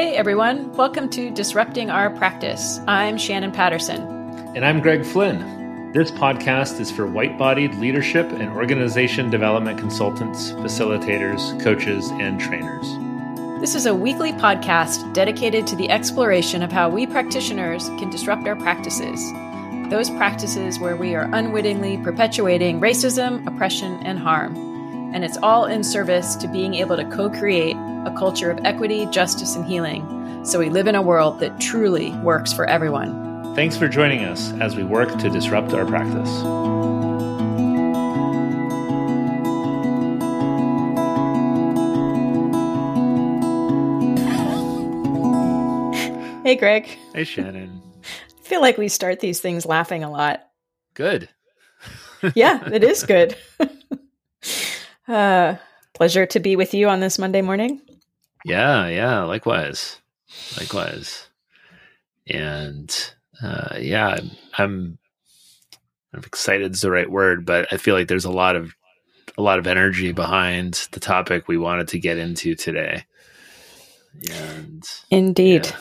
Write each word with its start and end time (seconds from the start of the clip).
Hey 0.00 0.16
everyone, 0.16 0.72
welcome 0.76 1.10
to 1.10 1.30
Disrupting 1.30 1.90
Our 1.90 2.08
Practice. 2.08 2.80
I'm 2.88 3.18
Shannon 3.18 3.52
Patterson. 3.52 4.00
And 4.56 4.64
I'm 4.64 4.80
Greg 4.80 5.04
Flynn. 5.04 5.92
This 5.92 6.10
podcast 6.10 6.80
is 6.80 6.90
for 6.90 7.06
white 7.06 7.36
bodied 7.36 7.74
leadership 7.74 8.32
and 8.32 8.48
organization 8.48 9.28
development 9.28 9.78
consultants, 9.78 10.52
facilitators, 10.52 11.62
coaches, 11.62 12.08
and 12.12 12.40
trainers. 12.40 12.86
This 13.60 13.74
is 13.74 13.84
a 13.84 13.94
weekly 13.94 14.32
podcast 14.32 15.12
dedicated 15.12 15.66
to 15.66 15.76
the 15.76 15.90
exploration 15.90 16.62
of 16.62 16.72
how 16.72 16.88
we 16.88 17.06
practitioners 17.06 17.90
can 17.98 18.08
disrupt 18.08 18.48
our 18.48 18.56
practices. 18.56 19.20
Those 19.90 20.08
practices 20.08 20.78
where 20.78 20.96
we 20.96 21.14
are 21.14 21.28
unwittingly 21.34 21.98
perpetuating 21.98 22.80
racism, 22.80 23.46
oppression, 23.46 24.00
and 24.02 24.18
harm. 24.18 24.69
And 25.12 25.24
it's 25.24 25.38
all 25.38 25.66
in 25.66 25.82
service 25.82 26.36
to 26.36 26.48
being 26.48 26.74
able 26.74 26.96
to 26.96 27.04
co 27.04 27.28
create 27.28 27.76
a 27.76 28.14
culture 28.16 28.50
of 28.50 28.64
equity, 28.64 29.06
justice, 29.06 29.56
and 29.56 29.66
healing 29.66 30.20
so 30.42 30.58
we 30.58 30.70
live 30.70 30.86
in 30.86 30.94
a 30.94 31.02
world 31.02 31.38
that 31.40 31.60
truly 31.60 32.12
works 32.18 32.52
for 32.52 32.64
everyone. 32.64 33.54
Thanks 33.54 33.76
for 33.76 33.88
joining 33.88 34.24
us 34.24 34.52
as 34.54 34.74
we 34.74 34.84
work 34.84 35.18
to 35.18 35.28
disrupt 35.28 35.74
our 35.74 35.84
practice. 35.84 36.30
Hey, 46.42 46.56
Greg. 46.56 46.86
Hey, 47.12 47.24
Shannon. 47.24 47.82
I 48.02 48.42
feel 48.42 48.62
like 48.62 48.78
we 48.78 48.88
start 48.88 49.20
these 49.20 49.40
things 49.40 49.66
laughing 49.66 50.02
a 50.02 50.10
lot. 50.10 50.40
Good. 50.94 51.28
yeah, 52.34 52.66
it 52.72 52.82
is 52.82 53.04
good. 53.04 53.36
uh, 55.10 55.56
pleasure 55.94 56.26
to 56.26 56.40
be 56.40 56.56
with 56.56 56.74
you 56.74 56.88
on 56.88 57.00
this 57.00 57.18
Monday 57.18 57.42
morning. 57.42 57.80
Yeah, 58.44 58.86
yeah, 58.86 59.22
likewise. 59.24 59.98
Likewise. 60.58 61.28
And 62.28 63.12
uh 63.42 63.76
yeah, 63.78 64.18
I'm 64.56 64.98
I'm 66.12 66.24
excited 66.24 66.72
is 66.72 66.80
the 66.80 66.90
right 66.90 67.10
word, 67.10 67.44
but 67.44 67.68
I 67.72 67.76
feel 67.76 67.94
like 67.94 68.08
there's 68.08 68.24
a 68.24 68.30
lot 68.30 68.56
of 68.56 68.74
a 69.36 69.42
lot 69.42 69.58
of 69.58 69.66
energy 69.66 70.12
behind 70.12 70.88
the 70.92 71.00
topic 71.00 71.48
we 71.48 71.56
wanted 71.56 71.88
to 71.88 71.98
get 71.98 72.18
into 72.18 72.54
today. 72.54 73.04
And 74.30 74.84
indeed. 75.10 75.72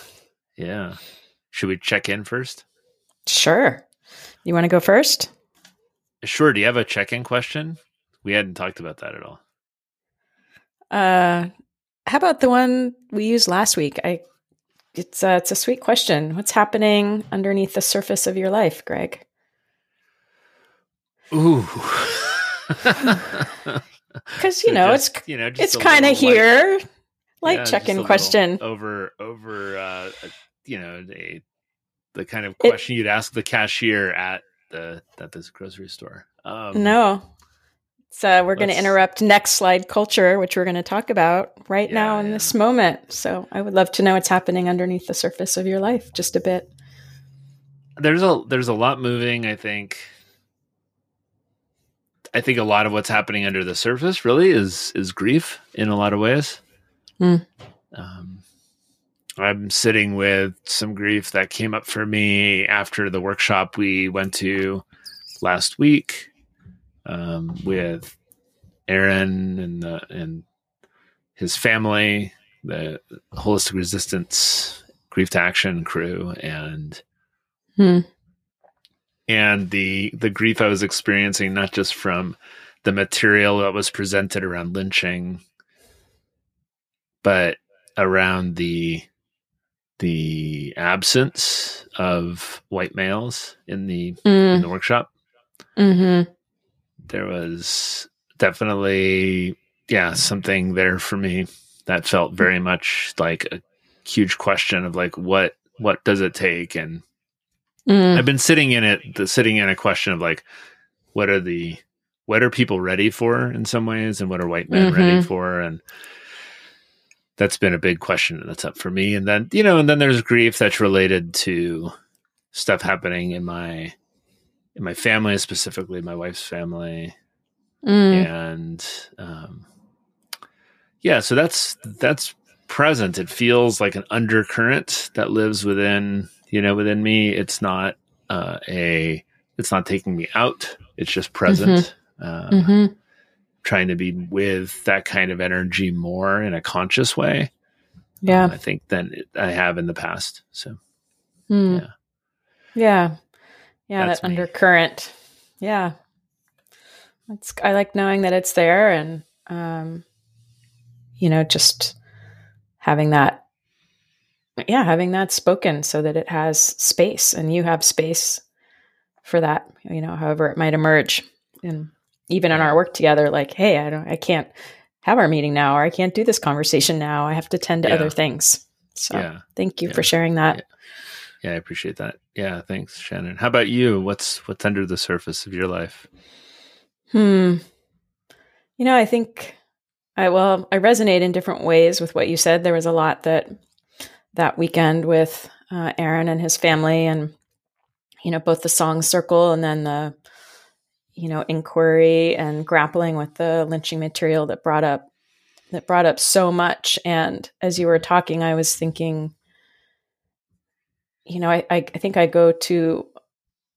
Yeah. 0.55 0.65
yeah. 0.65 0.95
Should 1.51 1.69
we 1.69 1.77
check 1.77 2.09
in 2.09 2.23
first? 2.23 2.65
Sure. 3.27 3.85
You 4.43 4.53
want 4.53 4.65
to 4.65 4.69
go 4.69 4.79
first? 4.79 5.31
Sure. 6.23 6.53
Do 6.53 6.59
you 6.59 6.65
have 6.65 6.77
a 6.77 6.83
check 6.83 7.11
in 7.11 7.23
question? 7.23 7.77
We 8.29 8.35
hadn't 8.35 8.53
talked 8.53 8.79
about 8.79 8.97
that 8.97 9.15
at 9.15 9.23
all. 9.23 9.39
Uh 10.91 11.47
how 12.05 12.17
about 12.17 12.41
the 12.41 12.49
one 12.49 12.93
we 13.11 13.25
used 13.25 13.47
last 13.47 13.75
week? 13.75 13.99
I 14.03 14.21
it's 14.93 15.23
a, 15.23 15.37
it's 15.37 15.51
a 15.51 15.55
sweet 15.55 15.81
question. 15.81 16.35
What's 16.35 16.51
happening 16.51 17.23
underneath 17.31 17.73
the 17.73 17.81
surface 17.81 18.27
of 18.27 18.37
your 18.37 18.51
life, 18.51 18.85
Greg? 18.85 19.25
Ooh. 21.33 21.67
Because 24.25 24.63
you 24.63 24.69
so 24.69 24.73
know 24.73 24.91
just, 24.91 25.17
it's 25.17 25.27
you 25.27 25.37
know 25.37 25.47
it's 25.47 25.75
kind 25.75 26.05
of 26.05 26.17
here, 26.17 26.79
like 27.41 27.59
yeah, 27.59 27.63
check-in 27.63 28.03
question 28.03 28.57
over 28.61 29.13
over 29.19 29.77
uh, 29.77 30.11
you 30.65 30.79
know 30.79 31.05
a, 31.11 31.41
the 32.15 32.25
kind 32.25 32.45
of 32.45 32.57
question 32.57 32.95
it, 32.95 32.97
you'd 32.97 33.07
ask 33.07 33.33
the 33.33 33.43
cashier 33.43 34.11
at 34.11 34.41
the 34.71 35.01
at 35.19 35.31
this 35.31 35.49
grocery 35.49 35.89
store. 35.89 36.25
Um, 36.43 36.83
no, 36.83 37.21
so 38.11 38.43
we're 38.43 38.55
going 38.55 38.69
to 38.69 38.77
interrupt 38.77 39.21
next 39.21 39.51
slide 39.51 39.87
culture, 39.87 40.39
which 40.39 40.57
we're 40.57 40.65
going 40.65 40.75
to 40.75 40.83
talk 40.83 41.09
about 41.09 41.53
right 41.69 41.89
yeah, 41.89 41.95
now 41.95 42.19
in 42.19 42.27
yeah. 42.27 42.33
this 42.33 42.53
moment. 42.53 43.13
So 43.13 43.47
I 43.51 43.61
would 43.61 43.73
love 43.73 43.91
to 43.93 44.03
know 44.03 44.15
what's 44.15 44.27
happening 44.27 44.67
underneath 44.67 45.07
the 45.07 45.13
surface 45.13 45.57
of 45.57 45.67
your 45.67 45.79
life 45.79 46.11
just 46.13 46.35
a 46.35 46.39
bit. 46.39 46.71
There's 47.97 48.23
a 48.23 48.41
there's 48.47 48.67
a 48.67 48.73
lot 48.73 48.99
moving, 48.99 49.45
I 49.45 49.55
think. 49.55 49.97
I 52.33 52.41
think 52.41 52.57
a 52.57 52.63
lot 52.63 52.85
of 52.85 52.91
what's 52.91 53.09
happening 53.09 53.45
under 53.45 53.63
the 53.63 53.75
surface 53.75 54.25
really 54.25 54.49
is 54.49 54.91
is 54.95 55.11
grief 55.11 55.59
in 55.73 55.89
a 55.89 55.97
lot 55.97 56.13
of 56.13 56.19
ways. 56.19 56.61
Mm. 57.19 57.45
Um, 57.93 58.39
I'm 59.37 59.69
sitting 59.69 60.15
with 60.15 60.55
some 60.65 60.93
grief 60.93 61.31
that 61.31 61.49
came 61.49 61.73
up 61.73 61.85
for 61.85 62.05
me 62.05 62.65
after 62.65 63.09
the 63.09 63.21
workshop 63.21 63.77
we 63.77 64.09
went 64.09 64.33
to 64.35 64.83
last 65.41 65.79
week 65.79 66.28
um, 67.09 67.57
with 67.65 68.15
Aaron 68.87 69.59
and 69.59 69.83
the, 69.83 70.01
and 70.09 70.43
his 71.33 71.55
family, 71.55 72.33
the 72.63 73.01
holistic 73.33 73.73
resistance 73.73 74.83
grief 75.09 75.31
to 75.31 75.41
action 75.41 75.83
crew, 75.83 76.31
and 76.41 77.01
hmm. 77.75 77.99
and 79.27 79.71
the 79.71 80.11
the 80.13 80.29
grief 80.29 80.61
I 80.61 80.67
was 80.67 80.83
experiencing 80.83 81.53
not 81.53 81.71
just 81.71 81.95
from 81.95 82.37
the 82.83 82.91
material 82.91 83.59
that 83.59 83.73
was 83.73 83.89
presented 83.89 84.43
around 84.43 84.75
lynching, 84.75 85.41
but 87.23 87.57
around 87.97 88.55
the 88.55 89.01
the 89.97 90.73
absence 90.77 91.87
of 91.97 92.61
white 92.69 92.95
males 92.95 93.57
in 93.67 93.87
the 93.87 94.13
mm. 94.25 94.55
in 94.55 94.61
the 94.61 94.69
workshop. 94.69 95.11
Mm-hmm 95.77 96.31
there 97.09 97.25
was 97.25 98.07
definitely 98.37 99.55
yeah 99.89 100.13
something 100.13 100.73
there 100.73 100.99
for 100.99 101.17
me 101.17 101.45
that 101.85 102.07
felt 102.07 102.33
very 102.33 102.59
much 102.59 103.13
like 103.19 103.47
a 103.51 103.61
huge 104.07 104.37
question 104.37 104.85
of 104.85 104.95
like 104.95 105.17
what 105.17 105.55
what 105.77 106.03
does 106.03 106.21
it 106.21 106.33
take 106.33 106.75
and 106.75 107.03
mm. 107.87 108.17
i've 108.17 108.25
been 108.25 108.37
sitting 108.37 108.71
in 108.71 108.83
it 108.83 109.01
the 109.15 109.27
sitting 109.27 109.57
in 109.57 109.69
a 109.69 109.75
question 109.75 110.13
of 110.13 110.19
like 110.21 110.43
what 111.13 111.29
are 111.29 111.39
the 111.39 111.77
what 112.25 112.43
are 112.43 112.49
people 112.49 112.79
ready 112.79 113.09
for 113.09 113.51
in 113.51 113.65
some 113.65 113.85
ways 113.85 114.21
and 114.21 114.29
what 114.29 114.41
are 114.41 114.47
white 114.47 114.69
men 114.69 114.91
mm-hmm. 114.91 115.01
ready 115.01 115.21
for 115.21 115.59
and 115.59 115.81
that's 117.37 117.57
been 117.57 117.73
a 117.73 117.79
big 117.79 117.99
question 117.99 118.43
that's 118.45 118.65
up 118.65 118.77
for 118.77 118.91
me 118.91 119.15
and 119.15 119.27
then 119.27 119.47
you 119.51 119.63
know 119.63 119.77
and 119.77 119.89
then 119.89 119.99
there's 119.99 120.21
grief 120.21 120.57
that's 120.57 120.79
related 120.79 121.33
to 121.33 121.91
stuff 122.51 122.81
happening 122.81 123.31
in 123.31 123.43
my 123.43 123.93
in 124.79 124.85
my 124.85 124.93
family, 124.93 125.37
specifically 125.37 126.01
my 126.01 126.15
wife's 126.15 126.41
family, 126.41 127.13
mm. 127.85 128.25
and 128.25 128.85
um, 129.17 129.65
yeah, 131.01 131.19
so 131.19 131.35
that's 131.35 131.77
that's 131.85 132.33
present. 132.67 133.19
It 133.19 133.29
feels 133.29 133.81
like 133.81 133.95
an 133.95 134.05
undercurrent 134.09 135.11
that 135.15 135.31
lives 135.31 135.65
within 135.65 136.29
you 136.47 136.61
know 136.61 136.75
within 136.75 137.03
me. 137.03 137.29
It's 137.29 137.61
not 137.61 137.97
uh, 138.29 138.59
a 138.69 139.23
it's 139.57 139.71
not 139.71 139.85
taking 139.85 140.15
me 140.15 140.29
out. 140.33 140.77
It's 140.95 141.11
just 141.11 141.33
present. 141.33 141.93
Mm-hmm. 142.19 142.23
Uh, 142.25 142.49
mm-hmm. 142.49 142.93
Trying 143.63 143.89
to 143.89 143.95
be 143.95 144.13
with 144.13 144.85
that 144.85 145.03
kind 145.03 145.31
of 145.31 145.41
energy 145.41 145.91
more 145.91 146.41
in 146.41 146.53
a 146.53 146.61
conscious 146.61 147.17
way. 147.17 147.51
Yeah, 148.21 148.45
um, 148.45 148.51
I 148.51 148.57
think 148.57 148.87
than 148.87 149.23
I 149.35 149.51
have 149.51 149.77
in 149.77 149.87
the 149.87 149.93
past. 149.93 150.43
So, 150.51 150.77
mm. 151.49 151.81
yeah, 151.81 151.87
yeah. 152.75 153.15
Yeah, 153.89 154.05
That's 154.05 154.21
that 154.21 154.29
me. 154.29 154.35
undercurrent. 154.35 155.11
Yeah. 155.59 155.93
It's 157.29 157.53
I 157.63 157.73
like 157.73 157.95
knowing 157.95 158.21
that 158.21 158.33
it's 158.33 158.53
there 158.53 158.91
and 158.91 159.23
um 159.47 160.05
you 161.17 161.29
know, 161.29 161.43
just 161.43 161.95
having 162.77 163.09
that 163.09 163.45
yeah, 164.67 164.83
having 164.83 165.11
that 165.11 165.31
spoken 165.31 165.83
so 165.83 166.01
that 166.01 166.17
it 166.17 166.29
has 166.29 166.59
space 166.59 167.33
and 167.33 167.53
you 167.53 167.63
have 167.63 167.83
space 167.83 168.39
for 169.23 169.41
that, 169.41 169.69
you 169.83 170.01
know, 170.01 170.15
however 170.15 170.47
it 170.47 170.57
might 170.57 170.73
emerge. 170.73 171.23
And 171.63 171.89
even 172.29 172.51
in 172.51 172.61
our 172.61 172.75
work 172.75 172.93
together, 172.93 173.29
like, 173.29 173.53
hey, 173.53 173.79
I 173.79 173.89
don't 173.89 174.07
I 174.07 174.15
can't 174.15 174.47
have 175.01 175.17
our 175.17 175.27
meeting 175.27 175.53
now 175.53 175.75
or 175.75 175.81
I 175.81 175.89
can't 175.89 176.13
do 176.13 176.23
this 176.23 176.39
conversation 176.39 176.99
now. 176.99 177.25
I 177.27 177.33
have 177.33 177.49
to 177.49 177.57
tend 177.57 177.83
to 177.83 177.89
yeah. 177.89 177.95
other 177.95 178.09
things. 178.09 178.65
So 178.95 179.17
yeah. 179.17 179.39
thank 179.55 179.81
you 179.81 179.87
yeah. 179.87 179.95
for 179.95 180.03
sharing 180.03 180.35
that. 180.35 180.65
Yeah, 181.43 181.51
I 181.51 181.55
appreciate 181.55 181.97
that. 181.97 182.17
Yeah, 182.35 182.61
thanks, 182.61 182.99
Shannon. 182.99 183.37
How 183.37 183.47
about 183.47 183.69
you? 183.69 184.01
What's 184.01 184.47
what's 184.47 184.65
under 184.65 184.85
the 184.85 184.97
surface 184.97 185.45
of 185.45 185.53
your 185.53 185.67
life? 185.67 186.07
Hmm. 187.11 187.57
You 188.77 188.85
know, 188.85 188.95
I 188.95 189.05
think 189.05 189.55
I 190.17 190.29
well, 190.29 190.67
I 190.71 190.79
resonate 190.79 191.21
in 191.21 191.31
different 191.31 191.63
ways 191.63 192.01
with 192.01 192.13
what 192.13 192.27
you 192.27 192.37
said. 192.37 192.63
There 192.63 192.73
was 192.73 192.85
a 192.85 192.91
lot 192.91 193.23
that 193.23 193.49
that 194.33 194.57
weekend 194.57 195.05
with 195.05 195.49
uh, 195.71 195.93
Aaron 195.97 196.27
and 196.27 196.41
his 196.41 196.57
family, 196.57 197.05
and 197.05 197.33
you 198.23 198.31
know, 198.31 198.39
both 198.39 198.61
the 198.61 198.69
song 198.69 199.01
circle 199.01 199.53
and 199.53 199.63
then 199.63 199.85
the 199.85 200.13
you 201.13 201.29
know 201.29 201.45
inquiry 201.47 202.35
and 202.35 202.65
grappling 202.65 203.15
with 203.15 203.35
the 203.35 203.65
lynching 203.65 203.99
material 203.99 204.45
that 204.47 204.63
brought 204.63 204.83
up 204.83 205.07
that 205.71 205.87
brought 205.87 206.05
up 206.05 206.19
so 206.19 206.51
much. 206.51 206.99
And 207.05 207.49
as 207.61 207.79
you 207.79 207.87
were 207.87 207.99
talking, 207.99 208.43
I 208.43 208.55
was 208.55 208.75
thinking 208.75 209.33
you 211.29 211.39
know, 211.39 211.49
I, 211.49 211.65
I, 211.69 211.81
think 211.81 212.17
I 212.17 212.25
go 212.25 212.51
to, 212.51 213.07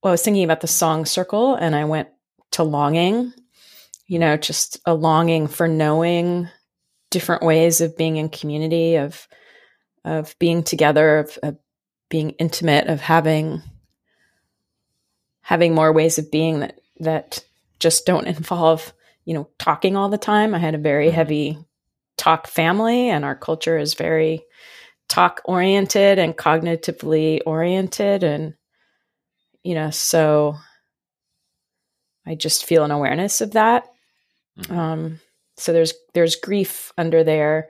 well, 0.02 0.10
I 0.10 0.10
was 0.10 0.22
thinking 0.22 0.44
about 0.44 0.62
the 0.62 0.66
song 0.66 1.04
circle 1.04 1.54
and 1.54 1.76
I 1.76 1.84
went 1.84 2.08
to 2.52 2.62
longing, 2.62 3.32
you 4.06 4.19
know, 4.19 4.37
just 4.37 4.81
a 4.87 4.94
longing 4.94 5.46
for 5.46 5.69
knowing 5.69 6.49
different 7.10 7.43
ways 7.43 7.82
of 7.82 7.96
being 7.96 8.16
in 8.16 8.31
community, 8.31 8.96
of, 8.96 9.28
of 10.04 10.34
being 10.38 10.62
together, 10.62 11.19
of, 11.19 11.38
of 11.43 11.58
being 12.08 12.31
intimate, 12.31 12.88
of 12.88 13.00
having 13.00 13.62
having 15.43 15.75
more 15.75 15.93
ways 15.93 16.19
of 16.19 16.31
being 16.31 16.60
that 16.60 16.78
that 17.00 17.44
just 17.78 18.06
don't 18.06 18.26
involve 18.38 18.93
you 19.25 19.34
know 19.34 19.48
talking 19.58 19.96
all 19.96 20.08
the 20.08 20.19
time. 20.19 20.55
I 20.55 20.58
had 20.58 20.75
a 20.75 20.78
very 20.78 21.08
mm-hmm. 21.08 21.16
heavy 21.16 21.58
talk 22.16 22.46
family, 22.46 23.10
and 23.10 23.25
our 23.25 23.34
culture 23.34 23.78
is 23.78 23.94
very 23.94 24.44
talk 25.12 25.42
oriented 25.44 26.18
and 26.18 26.36
cognitively 26.36 27.40
oriented, 27.44 28.24
and 28.24 28.54
you 29.62 29.74
know 29.74 29.90
so 29.90 30.56
I 32.26 32.34
just 32.34 32.64
feel 32.64 32.84
an 32.84 32.90
awareness 32.90 33.40
of 33.40 33.52
that. 33.52 33.88
Mm-hmm. 34.58 34.78
Um, 34.78 35.20
so 35.56 35.72
there's 35.72 35.92
there's 36.14 36.36
grief 36.36 36.92
under 36.96 37.22
there. 37.22 37.68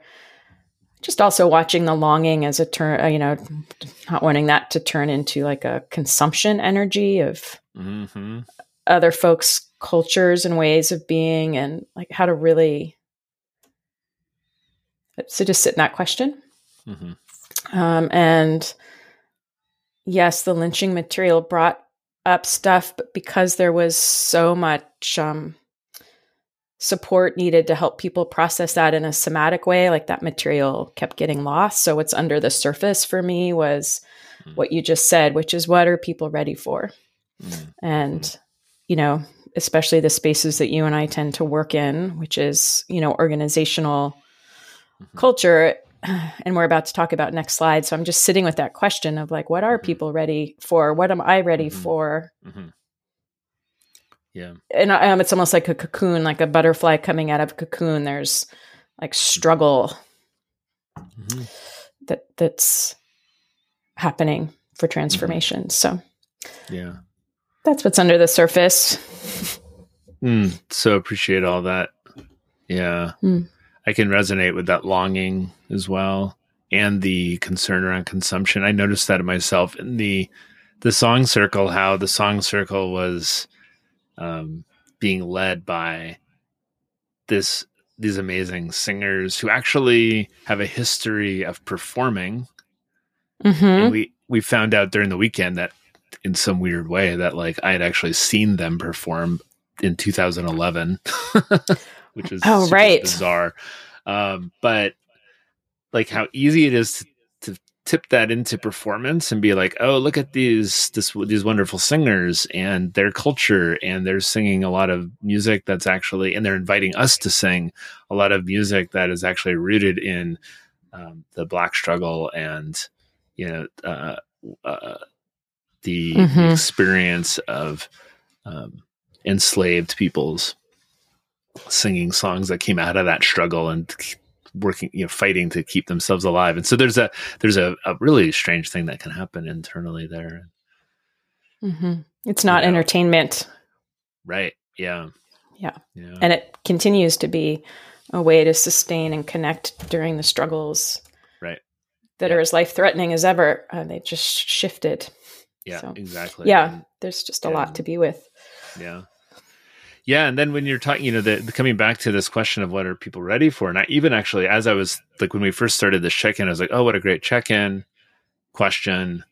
Just 1.01 1.19
also 1.19 1.49
watching 1.49 1.83
the 1.83 1.95
longing 1.95 2.45
as 2.45 2.61
a 2.61 2.65
turn, 2.65 3.01
uh, 3.01 3.07
you 3.07 3.19
know, 3.19 3.35
not 4.09 4.23
wanting 4.23 4.45
that 4.45 4.71
to 4.71 4.79
turn 4.79 5.09
into 5.09 5.43
like 5.43 5.65
a 5.65 5.83
consumption 5.89 6.61
energy 6.61 7.19
of 7.19 7.59
mm-hmm. 7.75 8.39
other 8.87 9.11
folks' 9.11 9.67
cultures 9.81 10.45
and 10.45 10.57
ways 10.57 10.93
of 10.93 11.05
being, 11.05 11.57
and 11.57 11.85
like 11.93 12.09
how 12.09 12.25
to 12.25 12.33
really. 12.33 12.97
So 15.27 15.45
just 15.45 15.61
sit 15.61 15.75
in 15.75 15.77
that 15.77 15.93
question, 15.93 16.41
mm-hmm. 16.87 17.11
Um, 17.71 18.09
and 18.11 18.73
yes, 20.05 20.43
the 20.43 20.53
lynching 20.53 20.93
material 20.93 21.41
brought 21.41 21.79
up 22.25 22.45
stuff, 22.45 22.93
but 22.97 23.13
because 23.13 23.55
there 23.55 23.73
was 23.73 23.97
so 23.97 24.55
much 24.55 25.19
um, 25.19 25.55
support 26.79 27.37
needed 27.37 27.67
to 27.67 27.75
help 27.75 27.97
people 27.97 28.25
process 28.25 28.73
that 28.73 28.93
in 28.93 29.05
a 29.05 29.13
somatic 29.13 29.65
way, 29.65 29.89
like 29.89 30.07
that 30.07 30.21
material 30.21 30.91
kept 30.95 31.17
getting 31.17 31.43
lost. 31.43 31.83
So, 31.83 31.95
what's 31.95 32.13
under 32.13 32.39
the 32.39 32.49
surface 32.49 33.05
for 33.05 33.21
me 33.21 33.53
was 33.53 34.01
mm. 34.45 34.55
what 34.55 34.71
you 34.71 34.81
just 34.81 35.09
said, 35.09 35.33
which 35.33 35.53
is 35.53 35.67
what 35.67 35.87
are 35.87 35.97
people 35.97 36.29
ready 36.29 36.55
for? 36.55 36.91
Mm. 37.41 37.73
And, 37.81 38.21
mm. 38.21 38.37
you 38.87 38.95
know, 38.95 39.23
especially 39.55 39.99
the 39.99 40.09
spaces 40.09 40.57
that 40.57 40.71
you 40.71 40.85
and 40.85 40.95
I 40.95 41.05
tend 41.05 41.35
to 41.35 41.45
work 41.45 41.75
in, 41.75 42.17
which 42.17 42.37
is, 42.37 42.85
you 42.87 43.01
know, 43.01 43.13
organizational 43.13 44.11
mm-hmm. 45.01 45.17
culture, 45.17 45.75
and 46.45 46.55
we're 46.55 46.63
about 46.63 46.85
to 46.85 46.93
talk 46.93 47.13
about 47.13 47.33
next 47.33 47.55
slide. 47.55 47.85
So 47.85 47.95
I'm 47.95 48.03
just 48.03 48.23
sitting 48.23 48.45
with 48.45 48.57
that 48.57 48.73
question 48.73 49.17
of 49.17 49.31
like, 49.31 49.49
what 49.49 49.63
are 49.63 49.77
mm-hmm. 49.77 49.85
people 49.85 50.13
ready 50.13 50.55
for? 50.59 50.93
What 50.93 51.11
am 51.11 51.21
I 51.21 51.41
ready 51.41 51.69
mm-hmm. 51.69 51.81
for? 51.81 52.31
Mm-hmm. 52.45 52.67
Yeah. 54.33 54.53
And 54.73 54.91
um, 54.91 55.21
it's 55.21 55.31
almost 55.31 55.53
like 55.53 55.67
a 55.67 55.75
cocoon, 55.75 56.23
like 56.23 56.41
a 56.41 56.47
butterfly 56.47 56.97
coming 56.97 57.29
out 57.29 57.41
of 57.41 57.51
a 57.51 57.55
cocoon. 57.55 58.03
There's 58.03 58.47
like 58.99 59.13
struggle 59.13 59.95
mm-hmm. 60.97 61.43
that 62.07 62.25
that's 62.37 62.95
happening 63.95 64.51
for 64.75 64.87
mm-hmm. 64.87 64.93
transformation. 64.93 65.69
So 65.69 66.01
yeah, 66.69 66.95
that's 67.63 67.83
what's 67.83 67.99
under 67.99 68.17
the 68.17 68.27
surface. 68.27 68.97
mm, 70.23 70.59
so 70.71 70.95
appreciate 70.95 71.43
all 71.43 71.61
that. 71.63 71.89
Yeah. 72.67 73.11
Mm. 73.21 73.49
I 73.85 73.93
can 73.93 74.09
resonate 74.09 74.55
with 74.55 74.67
that 74.67 74.85
longing 74.85 75.51
as 75.69 75.89
well 75.89 76.37
and 76.71 77.01
the 77.01 77.37
concern 77.37 77.83
around 77.83 78.05
consumption. 78.05 78.63
I 78.63 78.71
noticed 78.71 79.07
that 79.07 79.19
in 79.19 79.25
myself 79.25 79.75
in 79.75 79.97
the 79.97 80.29
the 80.81 80.91
song 80.91 81.25
circle, 81.25 81.69
how 81.69 81.95
the 81.95 82.09
song 82.09 82.41
circle 82.41 82.91
was 82.91 83.47
um, 84.17 84.65
being 84.99 85.21
led 85.23 85.65
by 85.65 86.17
this 87.27 87.65
these 87.97 88.17
amazing 88.17 88.71
singers 88.71 89.39
who 89.39 89.49
actually 89.49 90.29
have 90.45 90.59
a 90.59 90.65
history 90.65 91.43
of 91.43 91.63
performing. 91.63 92.47
Mm-hmm. 93.43 93.65
And 93.65 93.91
we 93.91 94.13
we 94.27 94.41
found 94.41 94.73
out 94.73 94.91
during 94.91 95.09
the 95.09 95.17
weekend 95.17 95.57
that 95.57 95.71
in 96.23 96.35
some 96.35 96.59
weird 96.59 96.87
way 96.87 97.15
that 97.15 97.35
like 97.35 97.59
I 97.63 97.71
had 97.71 97.81
actually 97.81 98.13
seen 98.13 98.55
them 98.55 98.77
perform 98.77 99.39
in 99.81 99.95
2011. 99.95 100.99
which 102.13 102.31
is 102.31 102.41
oh 102.45 102.69
right 102.69 103.01
bizarre. 103.01 103.53
Um, 104.05 104.51
but 104.61 104.93
like 105.91 106.09
how 106.09 106.27
easy 106.33 106.65
it 106.65 106.73
is 106.73 106.99
to, 106.99 107.05
to 107.53 107.59
tip 107.85 108.07
that 108.09 108.31
into 108.31 108.57
performance 108.57 109.31
and 109.31 109.41
be 109.41 109.53
like, 109.53 109.77
oh, 109.79 109.97
look 109.97 110.17
at 110.17 110.33
these 110.33 110.89
this 110.91 111.13
these 111.25 111.43
wonderful 111.43 111.79
singers 111.79 112.47
and 112.53 112.93
their 112.93 113.11
culture, 113.11 113.77
and 113.83 114.05
they're 114.05 114.19
singing 114.19 114.63
a 114.63 114.69
lot 114.69 114.89
of 114.89 115.11
music 115.21 115.65
that's 115.65 115.87
actually, 115.87 116.35
and 116.35 116.45
they're 116.45 116.55
inviting 116.55 116.95
us 116.95 117.17
to 117.19 117.29
sing 117.29 117.71
a 118.09 118.15
lot 118.15 118.31
of 118.31 118.45
music 118.45 118.91
that 118.91 119.09
is 119.09 119.23
actually 119.23 119.55
rooted 119.55 119.97
in 119.97 120.37
um, 120.93 121.23
the 121.33 121.45
black 121.45 121.75
struggle 121.75 122.31
and 122.35 122.87
you 123.35 123.47
know 123.47 123.67
uh, 123.83 124.15
uh, 124.63 124.97
the, 125.83 126.13
mm-hmm. 126.13 126.51
experience 126.51 127.37
of 127.39 127.89
um, 128.45 128.83
enslaved 129.25 129.97
peoples 129.97 130.55
singing 131.67 132.11
songs 132.11 132.47
that 132.47 132.59
came 132.59 132.79
out 132.79 132.97
of 132.97 133.05
that 133.05 133.23
struggle 133.23 133.69
and 133.69 133.93
working 134.55 134.89
you 134.93 135.03
know 135.03 135.07
fighting 135.07 135.49
to 135.49 135.63
keep 135.63 135.87
themselves 135.87 136.23
alive. 136.23 136.57
And 136.57 136.65
so 136.65 136.75
there's 136.75 136.97
a 136.97 137.09
there's 137.39 137.57
a, 137.57 137.75
a 137.85 137.95
really 137.99 138.31
strange 138.31 138.69
thing 138.69 138.85
that 138.85 138.99
can 138.99 139.11
happen 139.11 139.47
internally 139.47 140.07
there. 140.07 140.49
Mm-hmm. 141.63 142.01
it's 142.25 142.43
not 142.43 142.63
you 142.63 142.71
know, 142.71 142.77
entertainment. 142.77 143.47
Right. 144.25 144.53
Yeah. 144.77 145.09
yeah. 145.57 145.77
Yeah. 145.95 146.17
And 146.21 146.33
it 146.33 146.57
continues 146.65 147.15
to 147.17 147.29
be 147.29 147.63
a 148.11 148.21
way 148.21 148.43
to 148.43 148.53
sustain 148.53 149.13
and 149.13 149.25
connect 149.25 149.89
during 149.89 150.17
the 150.17 150.23
struggles 150.23 151.01
right. 151.41 151.59
that 152.19 152.31
yeah. 152.31 152.35
are 152.35 152.39
as 152.41 152.51
life 152.51 152.75
threatening 152.75 153.13
as 153.13 153.23
ever 153.23 153.65
uh, 153.71 153.85
they 153.85 153.99
just 153.99 154.25
shifted. 154.47 155.09
Yeah 155.65 155.79
so, 155.79 155.93
exactly. 155.95 156.49
yeah 156.49 156.73
and, 156.73 156.85
there's 156.99 157.23
just 157.23 157.45
a 157.45 157.49
lot 157.49 157.75
to 157.75 157.83
be 157.83 157.97
with. 157.97 158.27
Yeah 158.79 159.03
yeah, 160.05 160.27
and 160.27 160.37
then 160.37 160.51
when 160.51 160.65
you're 160.65 160.79
talking, 160.79 161.05
you 161.05 161.11
know, 161.11 161.21
the, 161.21 161.37
the, 161.37 161.51
coming 161.51 161.77
back 161.77 161.97
to 161.99 162.11
this 162.11 162.27
question 162.27 162.61
of 162.61 162.71
what 162.71 162.85
are 162.85 162.95
people 162.95 163.21
ready 163.21 163.49
for, 163.49 163.69
and 163.69 163.77
I 163.77 163.85
even 163.87 164.11
actually, 164.11 164.47
as 164.47 164.67
I 164.67 164.73
was 164.73 165.01
like 165.21 165.33
when 165.33 165.41
we 165.41 165.51
first 165.51 165.77
started 165.77 166.01
this 166.01 166.13
check-in, 166.13 166.47
I 166.47 166.51
was 166.51 166.59
like, 166.59 166.71
oh, 166.73 166.83
what 166.83 166.95
a 166.95 166.99
great 166.99 167.23
check-in 167.23 167.85
question, 168.51 169.23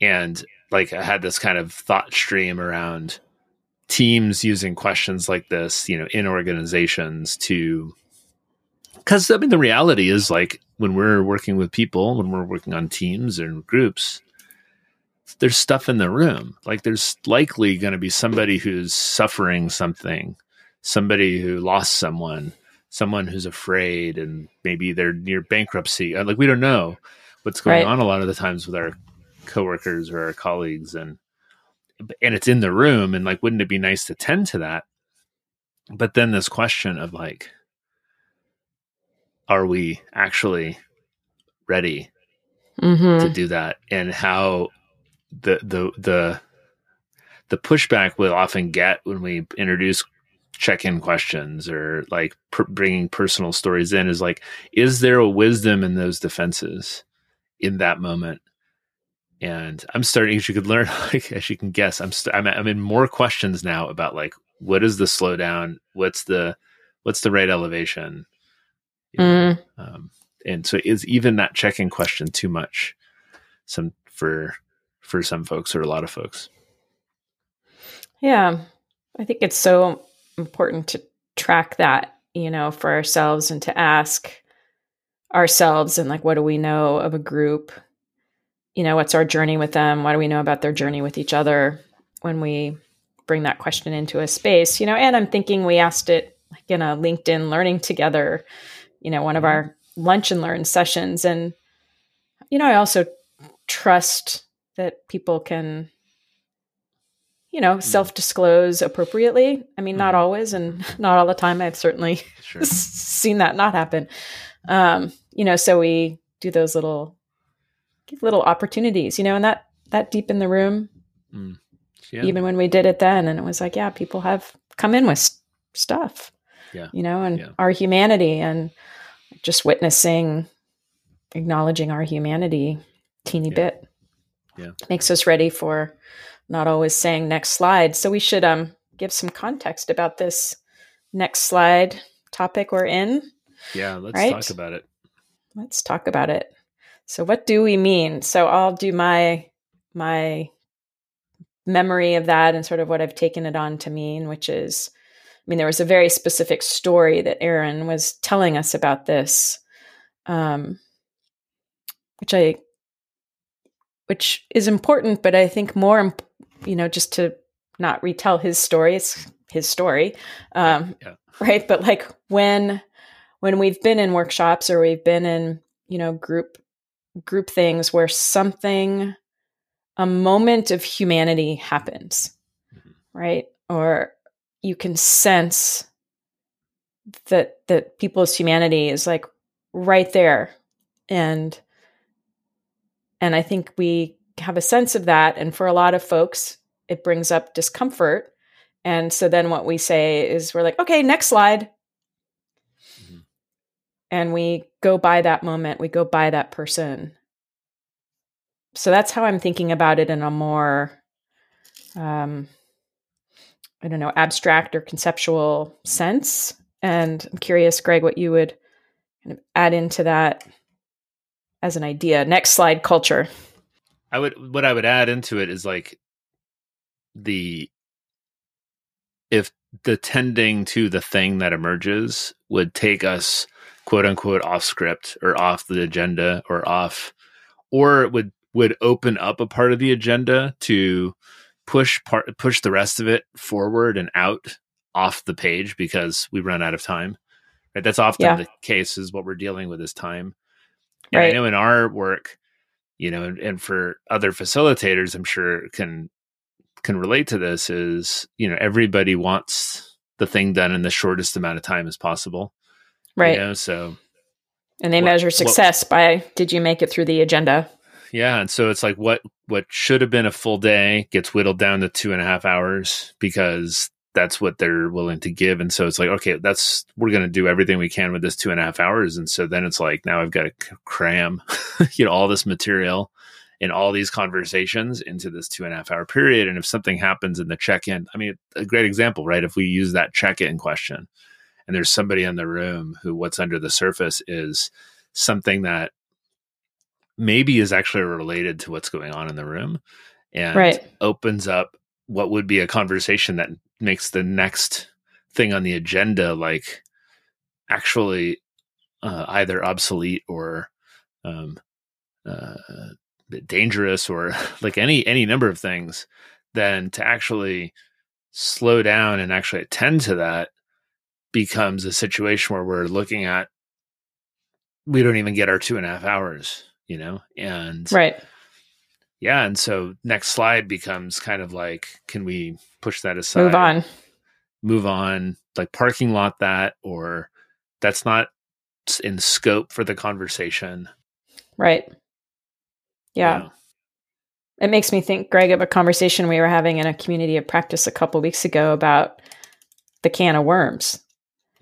and 0.00 0.42
like 0.70 0.92
I 0.92 1.02
had 1.02 1.22
this 1.22 1.38
kind 1.38 1.58
of 1.58 1.72
thought 1.72 2.14
stream 2.14 2.60
around 2.60 3.20
teams 3.88 4.42
using 4.42 4.74
questions 4.74 5.28
like 5.28 5.48
this, 5.48 5.88
you 5.88 5.98
know, 5.98 6.08
in 6.12 6.26
organizations 6.26 7.36
to, 7.36 7.94
because 8.94 9.30
I 9.30 9.36
mean, 9.36 9.50
the 9.50 9.58
reality 9.58 10.08
is 10.08 10.30
like 10.30 10.60
when 10.78 10.94
we're 10.94 11.22
working 11.22 11.56
with 11.56 11.70
people, 11.70 12.16
when 12.16 12.30
we're 12.30 12.44
working 12.44 12.74
on 12.74 12.88
teams 12.88 13.38
and 13.38 13.66
groups, 13.66 14.22
there's 15.38 15.56
stuff 15.56 15.88
in 15.88 15.98
the 15.98 16.10
room. 16.10 16.56
Like 16.64 16.82
there's 16.82 17.16
likely 17.26 17.76
going 17.76 17.92
to 17.92 17.98
be 17.98 18.10
somebody 18.10 18.58
who's 18.58 18.94
suffering 18.94 19.68
something, 19.68 20.36
somebody 20.82 21.40
who 21.40 21.58
lost 21.58 21.94
someone, 21.94 22.52
someone 22.90 23.26
who's 23.26 23.46
afraid, 23.46 24.18
and 24.18 24.48
maybe 24.64 24.92
they're 24.92 25.12
near 25.12 25.42
bankruptcy. 25.42 26.16
Uh, 26.16 26.24
like 26.24 26.38
we 26.38 26.46
don't 26.46 26.60
know 26.60 26.96
what's 27.42 27.60
going 27.60 27.84
right. 27.84 27.86
on 27.86 28.00
a 28.00 28.04
lot 28.04 28.20
of 28.20 28.28
the 28.28 28.34
times 28.34 28.66
with 28.66 28.76
our 28.76 28.92
coworkers 29.46 30.10
or 30.10 30.24
our 30.24 30.32
colleagues, 30.32 30.94
and 30.94 31.18
and 32.22 32.34
it's 32.34 32.48
in 32.48 32.60
the 32.60 32.72
room. 32.72 33.14
And 33.14 33.24
like, 33.24 33.42
wouldn't 33.42 33.62
it 33.62 33.68
be 33.68 33.78
nice 33.78 34.04
to 34.06 34.14
tend 34.14 34.46
to 34.48 34.58
that? 34.58 34.84
But 35.90 36.14
then 36.14 36.32
this 36.32 36.48
question 36.48 36.98
of 36.98 37.12
like, 37.12 37.50
are 39.48 39.66
we 39.66 40.00
actually 40.12 40.78
ready 41.68 42.10
mm-hmm. 42.80 43.24
to 43.26 43.32
do 43.32 43.48
that 43.48 43.76
and 43.90 44.12
how 44.12 44.68
the 45.42 45.58
the 45.62 45.90
the 45.98 46.40
the 47.48 47.58
pushback 47.58 48.14
we'll 48.18 48.34
often 48.34 48.70
get 48.70 49.00
when 49.04 49.22
we 49.22 49.46
introduce 49.56 50.04
check-in 50.52 51.00
questions 51.00 51.68
or 51.68 52.04
like 52.10 52.36
per- 52.50 52.64
bringing 52.64 53.08
personal 53.08 53.52
stories 53.52 53.92
in 53.92 54.08
is 54.08 54.22
like 54.22 54.42
is 54.72 55.00
there 55.00 55.18
a 55.18 55.28
wisdom 55.28 55.84
in 55.84 55.94
those 55.94 56.18
defenses 56.18 57.04
in 57.60 57.78
that 57.78 58.00
moment 58.00 58.40
and 59.42 59.84
i'm 59.92 60.02
starting 60.02 60.36
as 60.36 60.48
you 60.48 60.54
could 60.54 60.66
learn 60.66 60.86
like 61.12 61.30
as 61.32 61.50
you 61.50 61.56
can 61.56 61.70
guess 61.70 62.00
i'm 62.00 62.12
st- 62.12 62.34
I'm, 62.34 62.46
I'm 62.46 62.66
in 62.66 62.80
more 62.80 63.06
questions 63.06 63.62
now 63.62 63.88
about 63.88 64.14
like 64.14 64.34
what 64.58 64.82
is 64.82 64.96
the 64.96 65.04
slowdown 65.04 65.76
what's 65.92 66.24
the 66.24 66.56
what's 67.02 67.20
the 67.20 67.30
right 67.30 67.50
elevation 67.50 68.24
you 69.12 69.22
know? 69.22 69.56
mm. 69.56 69.58
um, 69.78 70.10
and 70.46 70.66
so 70.66 70.78
is 70.84 71.06
even 71.06 71.36
that 71.36 71.54
check-in 71.54 71.90
question 71.90 72.28
too 72.28 72.48
much 72.48 72.96
some 73.66 73.92
for 74.10 74.54
for 75.06 75.22
some 75.22 75.44
folks 75.44 75.74
or 75.74 75.82
a 75.82 75.88
lot 75.88 76.02
of 76.02 76.10
folks. 76.10 76.48
Yeah. 78.20 78.58
I 79.18 79.24
think 79.24 79.38
it's 79.40 79.56
so 79.56 80.02
important 80.36 80.88
to 80.88 81.02
track 81.36 81.76
that, 81.76 82.16
you 82.34 82.50
know, 82.50 82.72
for 82.72 82.90
ourselves 82.90 83.50
and 83.50 83.62
to 83.62 83.78
ask 83.78 84.30
ourselves 85.32 85.98
and 85.98 86.08
like 86.08 86.24
what 86.24 86.34
do 86.34 86.42
we 86.42 86.58
know 86.58 86.96
of 86.96 87.14
a 87.14 87.20
group? 87.20 87.70
You 88.74 88.82
know, 88.82 88.96
what's 88.96 89.14
our 89.14 89.24
journey 89.24 89.56
with 89.56 89.72
them? 89.72 90.02
What 90.02 90.12
do 90.12 90.18
we 90.18 90.28
know 90.28 90.40
about 90.40 90.60
their 90.60 90.72
journey 90.72 91.02
with 91.02 91.18
each 91.18 91.32
other 91.32 91.80
when 92.22 92.40
we 92.40 92.76
bring 93.26 93.44
that 93.44 93.58
question 93.58 93.92
into 93.92 94.18
a 94.18 94.26
space? 94.26 94.80
You 94.80 94.86
know, 94.86 94.96
and 94.96 95.14
I'm 95.14 95.28
thinking 95.28 95.64
we 95.64 95.78
asked 95.78 96.10
it 96.10 96.36
like 96.50 96.64
in 96.68 96.82
a 96.82 96.96
LinkedIn 96.96 97.48
learning 97.48 97.80
together, 97.80 98.44
you 99.00 99.10
know, 99.12 99.22
one 99.22 99.36
of 99.36 99.44
mm-hmm. 99.44 99.68
our 99.68 99.76
lunch 99.96 100.32
and 100.32 100.42
learn 100.42 100.64
sessions 100.64 101.24
and 101.24 101.54
you 102.50 102.58
know, 102.58 102.66
I 102.66 102.74
also 102.76 103.06
trust 103.66 104.45
that 104.76 105.08
people 105.08 105.40
can 105.40 105.90
you 107.56 107.62
know, 107.62 107.78
mm. 107.78 107.82
self 107.82 108.12
disclose 108.12 108.82
appropriately. 108.82 109.64
I 109.78 109.80
mean, 109.80 109.96
not 109.96 110.12
mm. 110.12 110.18
always 110.18 110.52
and 110.52 110.84
not 110.98 111.16
all 111.16 111.26
the 111.26 111.32
time. 111.32 111.62
I've 111.62 111.74
certainly 111.74 112.20
sure. 112.42 112.62
seen 112.64 113.38
that 113.38 113.56
not 113.56 113.72
happen. 113.72 114.08
Um, 114.68 115.10
you 115.32 115.44
know, 115.44 115.56
so 115.56 115.78
we 115.78 116.18
do 116.40 116.50
those 116.50 116.74
little 116.74 117.16
give 118.06 118.22
little 118.22 118.42
opportunities, 118.42 119.16
you 119.16 119.24
know, 119.24 119.36
and 119.36 119.44
that 119.44 119.66
that 119.88 120.10
deep 120.10 120.30
in 120.30 120.38
the 120.38 120.48
room. 120.48 120.90
Mm. 121.34 121.58
Yeah. 122.12 122.24
Even 122.24 122.44
when 122.44 122.58
we 122.58 122.68
did 122.68 122.84
it 122.84 122.98
then, 122.98 123.26
and 123.26 123.38
it 123.38 123.44
was 123.44 123.60
like, 123.60 123.74
yeah, 123.74 123.88
people 123.88 124.20
have 124.20 124.52
come 124.76 124.94
in 124.94 125.06
with 125.06 125.18
st- 125.18 125.40
stuff, 125.74 126.30
yeah, 126.72 126.88
you 126.92 127.02
know, 127.02 127.22
and 127.22 127.38
yeah. 127.38 127.48
our 127.58 127.70
humanity, 127.70 128.38
and 128.38 128.70
just 129.42 129.64
witnessing, 129.64 130.46
acknowledging 131.34 131.90
our 131.90 132.02
humanity, 132.02 132.78
teeny 133.24 133.48
yeah. 133.48 133.54
bit, 133.54 133.88
yeah, 134.56 134.70
makes 134.88 135.10
us 135.10 135.26
ready 135.26 135.50
for 135.50 135.96
not 136.48 136.66
always 136.66 136.94
saying 136.94 137.28
next 137.28 137.50
slide. 137.50 137.96
So 137.96 138.10
we 138.10 138.18
should 138.18 138.44
um, 138.44 138.74
give 138.96 139.12
some 139.12 139.30
context 139.30 139.90
about 139.90 140.18
this 140.18 140.56
next 141.12 141.40
slide 141.40 142.00
topic 142.30 142.72
we're 142.72 142.86
in. 142.86 143.22
Yeah, 143.74 143.96
let's 143.96 144.14
right? 144.14 144.32
talk 144.32 144.50
about 144.50 144.72
it. 144.72 144.84
Let's 145.54 145.82
talk 145.82 146.06
about 146.06 146.30
it. 146.30 146.52
So 147.06 147.24
what 147.24 147.46
do 147.46 147.62
we 147.62 147.76
mean? 147.76 148.22
So 148.22 148.46
I'll 148.46 148.74
do 148.74 148.92
my 148.92 149.46
my 149.94 150.50
memory 151.64 152.14
of 152.14 152.26
that 152.26 152.54
and 152.54 152.64
sort 152.64 152.80
of 152.80 152.88
what 152.88 153.00
I've 153.00 153.14
taken 153.14 153.46
it 153.46 153.56
on 153.56 153.78
to 153.78 153.90
mean, 153.90 154.28
which 154.28 154.48
is 154.48 154.90
I 155.46 155.50
mean, 155.50 155.58
there 155.58 155.66
was 155.66 155.80
a 155.80 155.84
very 155.84 156.08
specific 156.08 156.60
story 156.60 157.22
that 157.22 157.40
Aaron 157.40 157.86
was 157.86 158.14
telling 158.14 158.56
us 158.56 158.74
about 158.74 159.06
this, 159.06 159.60
um, 160.26 160.80
which 162.18 162.34
I, 162.34 162.56
which 164.06 164.46
is 164.54 164.68
important, 164.68 165.22
but 165.22 165.34
I 165.34 165.48
think 165.48 165.76
more 165.76 166.14
you 166.64 166.76
know, 166.76 166.88
just 166.88 167.12
to 167.14 167.34
not 167.78 168.02
retell 168.02 168.38
his 168.38 168.58
story, 168.58 168.96
it's 168.96 169.26
his 169.50 169.68
story. 169.68 170.14
Um, 170.54 170.96
yeah. 171.02 171.14
Right. 171.38 171.66
But 171.66 171.82
like 171.82 172.06
when, 172.28 172.80
when 173.40 173.58
we've 173.58 173.80
been 173.82 173.98
in 173.98 174.12
workshops 174.12 174.70
or 174.70 174.80
we've 174.80 175.04
been 175.04 175.26
in, 175.26 175.60
you 175.88 175.98
know, 175.98 176.12
group, 176.12 176.56
group 177.24 177.50
things 177.50 177.92
where 177.92 178.08
something, 178.08 179.14
a 179.96 180.06
moment 180.06 180.70
of 180.70 180.82
humanity 180.82 181.56
happens, 181.56 182.36
mm-hmm. 182.74 182.90
right? 183.12 183.46
Or 183.68 184.12
you 184.62 184.76
can 184.76 184.96
sense 184.96 185.86
that, 187.26 187.58
that 187.68 187.98
people's 187.98 188.36
humanity 188.36 188.88
is 188.88 189.06
like 189.06 189.26
right 189.72 190.10
there. 190.12 190.54
And, 191.08 191.58
and 193.20 193.34
I 193.34 193.42
think 193.42 193.72
we 193.76 194.16
have 194.38 194.56
a 194.56 194.62
sense 194.62 194.94
of 194.94 195.06
that. 195.06 195.36
And 195.38 195.54
for 195.54 195.66
a 195.66 195.72
lot 195.72 195.94
of 195.94 196.02
folks, 196.02 196.58
it 196.88 197.04
brings 197.04 197.30
up 197.30 197.54
discomfort. 197.54 198.32
And 198.84 199.12
so 199.12 199.28
then 199.28 199.50
what 199.50 199.64
we 199.64 199.78
say 199.78 200.30
is 200.30 200.54
we're 200.54 200.62
like, 200.62 200.78
okay, 200.78 201.02
next 201.02 201.26
slide. 201.26 201.70
Mm-hmm. 203.02 203.18
And 204.10 204.32
we 204.32 204.64
go 204.80 204.98
by 204.98 205.22
that 205.22 205.42
moment, 205.42 205.80
we 205.80 205.88
go 205.88 206.04
by 206.04 206.30
that 206.30 206.50
person. 206.50 207.12
So 208.74 208.90
that's 208.90 209.10
how 209.10 209.24
I'm 209.24 209.40
thinking 209.40 209.72
about 209.72 209.98
it 209.98 210.10
in 210.10 210.22
a 210.22 210.30
more, 210.30 210.92
um, 211.96 212.46
I 213.82 213.88
don't 213.88 214.00
know, 214.00 214.12
abstract 214.14 214.76
or 214.76 214.82
conceptual 214.82 215.78
sense. 215.84 216.54
And 216.82 217.26
I'm 217.32 217.38
curious, 217.38 217.80
Greg, 217.80 218.02
what 218.02 218.18
you 218.18 218.32
would 218.32 218.54
kind 219.24 219.38
of 219.38 219.44
add 219.54 219.72
into 219.72 220.04
that 220.04 220.46
as 221.62 221.76
an 221.76 221.84
idea. 221.84 222.24
Next 222.24 222.50
slide, 222.50 222.82
culture. 222.82 223.28
I 224.12 224.18
would 224.18 224.52
what 224.52 224.64
I 224.64 224.72
would 224.72 224.84
add 224.84 225.08
into 225.08 225.38
it 225.38 225.50
is 225.50 225.64
like 225.64 225.98
the 227.14 227.70
if 229.30 229.50
the 229.84 229.96
tending 229.96 230.64
to 230.66 230.88
the 230.88 231.00
thing 231.00 231.38
that 231.38 231.52
emerges 231.52 232.34
would 232.48 232.74
take 232.74 233.04
us 233.04 233.46
quote 233.84 234.06
unquote 234.06 234.44
off 234.44 234.62
script 234.62 235.18
or 235.22 235.38
off 235.40 235.66
the 235.66 235.82
agenda 235.82 236.42
or 236.48 236.66
off 236.68 237.12
or 237.70 238.02
it 238.02 238.12
would 238.12 238.32
would 238.52 238.76
open 238.80 239.18
up 239.18 239.40
a 239.40 239.46
part 239.46 239.72
of 239.72 239.78
the 239.78 239.92
agenda 239.92 240.54
to 240.60 241.14
push 241.66 242.02
part 242.04 242.26
push 242.38 242.60
the 242.60 242.70
rest 242.70 243.00
of 243.00 243.08
it 243.08 243.24
forward 243.36 243.98
and 243.98 244.10
out 244.14 244.56
off 244.94 245.24
the 245.24 245.34
page 245.34 245.76
because 245.76 246.28
we 246.32 246.40
run 246.40 246.62
out 246.62 246.74
of 246.74 246.82
time 246.82 247.16
right 247.74 247.84
that's 247.84 247.98
often 247.98 248.24
yeah. 248.24 248.36
the 248.36 248.46
case 248.62 248.96
is 248.96 249.12
what 249.12 249.24
we're 249.24 249.34
dealing 249.34 249.68
with 249.68 249.80
is 249.80 249.92
time 249.92 250.34
and 251.12 251.20
right. 251.20 251.30
i 251.30 251.32
know 251.32 251.44
in 251.44 251.54
our 251.54 251.88
work 251.88 252.38
you 252.98 253.10
know, 253.10 253.24
and, 253.24 253.38
and 253.38 253.62
for 253.62 253.98
other 254.10 254.32
facilitators, 254.32 255.14
I'm 255.14 255.24
sure 255.24 255.68
can 255.70 256.10
can 256.82 256.96
relate 256.96 257.26
to 257.28 257.38
this 257.38 257.68
is 257.68 258.26
you 258.38 258.48
know 258.48 258.56
everybody 258.60 259.14
wants 259.14 259.96
the 260.18 260.26
thing 260.26 260.52
done 260.52 260.72
in 260.72 260.82
the 260.82 260.90
shortest 260.90 261.36
amount 261.36 261.58
of 261.58 261.62
time 261.62 261.86
as 261.86 261.96
possible, 261.96 262.54
right? 263.16 263.34
You 263.34 263.38
know, 263.38 263.52
so 263.54 263.96
and 264.82 264.92
they 264.92 265.02
what, 265.02 265.06
measure 265.06 265.30
success 265.30 265.84
what, 265.84 265.90
by 265.90 266.24
did 266.34 266.52
you 266.52 266.60
make 266.60 266.82
it 266.82 266.90
through 266.90 267.06
the 267.06 267.20
agenda? 267.20 267.70
Yeah, 268.12 268.38
and 268.38 268.50
so 268.50 268.70
it's 268.70 268.82
like 268.82 268.96
what 268.96 269.20
what 269.46 269.66
should 269.68 270.00
have 270.00 270.10
been 270.10 270.26
a 270.26 270.32
full 270.32 270.58
day 270.58 271.08
gets 271.10 271.34
whittled 271.34 271.58
down 271.58 271.80
to 271.80 271.88
two 271.88 272.12
and 272.12 272.22
a 272.22 272.24
half 272.24 272.44
hours 272.44 273.14
because 273.18 273.90
that's 274.16 274.40
what 274.40 274.56
they're 274.56 274.88
willing 274.88 275.20
to 275.20 275.30
give. 275.30 275.60
And 275.60 275.70
so 275.70 275.86
it's 275.86 275.98
like, 275.98 276.08
okay, 276.08 276.38
that's 276.38 276.86
we're 276.96 277.10
going 277.10 277.22
to 277.22 277.28
do 277.28 277.46
everything 277.46 277.76
we 277.76 277.90
can 277.90 278.12
with 278.12 278.22
this 278.22 278.34
two 278.34 278.50
and 278.50 278.58
a 278.58 278.62
half 278.62 278.80
hours. 278.80 279.18
And 279.18 279.28
so 279.28 279.46
then 279.46 279.66
it's 279.66 279.78
like 279.78 280.06
now 280.06 280.22
I've 280.22 280.30
got 280.30 280.44
to 280.44 280.52
cram, 280.86 281.42
you 281.92 282.06
know, 282.06 282.10
all 282.10 282.26
this 282.26 282.46
material 282.46 283.10
and 283.60 283.70
all 283.70 283.92
these 283.92 284.08
conversations 284.08 285.02
into 285.02 285.28
this 285.28 285.48
two 285.48 285.66
and 285.66 285.74
a 285.74 285.76
half 285.76 285.90
hour 285.90 286.06
period. 286.06 286.48
And 286.48 286.56
if 286.56 286.64
something 286.64 286.96
happens 286.96 287.38
in 287.38 287.48
the 287.48 287.58
check 287.58 287.88
in, 287.88 288.06
I 288.14 288.16
mean, 288.18 288.38
a 288.56 288.64
great 288.64 288.86
example, 288.86 289.26
right? 289.26 289.44
If 289.44 289.54
we 289.54 289.66
use 289.66 289.92
that 289.92 290.14
check 290.14 290.40
in 290.40 290.56
question, 290.56 291.08
and 291.66 291.76
there's 291.76 291.90
somebody 291.90 292.22
in 292.22 292.36
the 292.36 292.46
room 292.46 292.96
who 293.02 293.14
what's 293.14 293.38
under 293.38 293.58
the 293.58 293.70
surface 293.70 294.22
is 294.26 294.70
something 295.12 295.62
that 295.62 295.92
maybe 297.18 297.58
is 297.58 297.72
actually 297.72 298.04
related 298.04 298.60
to 298.60 298.70
what's 298.70 298.88
going 298.88 299.12
on 299.12 299.28
in 299.28 299.36
the 299.36 299.44
room 299.44 299.78
and 300.32 300.56
right. 300.56 300.86
opens 301.02 301.46
up 301.46 301.76
what 302.06 302.30
would 302.30 302.46
be 302.46 302.60
a 302.60 302.66
conversation 302.66 303.36
that 303.36 303.50
makes 303.80 304.10
the 304.10 304.22
next 304.22 304.88
thing 305.34 305.52
on 305.52 305.62
the 305.62 305.72
agenda 305.72 306.34
like 306.34 306.82
actually 307.70 308.38
uh, 309.02 309.24
either 309.28 309.64
obsolete 309.64 310.22
or 310.28 310.68
um, 311.24 311.58
uh, 312.24 312.54
dangerous 313.46 314.08
or 314.08 314.34
like 314.62 314.78
any 314.78 315.06
any 315.06 315.26
number 315.26 315.48
of 315.48 315.58
things 315.58 316.06
then 316.54 316.90
to 316.90 317.06
actually 317.06 317.72
slow 318.30 318.82
down 318.82 319.20
and 319.20 319.32
actually 319.32 319.62
attend 319.62 320.00
to 320.00 320.14
that 320.16 320.50
becomes 321.32 321.84
a 321.84 321.92
situation 321.92 322.54
where 322.54 322.64
we're 322.64 322.86
looking 322.86 323.24
at 323.24 323.48
we 324.86 325.02
don't 325.02 325.16
even 325.16 325.34
get 325.34 325.48
our 325.48 325.58
two 325.58 325.76
and 325.76 325.84
a 325.84 325.88
half 325.88 326.04
hours 326.04 326.64
you 326.86 326.98
know? 326.98 327.20
And 327.36 327.90
right 327.92 328.22
yeah 329.20 329.44
and 329.44 329.58
so 329.58 329.94
next 330.04 330.28
slide 330.28 330.68
becomes 330.68 331.20
kind 331.20 331.42
of 331.42 331.52
like 331.52 332.00
can 332.06 332.24
we 332.24 332.56
push 332.80 333.00
that 333.00 333.16
aside 333.16 333.42
move 333.42 333.54
on 333.54 333.84
move 334.62 334.86
on 334.86 335.36
like 335.56 335.72
parking 335.72 336.12
lot 336.12 336.38
that 336.40 336.74
or 336.82 337.30
that's 337.80 338.04
not 338.04 338.28
in 339.02 339.18
scope 339.18 339.72
for 339.72 339.84
the 339.84 339.94
conversation 339.94 340.88
right 341.56 341.90
yeah. 343.14 343.42
yeah. 343.42 343.48
it 344.60 344.70
makes 344.70 344.92
me 344.92 345.00
think 345.00 345.30
greg 345.30 345.50
of 345.50 345.60
a 345.60 345.66
conversation 345.66 346.28
we 346.28 346.40
were 346.40 346.48
having 346.48 346.78
in 346.78 346.86
a 346.86 346.94
community 346.94 347.36
of 347.36 347.46
practice 347.46 347.86
a 347.86 347.92
couple 347.92 348.20
weeks 348.20 348.44
ago 348.44 348.72
about 348.72 349.20
the 350.02 350.10
can 350.10 350.36
of 350.36 350.44
worms 350.44 351.02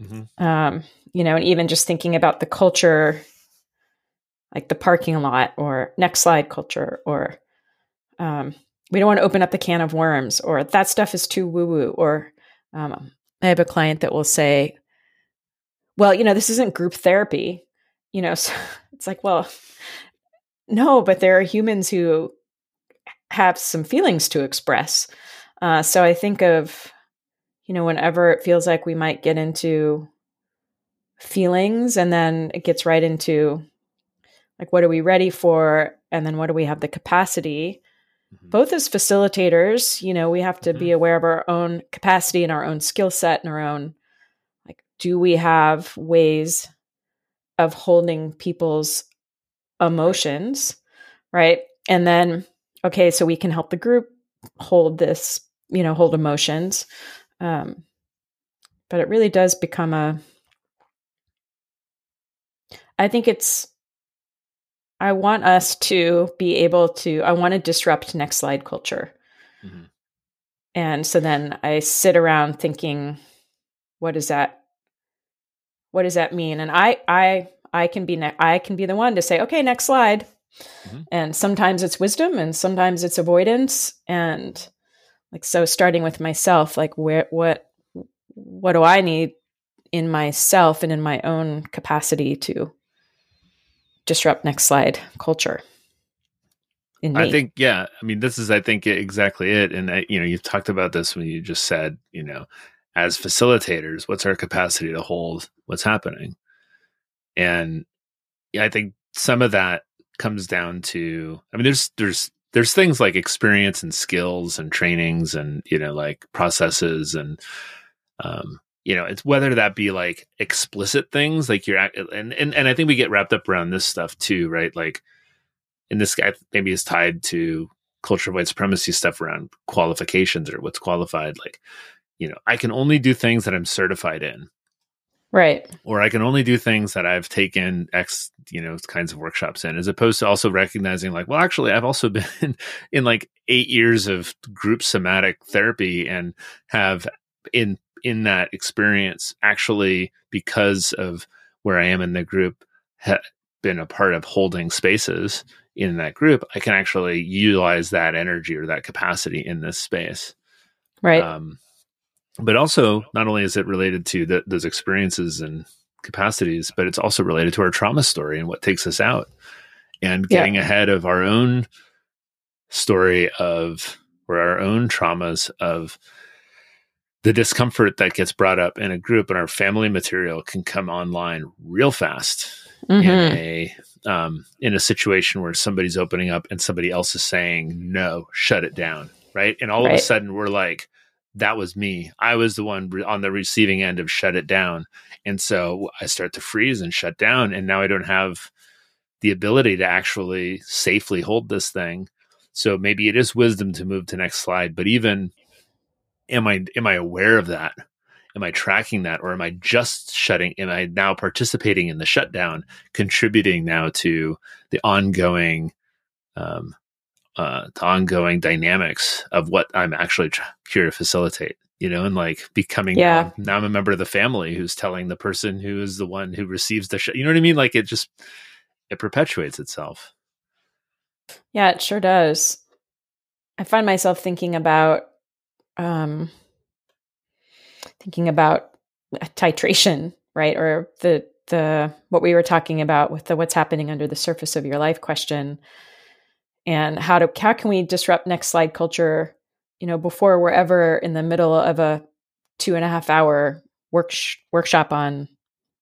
mm-hmm. 0.00 0.44
um, 0.44 0.82
you 1.12 1.24
know 1.24 1.36
and 1.36 1.44
even 1.44 1.68
just 1.68 1.86
thinking 1.86 2.14
about 2.16 2.40
the 2.40 2.46
culture 2.46 3.20
like 4.54 4.68
the 4.68 4.74
parking 4.74 5.20
lot 5.20 5.52
or 5.56 5.92
next 5.96 6.20
slide 6.20 6.48
culture 6.48 7.00
or 7.06 7.38
um, 8.18 8.54
we 8.90 8.98
don't 8.98 9.06
want 9.06 9.18
to 9.18 9.24
open 9.24 9.42
up 9.42 9.50
the 9.50 9.58
can 9.58 9.80
of 9.80 9.92
worms 9.92 10.40
or 10.40 10.64
that 10.64 10.88
stuff 10.88 11.14
is 11.14 11.26
too 11.26 11.46
woo 11.46 11.66
woo 11.66 11.90
or 11.90 12.32
um, 12.72 13.10
i 13.42 13.46
have 13.46 13.60
a 13.60 13.64
client 13.64 14.00
that 14.00 14.12
will 14.12 14.24
say 14.24 14.76
well 15.96 16.14
you 16.14 16.24
know 16.24 16.34
this 16.34 16.50
isn't 16.50 16.74
group 16.74 16.94
therapy 16.94 17.64
you 18.12 18.22
know 18.22 18.34
so 18.34 18.52
it's 18.92 19.06
like 19.06 19.22
well 19.24 19.48
no 20.68 21.02
but 21.02 21.20
there 21.20 21.38
are 21.38 21.42
humans 21.42 21.88
who 21.88 22.32
have 23.30 23.58
some 23.58 23.82
feelings 23.82 24.28
to 24.28 24.44
express. 24.44 25.08
Uh, 25.60 25.82
so 25.82 26.04
i 26.04 26.14
think 26.14 26.42
of 26.42 26.92
you 27.66 27.74
know 27.74 27.84
whenever 27.84 28.30
it 28.30 28.42
feels 28.42 28.66
like 28.66 28.86
we 28.86 28.94
might 28.94 29.22
get 29.22 29.38
into 29.38 30.06
feelings 31.18 31.96
and 31.96 32.12
then 32.12 32.50
it 32.54 32.64
gets 32.64 32.84
right 32.84 33.02
into 33.02 33.64
like 34.58 34.72
what 34.72 34.84
are 34.84 34.88
we 34.88 35.00
ready 35.00 35.30
for? 35.30 35.94
And 36.10 36.24
then 36.24 36.36
what 36.36 36.46
do 36.46 36.52
we 36.54 36.64
have 36.66 36.80
the 36.80 36.88
capacity 36.88 37.82
mm-hmm. 38.34 38.48
both 38.48 38.72
as 38.72 38.88
facilitators, 38.88 40.02
you 40.02 40.14
know, 40.14 40.30
we 40.30 40.40
have 40.40 40.60
to 40.60 40.70
mm-hmm. 40.70 40.78
be 40.78 40.90
aware 40.90 41.16
of 41.16 41.24
our 41.24 41.44
own 41.48 41.82
capacity 41.92 42.42
and 42.42 42.52
our 42.52 42.64
own 42.64 42.80
skill 42.80 43.10
set 43.10 43.42
and 43.44 43.52
our 43.52 43.60
own 43.60 43.94
like 44.66 44.82
do 44.98 45.18
we 45.18 45.36
have 45.36 45.96
ways 45.96 46.68
of 47.58 47.74
holding 47.74 48.32
people's 48.32 49.04
emotions, 49.80 50.76
right? 51.32 51.60
And 51.88 52.06
then, 52.06 52.44
okay, 52.84 53.10
so 53.10 53.26
we 53.26 53.36
can 53.36 53.50
help 53.50 53.70
the 53.70 53.76
group 53.76 54.08
hold 54.58 54.98
this, 54.98 55.40
you 55.68 55.82
know, 55.82 55.94
hold 55.94 56.14
emotions. 56.14 56.86
Um, 57.40 57.84
but 58.90 59.00
it 59.00 59.08
really 59.08 59.28
does 59.28 59.54
become 59.54 59.94
a, 59.94 60.18
I 62.98 63.08
think 63.08 63.28
it's, 63.28 63.68
I 65.04 65.12
want 65.12 65.44
us 65.44 65.76
to 65.90 66.30
be 66.38 66.56
able 66.56 66.88
to, 66.88 67.20
I 67.20 67.32
want 67.32 67.52
to 67.52 67.58
disrupt 67.58 68.14
next 68.14 68.38
slide 68.38 68.64
culture. 68.64 69.12
Mm-hmm. 69.62 69.82
And 70.74 71.06
so 71.06 71.20
then 71.20 71.58
I 71.62 71.80
sit 71.80 72.16
around 72.16 72.58
thinking, 72.58 73.18
what 73.98 74.14
does 74.14 74.28
that, 74.28 74.62
what 75.90 76.04
does 76.04 76.14
that 76.14 76.32
mean? 76.32 76.58
And 76.58 76.70
I, 76.70 76.96
I, 77.06 77.48
I 77.70 77.86
can 77.86 78.06
be, 78.06 78.16
ne- 78.16 78.34
I 78.38 78.58
can 78.58 78.76
be 78.76 78.86
the 78.86 78.96
one 78.96 79.16
to 79.16 79.20
say, 79.20 79.42
okay, 79.42 79.60
next 79.60 79.84
slide. 79.84 80.26
Mm-hmm. 80.88 81.02
And 81.12 81.36
sometimes 81.36 81.82
it's 81.82 82.00
wisdom 82.00 82.38
and 82.38 82.56
sometimes 82.56 83.04
it's 83.04 83.18
avoidance. 83.18 83.92
And 84.08 84.56
like, 85.32 85.44
so 85.44 85.66
starting 85.66 86.02
with 86.02 86.18
myself, 86.18 86.78
like 86.78 86.96
where, 86.96 87.26
what, 87.28 87.66
what 88.28 88.72
do 88.72 88.82
I 88.82 89.02
need 89.02 89.32
in 89.92 90.08
myself 90.08 90.82
and 90.82 90.90
in 90.90 91.02
my 91.02 91.20
own 91.24 91.64
capacity 91.64 92.36
to 92.36 92.72
disrupt 94.06 94.44
next 94.44 94.66
slide 94.66 94.98
culture? 95.18 95.60
I 97.14 97.30
think, 97.30 97.52
yeah. 97.56 97.86
I 98.00 98.06
mean, 98.06 98.20
this 98.20 98.38
is, 98.38 98.50
I 98.50 98.60
think, 98.62 98.86
exactly 98.86 99.50
it. 99.50 99.72
And 99.72 99.90
I, 99.90 100.06
you 100.08 100.18
know, 100.18 100.24
you've 100.24 100.42
talked 100.42 100.70
about 100.70 100.92
this 100.92 101.14
when 101.14 101.26
you 101.26 101.42
just 101.42 101.64
said, 101.64 101.98
you 102.12 102.22
know, 102.22 102.46
as 102.96 103.18
facilitators, 103.18 104.08
what's 104.08 104.24
our 104.24 104.34
capacity 104.34 104.92
to 104.92 105.02
hold 105.02 105.50
what's 105.66 105.82
happening? 105.82 106.36
And 107.36 107.84
yeah, 108.52 108.64
I 108.64 108.70
think 108.70 108.94
some 109.12 109.42
of 109.42 109.50
that 109.50 109.82
comes 110.18 110.46
down 110.46 110.80
to, 110.80 111.40
I 111.52 111.56
mean, 111.58 111.64
there's 111.64 111.90
there's 111.98 112.30
there's 112.54 112.72
things 112.72 113.00
like 113.00 113.16
experience 113.16 113.82
and 113.82 113.92
skills 113.92 114.58
and 114.58 114.72
trainings 114.72 115.34
and 115.34 115.62
you 115.66 115.78
know 115.78 115.92
like 115.92 116.24
processes 116.32 117.14
and 117.14 117.38
um 118.20 118.60
you 118.84 118.94
know 118.94 119.04
it's 119.04 119.24
whether 119.24 119.54
that 119.54 119.74
be 119.74 119.90
like 119.90 120.28
explicit 120.38 121.10
things 121.10 121.48
like 121.48 121.66
you're 121.66 121.78
and 121.78 122.32
and, 122.32 122.54
and 122.54 122.68
i 122.68 122.74
think 122.74 122.86
we 122.86 122.94
get 122.94 123.10
wrapped 123.10 123.32
up 123.32 123.48
around 123.48 123.70
this 123.70 123.84
stuff 123.84 124.16
too 124.18 124.48
right? 124.48 124.74
Like 124.76 125.02
and 125.90 126.00
this 126.00 126.14
guy 126.14 126.32
maybe 126.52 126.72
is 126.72 126.84
tied 126.84 127.22
to 127.22 127.68
culture 128.02 128.30
of 128.30 128.34
white 128.34 128.48
supremacy 128.48 128.92
stuff 128.92 129.20
around 129.20 129.50
qualifications 129.66 130.50
or 130.52 130.60
what's 130.60 130.78
qualified 130.78 131.38
like 131.38 131.60
you 132.18 132.28
know 132.28 132.36
i 132.46 132.56
can 132.56 132.70
only 132.70 132.98
do 132.98 133.14
things 133.14 133.44
that 133.44 133.54
i'm 133.54 133.64
certified 133.64 134.22
in. 134.22 134.48
Right. 135.32 135.68
Or 135.82 136.00
i 136.00 136.10
can 136.10 136.22
only 136.22 136.42
do 136.42 136.58
things 136.58 136.92
that 136.92 137.06
i've 137.06 137.28
taken 137.28 137.88
x 137.92 138.30
you 138.50 138.60
know 138.60 138.76
kinds 138.86 139.12
of 139.12 139.18
workshops 139.18 139.64
in 139.64 139.78
as 139.78 139.88
opposed 139.88 140.18
to 140.20 140.26
also 140.26 140.50
recognizing 140.50 141.12
like 141.12 141.26
well 141.26 141.40
actually 141.40 141.72
i've 141.72 141.84
also 141.84 142.08
been 142.40 142.56
in 142.92 143.04
like 143.04 143.30
eight 143.48 143.68
years 143.68 144.06
of 144.06 144.34
group 144.52 144.82
somatic 144.82 145.44
therapy 145.46 146.08
and 146.08 146.34
have 146.68 147.08
in 147.52 147.78
in 148.04 148.22
that 148.22 148.48
experience 148.52 149.34
actually 149.42 150.12
because 150.30 150.92
of 150.92 151.26
where 151.62 151.78
i 151.78 151.84
am 151.84 152.00
in 152.00 152.12
the 152.12 152.22
group 152.22 152.64
ha- 153.00 153.18
been 153.62 153.80
a 153.80 153.86
part 153.86 154.14
of 154.14 154.24
holding 154.24 154.70
spaces 154.70 155.44
in 155.76 155.96
that 155.96 156.14
group, 156.14 156.44
I 156.54 156.60
can 156.60 156.74
actually 156.74 157.20
utilize 157.20 157.90
that 157.90 158.14
energy 158.14 158.56
or 158.56 158.66
that 158.66 158.84
capacity 158.84 159.40
in 159.40 159.60
this 159.60 159.78
space. 159.78 160.34
Right. 161.02 161.22
Um, 161.22 161.58
but 162.38 162.56
also, 162.56 163.04
not 163.12 163.26
only 163.26 163.42
is 163.42 163.56
it 163.56 163.66
related 163.66 164.06
to 164.06 164.26
the, 164.26 164.44
those 164.46 164.64
experiences 164.64 165.40
and 165.40 165.66
capacities, 166.02 166.70
but 166.76 166.86
it's 166.86 166.98
also 166.98 167.22
related 167.22 167.54
to 167.54 167.62
our 167.62 167.70
trauma 167.70 168.02
story 168.02 168.38
and 168.38 168.48
what 168.48 168.62
takes 168.62 168.86
us 168.86 169.00
out 169.00 169.28
and 170.02 170.28
getting 170.28 170.54
yeah. 170.54 170.60
ahead 170.60 170.88
of 170.88 171.06
our 171.06 171.22
own 171.22 171.66
story 172.70 173.30
of 173.38 173.96
or 174.28 174.38
our 174.38 174.58
own 174.58 174.88
traumas 174.88 175.50
of 175.60 175.98
the 177.24 177.32
discomfort 177.32 177.96
that 177.96 178.12
gets 178.12 178.32
brought 178.32 178.58
up 178.58 178.78
in 178.78 178.90
a 178.90 178.98
group 178.98 179.30
and 179.30 179.38
our 179.38 179.48
family 179.48 179.88
material 179.88 180.42
can 180.42 180.62
come 180.62 180.90
online 180.90 181.44
real 181.64 181.90
fast 181.90 182.50
mm-hmm. 182.88 183.02
in 183.02 183.36
a 183.36 183.76
um, 184.06 184.44
in 184.60 184.74
a 184.74 184.80
situation 184.80 185.40
where 185.40 185.54
somebody's 185.54 185.96
opening 185.96 186.28
up 186.28 186.46
and 186.50 186.60
somebody 186.60 186.90
else 186.90 187.14
is 187.14 187.24
saying 187.24 187.72
no, 187.90 188.28
shut 188.32 188.62
it 188.62 188.74
down, 188.74 189.08
right? 189.32 189.56
And 189.62 189.70
all 189.70 189.84
right. 189.84 189.94
of 189.94 189.98
a 189.98 190.02
sudden 190.02 190.34
we're 190.34 190.48
like, 190.48 190.88
that 191.36 191.56
was 191.56 191.74
me. 191.74 192.12
I 192.18 192.36
was 192.36 192.56
the 192.56 192.64
one 192.64 192.92
on 193.04 193.22
the 193.22 193.32
receiving 193.32 193.82
end 193.82 193.98
of 193.98 194.10
shut 194.10 194.36
it 194.36 194.46
down, 194.46 194.84
and 195.24 195.40
so 195.40 195.88
I 196.02 196.06
start 196.06 196.34
to 196.34 196.42
freeze 196.42 196.82
and 196.82 196.92
shut 196.92 197.16
down, 197.16 197.54
and 197.54 197.66
now 197.66 197.80
I 197.80 197.86
don't 197.86 198.06
have 198.06 198.50
the 199.22 199.30
ability 199.30 199.78
to 199.78 199.86
actually 199.86 200.58
safely 200.58 201.22
hold 201.22 201.48
this 201.48 201.70
thing. 201.70 202.08
So 202.52 202.76
maybe 202.76 203.08
it 203.08 203.16
is 203.16 203.34
wisdom 203.34 203.72
to 203.72 203.86
move 203.86 204.06
to 204.06 204.18
next 204.18 204.40
slide, 204.40 204.76
but 204.76 204.86
even 204.86 205.32
am 206.28 206.46
I 206.46 206.64
am 206.76 206.86
I 206.86 206.94
aware 206.94 207.38
of 207.38 207.46
that? 207.48 207.74
am 208.34 208.42
I 208.42 208.50
tracking 208.50 209.04
that 209.04 209.20
or 209.22 209.32
am 209.32 209.40
I 209.40 209.50
just 209.50 210.12
shutting? 210.12 210.54
Am 210.58 210.68
I 210.68 210.86
now 210.86 211.14
participating 211.14 211.88
in 211.88 211.98
the 211.98 212.06
shutdown, 212.06 212.64
contributing 212.92 213.64
now 213.64 213.90
to 213.94 214.36
the 214.70 214.80
ongoing, 214.82 215.72
um, 216.36 216.74
uh, 217.36 217.66
the 217.74 217.84
ongoing 217.84 218.40
dynamics 218.40 219.24
of 219.32 219.48
what 219.48 219.68
I'm 219.74 219.94
actually 219.94 220.30
tr- 220.30 220.42
here 220.70 220.84
to 220.84 220.90
facilitate? 220.90 221.56
You 221.80 221.90
know, 221.90 222.04
and 222.04 222.14
like 222.14 222.48
becoming 222.54 222.98
yeah. 222.98 223.32
now, 223.36 223.52
now 223.52 223.56
I'm 223.56 223.64
a 223.64 223.68
member 223.68 223.92
of 223.92 223.98
the 223.98 224.04
family 224.04 224.54
who's 224.54 224.74
telling 224.74 225.08
the 225.08 225.16
person 225.16 225.60
who 225.60 225.82
is 225.82 225.98
the 225.98 226.06
one 226.06 226.32
who 226.32 226.46
receives 226.46 226.88
the 226.88 226.98
shut. 226.98 227.16
You 227.16 227.24
know 227.24 227.30
what 227.30 227.36
I 227.36 227.40
mean? 227.40 227.56
Like 227.56 227.74
it 227.74 227.86
just 227.86 228.08
it 228.90 228.98
perpetuates 228.98 229.58
itself. 229.58 230.12
Yeah, 231.52 231.70
it 231.70 231.82
sure 231.82 232.00
does. 232.00 232.58
I 233.58 233.64
find 233.64 233.86
myself 233.86 234.20
thinking 234.20 234.54
about 234.54 235.02
um 235.76 236.30
thinking 238.00 238.28
about 238.28 238.70
titration, 239.36 240.12
right? 240.34 240.56
Or 240.56 240.88
the 241.00 241.26
the 241.48 241.92
what 242.08 242.22
we 242.22 242.34
were 242.34 242.42
talking 242.42 242.80
about 242.80 243.10
with 243.10 243.24
the 243.24 243.36
what's 243.36 243.54
happening 243.54 243.90
under 243.90 244.06
the 244.06 244.16
surface 244.16 244.56
of 244.56 244.64
your 244.64 244.78
life 244.78 245.00
question 245.00 245.58
and 246.66 246.98
how 246.98 247.18
to 247.18 247.30
how 247.38 247.52
can 247.52 247.68
we 247.68 247.82
disrupt 247.82 248.26
next 248.26 248.48
slide 248.48 248.72
culture 248.72 249.36
you 249.78 249.86
know 249.86 249.98
before 249.98 250.40
we're 250.40 250.50
ever 250.50 250.96
in 250.96 251.12
the 251.12 251.22
middle 251.22 251.54
of 251.54 251.78
a 251.78 252.02
two 252.58 252.76
and 252.76 252.84
a 252.84 252.88
half 252.88 253.10
hour 253.10 253.62
work 253.92 254.12
workshop 254.52 254.92
on 254.92 255.28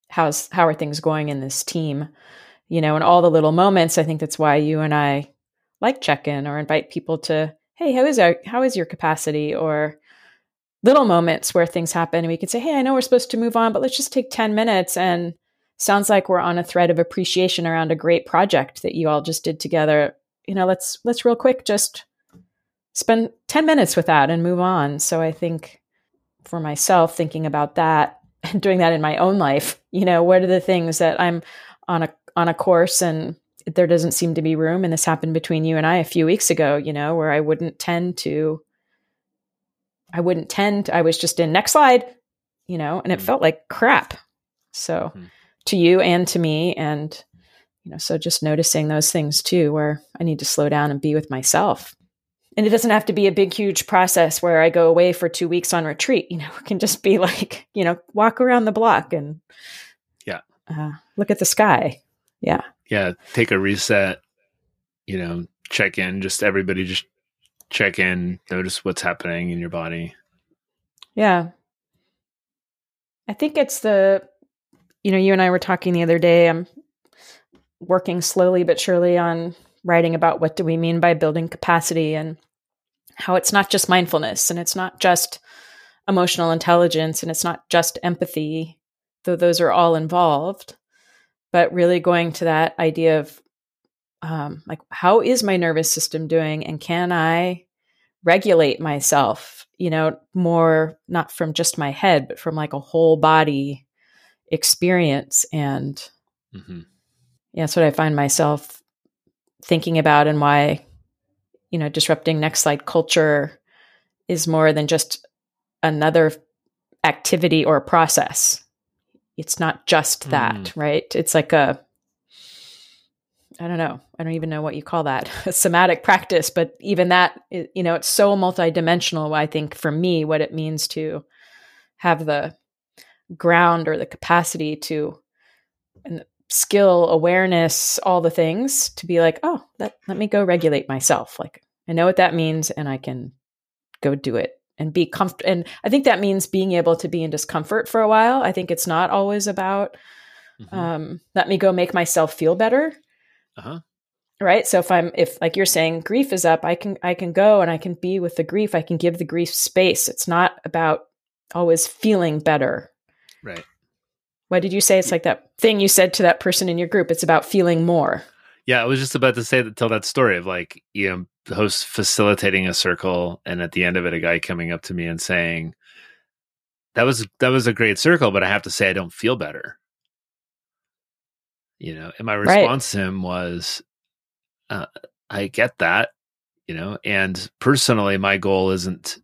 how's 0.09 0.49
how 0.51 0.67
are 0.67 0.75
things 0.75 0.99
going 0.99 1.29
in 1.29 1.41
this 1.41 1.63
team 1.63 2.09
you 2.69 2.81
know 2.81 2.97
and 2.97 3.05
all 3.05 3.23
the 3.23 3.31
little 3.31 3.53
moments 3.53 3.99
i 3.99 4.03
think 4.03 4.19
that's 4.19 4.39
why 4.39 4.57
you 4.57 4.81
and 4.81 4.93
i 4.93 5.31
like 5.81 6.01
check 6.01 6.27
in 6.27 6.49
or 6.49 6.59
invite 6.59 6.91
people 6.91 7.19
to 7.19 7.55
hey 7.75 7.93
how 7.93 8.05
is 8.05 8.19
our 8.19 8.37
how 8.45 8.63
is 8.63 8.77
your 8.77 8.87
capacity 8.87 9.55
or 9.55 9.99
little 10.83 11.05
moments 11.05 11.55
where 11.55 11.67
things 11.67 11.93
happen 11.93 12.19
and 12.19 12.29
we 12.29 12.37
can 12.37 12.49
say, 12.49 12.61
Hey, 12.61 12.77
I 12.77 12.83
know 12.83 12.95
we're 12.95 13.01
supposed 13.01 13.31
to 13.31 13.37
move 13.37 13.57
on, 13.57 13.73
but 13.73 13.83
let's 13.83 13.97
just 13.97 14.13
take 14.13 14.31
10 14.31 14.55
minutes. 14.55 14.97
And 14.97 15.35
sounds 15.79 16.11
like 16.11 16.29
we're 16.29 16.39
on 16.39 16.59
a 16.59 16.65
thread 16.65 16.91
of 16.91 16.99
appreciation 16.99 17.67
around 17.67 17.91
a 17.91 17.97
great 17.97 18.27
project 18.27 18.83
that 18.83 18.95
you 18.95 19.09
all 19.09 19.23
just 19.23 19.45
did 19.45 19.61
together. 19.61 20.17
You 20.47 20.55
know, 20.55 20.67
let's, 20.67 20.99
let's 21.05 21.25
real 21.25 21.37
quick 21.37 21.65
just 21.65 22.05
spend 22.95 23.31
10 23.49 23.65
minutes 23.65 23.97
with 23.97 24.07
that 24.07 24.31
and 24.31 24.43
move 24.43 24.61
on. 24.61 24.99
So 24.99 25.21
I 25.21 25.33
think 25.33 25.81
for 26.45 26.61
myself, 26.61 27.17
thinking 27.17 27.47
about 27.47 27.77
that 27.77 28.21
and 28.43 28.61
doing 28.61 28.79
that 28.79 28.93
in 28.93 29.01
my 29.01 29.17
own 29.17 29.39
life, 29.39 29.81
you 29.93 30.05
know, 30.05 30.23
what 30.23 30.43
are 30.43 30.49
the 30.49 30.61
things 30.61 30.99
that 30.99 31.21
I'm 31.21 31.43
on 31.89 32.03
a, 32.05 32.15
on 32.37 32.49
a 32.49 32.55
course 32.55 33.03
and 33.03 33.37
there 33.67 33.87
doesn't 33.87 34.13
seem 34.13 34.35
to 34.35 34.43
be 34.43 34.57
room. 34.57 34.85
And 34.85 34.93
this 34.93 35.05
happened 35.05 35.35
between 35.35 35.65
you 35.65 35.77
and 35.77 35.87
I 35.87 35.97
a 35.97 36.05
few 36.05 36.27
weeks 36.27 36.51
ago, 36.51 36.77
you 36.77 36.93
know, 36.93 37.15
where 37.15 37.31
I 37.31 37.41
wouldn't 37.41 37.79
tend 37.79 38.19
to 38.19 38.63
I 40.13 40.21
wouldn't 40.21 40.49
tend, 40.49 40.91
I 40.91 41.03
was 41.03 41.17
just 41.17 41.41
in 41.41 41.53
next 41.53 41.73
slide, 41.73 42.05
you 42.67 42.79
know, 42.79 43.01
and 43.03 43.13
it 43.13 43.19
mm. 43.19 43.23
felt 43.23 43.43
like 43.43 43.69
crap. 43.69 44.15
So 44.73 45.13
mm. 45.15 45.31
to 45.67 45.77
you 45.77 46.01
and 46.01 46.29
to 46.29 46.39
me. 46.39 46.75
And, 46.75 47.25
you 47.85 47.93
know, 47.93 47.99
so 47.99 48.19
just 48.19 48.43
noticing 48.43 48.89
those 48.89 49.11
things 49.11 49.43
too, 49.43 49.73
where 49.73 50.03
I 50.21 50.25
need 50.25 50.41
to 50.41 50.45
slow 50.45 50.69
down 50.69 50.91
and 50.91 51.01
be 51.01 51.15
with 51.15 51.31
myself. 51.31 51.95
And 52.57 52.67
it 52.67 52.71
doesn't 52.71 52.91
have 52.91 53.07
to 53.07 53.15
be 53.15 53.27
a 53.27 53.33
big, 53.33 53.55
huge 53.55 53.87
process 53.87 54.43
where 54.43 54.61
I 54.61 54.69
go 54.69 54.89
away 54.89 55.15
for 55.15 55.29
two 55.29 55.49
weeks 55.49 55.73
on 55.73 55.87
retreat. 55.87 56.27
You 56.31 56.39
know, 56.39 56.51
it 56.59 56.67
can 56.67 56.79
just 56.79 57.03
be 57.03 57.19
like, 57.19 57.67
you 57.75 57.85
know, 57.85 57.99
walk 58.13 58.41
around 58.41 58.67
the 58.67 58.73
block 58.73 59.13
and 59.15 59.41
yeah, 60.27 60.41
uh, 60.69 60.93
look 61.17 61.31
at 61.31 61.39
the 61.39 61.47
sky. 61.47 62.01
Yeah. 62.43 62.61
Yeah. 62.91 63.13
Take 63.33 63.51
a 63.51 63.59
reset, 63.59 64.21
you 65.07 65.17
know, 65.17 65.47
check 65.71 65.97
in, 65.97 66.21
just 66.21 66.43
everybody 66.43 66.85
just 66.85 67.07
check 67.71 67.99
in, 67.99 68.39
notice 68.51 68.85
what's 68.85 69.01
happening 69.01 69.49
in 69.49 69.59
your 69.59 69.71
body. 69.71 70.15
Yeah. 71.15 71.51
I 73.27 73.33
think 73.33 73.57
it's 73.57 73.81
the, 73.81 74.23
you 75.03 75.11
know, 75.11 75.19
you 75.19 75.33
and 75.33 75.41
I 75.41 75.49
were 75.49 75.59
talking 75.59 75.95
the 75.95 76.03
other 76.03 76.19
day. 76.19 76.49
I'm 76.49 76.67
working 77.81 78.21
slowly 78.21 78.65
but 78.65 78.79
surely 78.79 79.17
on 79.17 79.55
writing 79.85 80.15
about 80.15 80.41
what 80.41 80.57
do 80.57 80.65
we 80.65 80.77
mean 80.77 81.01
by 81.01 81.15
building 81.15 81.49
capacity 81.49 82.15
and 82.15 82.37
how 83.15 83.37
it's 83.37 83.53
not 83.53 83.71
just 83.71 83.89
mindfulness 83.89 84.51
and 84.51 84.59
it's 84.59 84.77
not 84.77 85.01
just 85.01 85.39
emotional 86.09 86.51
intelligence 86.51 87.23
and 87.23 87.31
it's 87.31 87.45
not 87.45 87.69
just 87.69 87.99
empathy, 88.03 88.79
though 89.25 89.37
those 89.37 89.61
are 89.61 89.71
all 89.71 89.95
involved, 89.95 90.77
but 91.53 91.73
really 91.73 92.01
going 92.01 92.33
to 92.33 92.45
that 92.45 92.75
idea 92.79 93.21
of 93.21 93.41
um, 94.23 94.63
like 94.67 94.81
how 94.89 95.21
is 95.21 95.43
my 95.43 95.57
nervous 95.57 95.93
system 95.93 96.29
doing 96.29 96.65
and 96.67 96.81
can 96.81 97.13
i 97.13 97.65
regulate 98.25 98.81
myself 98.81 99.67
you 99.79 99.91
know 99.91 100.17
more 100.33 100.99
not 101.09 101.33
from 101.33 101.53
just 101.53 101.77
my 101.79 101.91
head 101.91 102.29
but 102.29 102.39
from 102.39 102.55
like 102.55 102.73
a 102.73 102.81
whole 102.81 103.17
body 103.17 103.87
experience 104.51 105.45
and 105.53 106.09
mm-hmm. 106.55 106.81
yeah 107.53 107.63
that's 107.65 107.75
what 107.75 107.85
i 107.85 107.91
find 107.91 108.15
myself 108.15 108.81
thinking 109.65 109.99
about 109.99 110.29
and 110.29 110.41
why 110.41 110.85
you 111.71 111.79
know 111.79 111.89
disrupting 111.89 112.39
next 112.39 112.61
slide 112.61 112.87
culture 112.87 113.59
is 114.29 114.47
more 114.47 114.73
than 114.73 114.87
just 114.87 115.27
another 115.83 116.33
activity 117.03 117.65
or 117.65 117.81
process 117.81 118.63
it's 119.43 119.59
not 119.59 119.87
just 119.87 120.31
that 120.31 120.55
mm. 120.55 120.73
right 120.77 121.15
it's 121.17 121.35
like 121.35 121.53
a 121.53 121.85
I 123.61 123.69
don't 123.69 123.79
know. 123.79 124.01
I 124.19 124.25
don't 124.25 124.33
even 124.33 124.49
know 124.49 124.63
what 124.63 124.75
you 124.77 124.83
call 124.83 125.05
that 125.05 125.31
a 125.47 125.53
somatic 125.53 126.03
practice, 126.03 126.51
but 126.51 126.75
even 126.81 127.11
that, 127.11 127.39
you 127.51 127.83
know, 127.83 127.95
it's 127.95 128.09
so 128.09 128.35
multidimensional. 128.35 129.37
I 129.37 129.47
think 129.47 129.75
for 129.75 129.91
me, 129.91 130.25
what 130.25 130.41
it 130.41 130.55
means 130.55 130.89
to 130.89 131.25
have 131.99 132.25
the 132.25 132.57
ground 133.37 133.89
or 133.89 133.97
the 133.97 134.07
capacity 134.07 134.77
to 134.77 135.19
and 136.05 136.25
skill, 136.49 137.09
awareness, 137.11 137.99
all 138.03 138.21
the 138.21 138.31
things 138.31 138.91
to 138.91 139.07
be 139.07 139.21
like, 139.21 139.39
oh, 139.43 139.65
let 139.79 139.95
me 140.09 140.27
go 140.27 140.43
regulate 140.43 140.89
myself. 140.89 141.39
Like 141.39 141.63
I 141.89 141.93
know 141.93 142.07
what 142.07 142.17
that 142.17 142.35
means 142.35 142.71
and 142.71 142.89
I 142.89 142.97
can 142.97 143.33
go 144.01 144.15
do 144.15 144.37
it 144.37 144.61
and 144.79 144.93
be 144.93 145.07
comfortable. 145.07 145.51
And 145.51 145.67
I 145.85 145.89
think 145.89 146.05
that 146.05 146.21
means 146.21 146.47
being 146.47 146.73
able 146.73 146.97
to 146.97 147.09
be 147.09 147.23
in 147.23 147.31
discomfort 147.31 147.89
for 147.89 148.01
a 148.01 148.09
while. 148.09 148.43
I 148.43 148.53
think 148.53 148.71
it's 148.71 148.87
not 148.87 149.11
always 149.11 149.47
about, 149.47 149.97
mm-hmm. 150.61 150.75
um, 150.75 151.21
let 151.35 151.49
me 151.49 151.59
go 151.59 151.73
make 151.73 151.95
myself 151.95 152.35
feel 152.35 152.55
better 152.55 152.95
uh-huh. 153.57 153.81
Right. 154.41 154.67
So 154.67 154.81
if 154.81 154.91
I'm 154.91 155.13
if 155.15 155.41
like 155.41 155.57
you're 155.57 155.67
saying 155.67 156.01
grief 156.01 156.33
is 156.33 156.45
up, 156.45 156.65
I 156.65 156.75
can 156.75 156.99
I 157.03 157.15
can 157.15 157.33
go 157.33 157.61
and 157.61 157.71
I 157.71 157.79
can 157.79 157.95
be 157.95 158.19
with 158.19 158.37
the 158.37 158.43
grief. 158.43 158.75
I 158.75 158.83
can 158.83 158.97
give 158.97 159.19
the 159.19 159.25
grief 159.25 159.55
space. 159.55 160.09
It's 160.09 160.27
not 160.27 160.53
about 160.65 161.03
always 161.55 161.87
feeling 161.87 162.41
better. 162.41 162.91
Right. 163.45 163.65
What 164.49 164.63
did 164.63 164.73
you 164.73 164.81
say? 164.81 164.99
It's 164.99 165.13
like 165.13 165.23
that 165.23 165.51
thing 165.59 165.79
you 165.79 165.89
said 165.89 166.15
to 166.15 166.25
that 166.25 166.41
person 166.41 166.69
in 166.69 166.77
your 166.77 166.89
group. 166.89 167.11
It's 167.11 167.23
about 167.23 167.45
feeling 167.45 167.87
more. 167.87 168.25
Yeah, 168.67 168.83
I 168.83 168.85
was 168.85 168.99
just 169.01 169.15
about 169.15 169.37
to 169.37 169.45
say 169.45 169.63
that 169.63 169.77
tell 169.77 169.89
that 169.89 170.05
story 170.05 170.37
of 170.37 170.47
like, 170.47 170.83
you 170.93 171.09
know, 171.09 171.27
the 171.47 171.55
host 171.55 171.87
facilitating 171.87 172.69
a 172.69 172.75
circle 172.75 173.41
and 173.45 173.61
at 173.61 173.73
the 173.73 173.85
end 173.85 173.97
of 173.97 174.07
it 174.07 174.15
a 174.15 174.21
guy 174.21 174.39
coming 174.39 174.73
up 174.73 174.83
to 174.83 174.95
me 174.95 175.07
and 175.07 175.21
saying, 175.21 175.75
That 176.95 177.05
was 177.05 177.27
that 177.41 177.49
was 177.49 177.67
a 177.67 177.73
great 177.73 177.99
circle, 177.99 178.31
but 178.31 178.43
I 178.43 178.49
have 178.49 178.63
to 178.63 178.71
say 178.71 178.91
I 178.91 178.93
don't 178.93 179.13
feel 179.13 179.37
better. 179.37 179.79
You 181.79 181.97
know 181.97 182.13
and 182.17 182.27
my 182.27 182.35
response 182.35 182.95
right. 182.95 183.01
to 183.01 183.09
him 183.09 183.23
was 183.23 183.83
uh, 184.71 184.87
i 185.29 185.49
get 185.49 185.77
that 185.79 186.11
you 186.69 186.77
know 186.77 186.97
and 187.05 187.51
personally 187.59 188.17
my 188.19 188.37
goal 188.37 188.71
isn't 188.71 189.19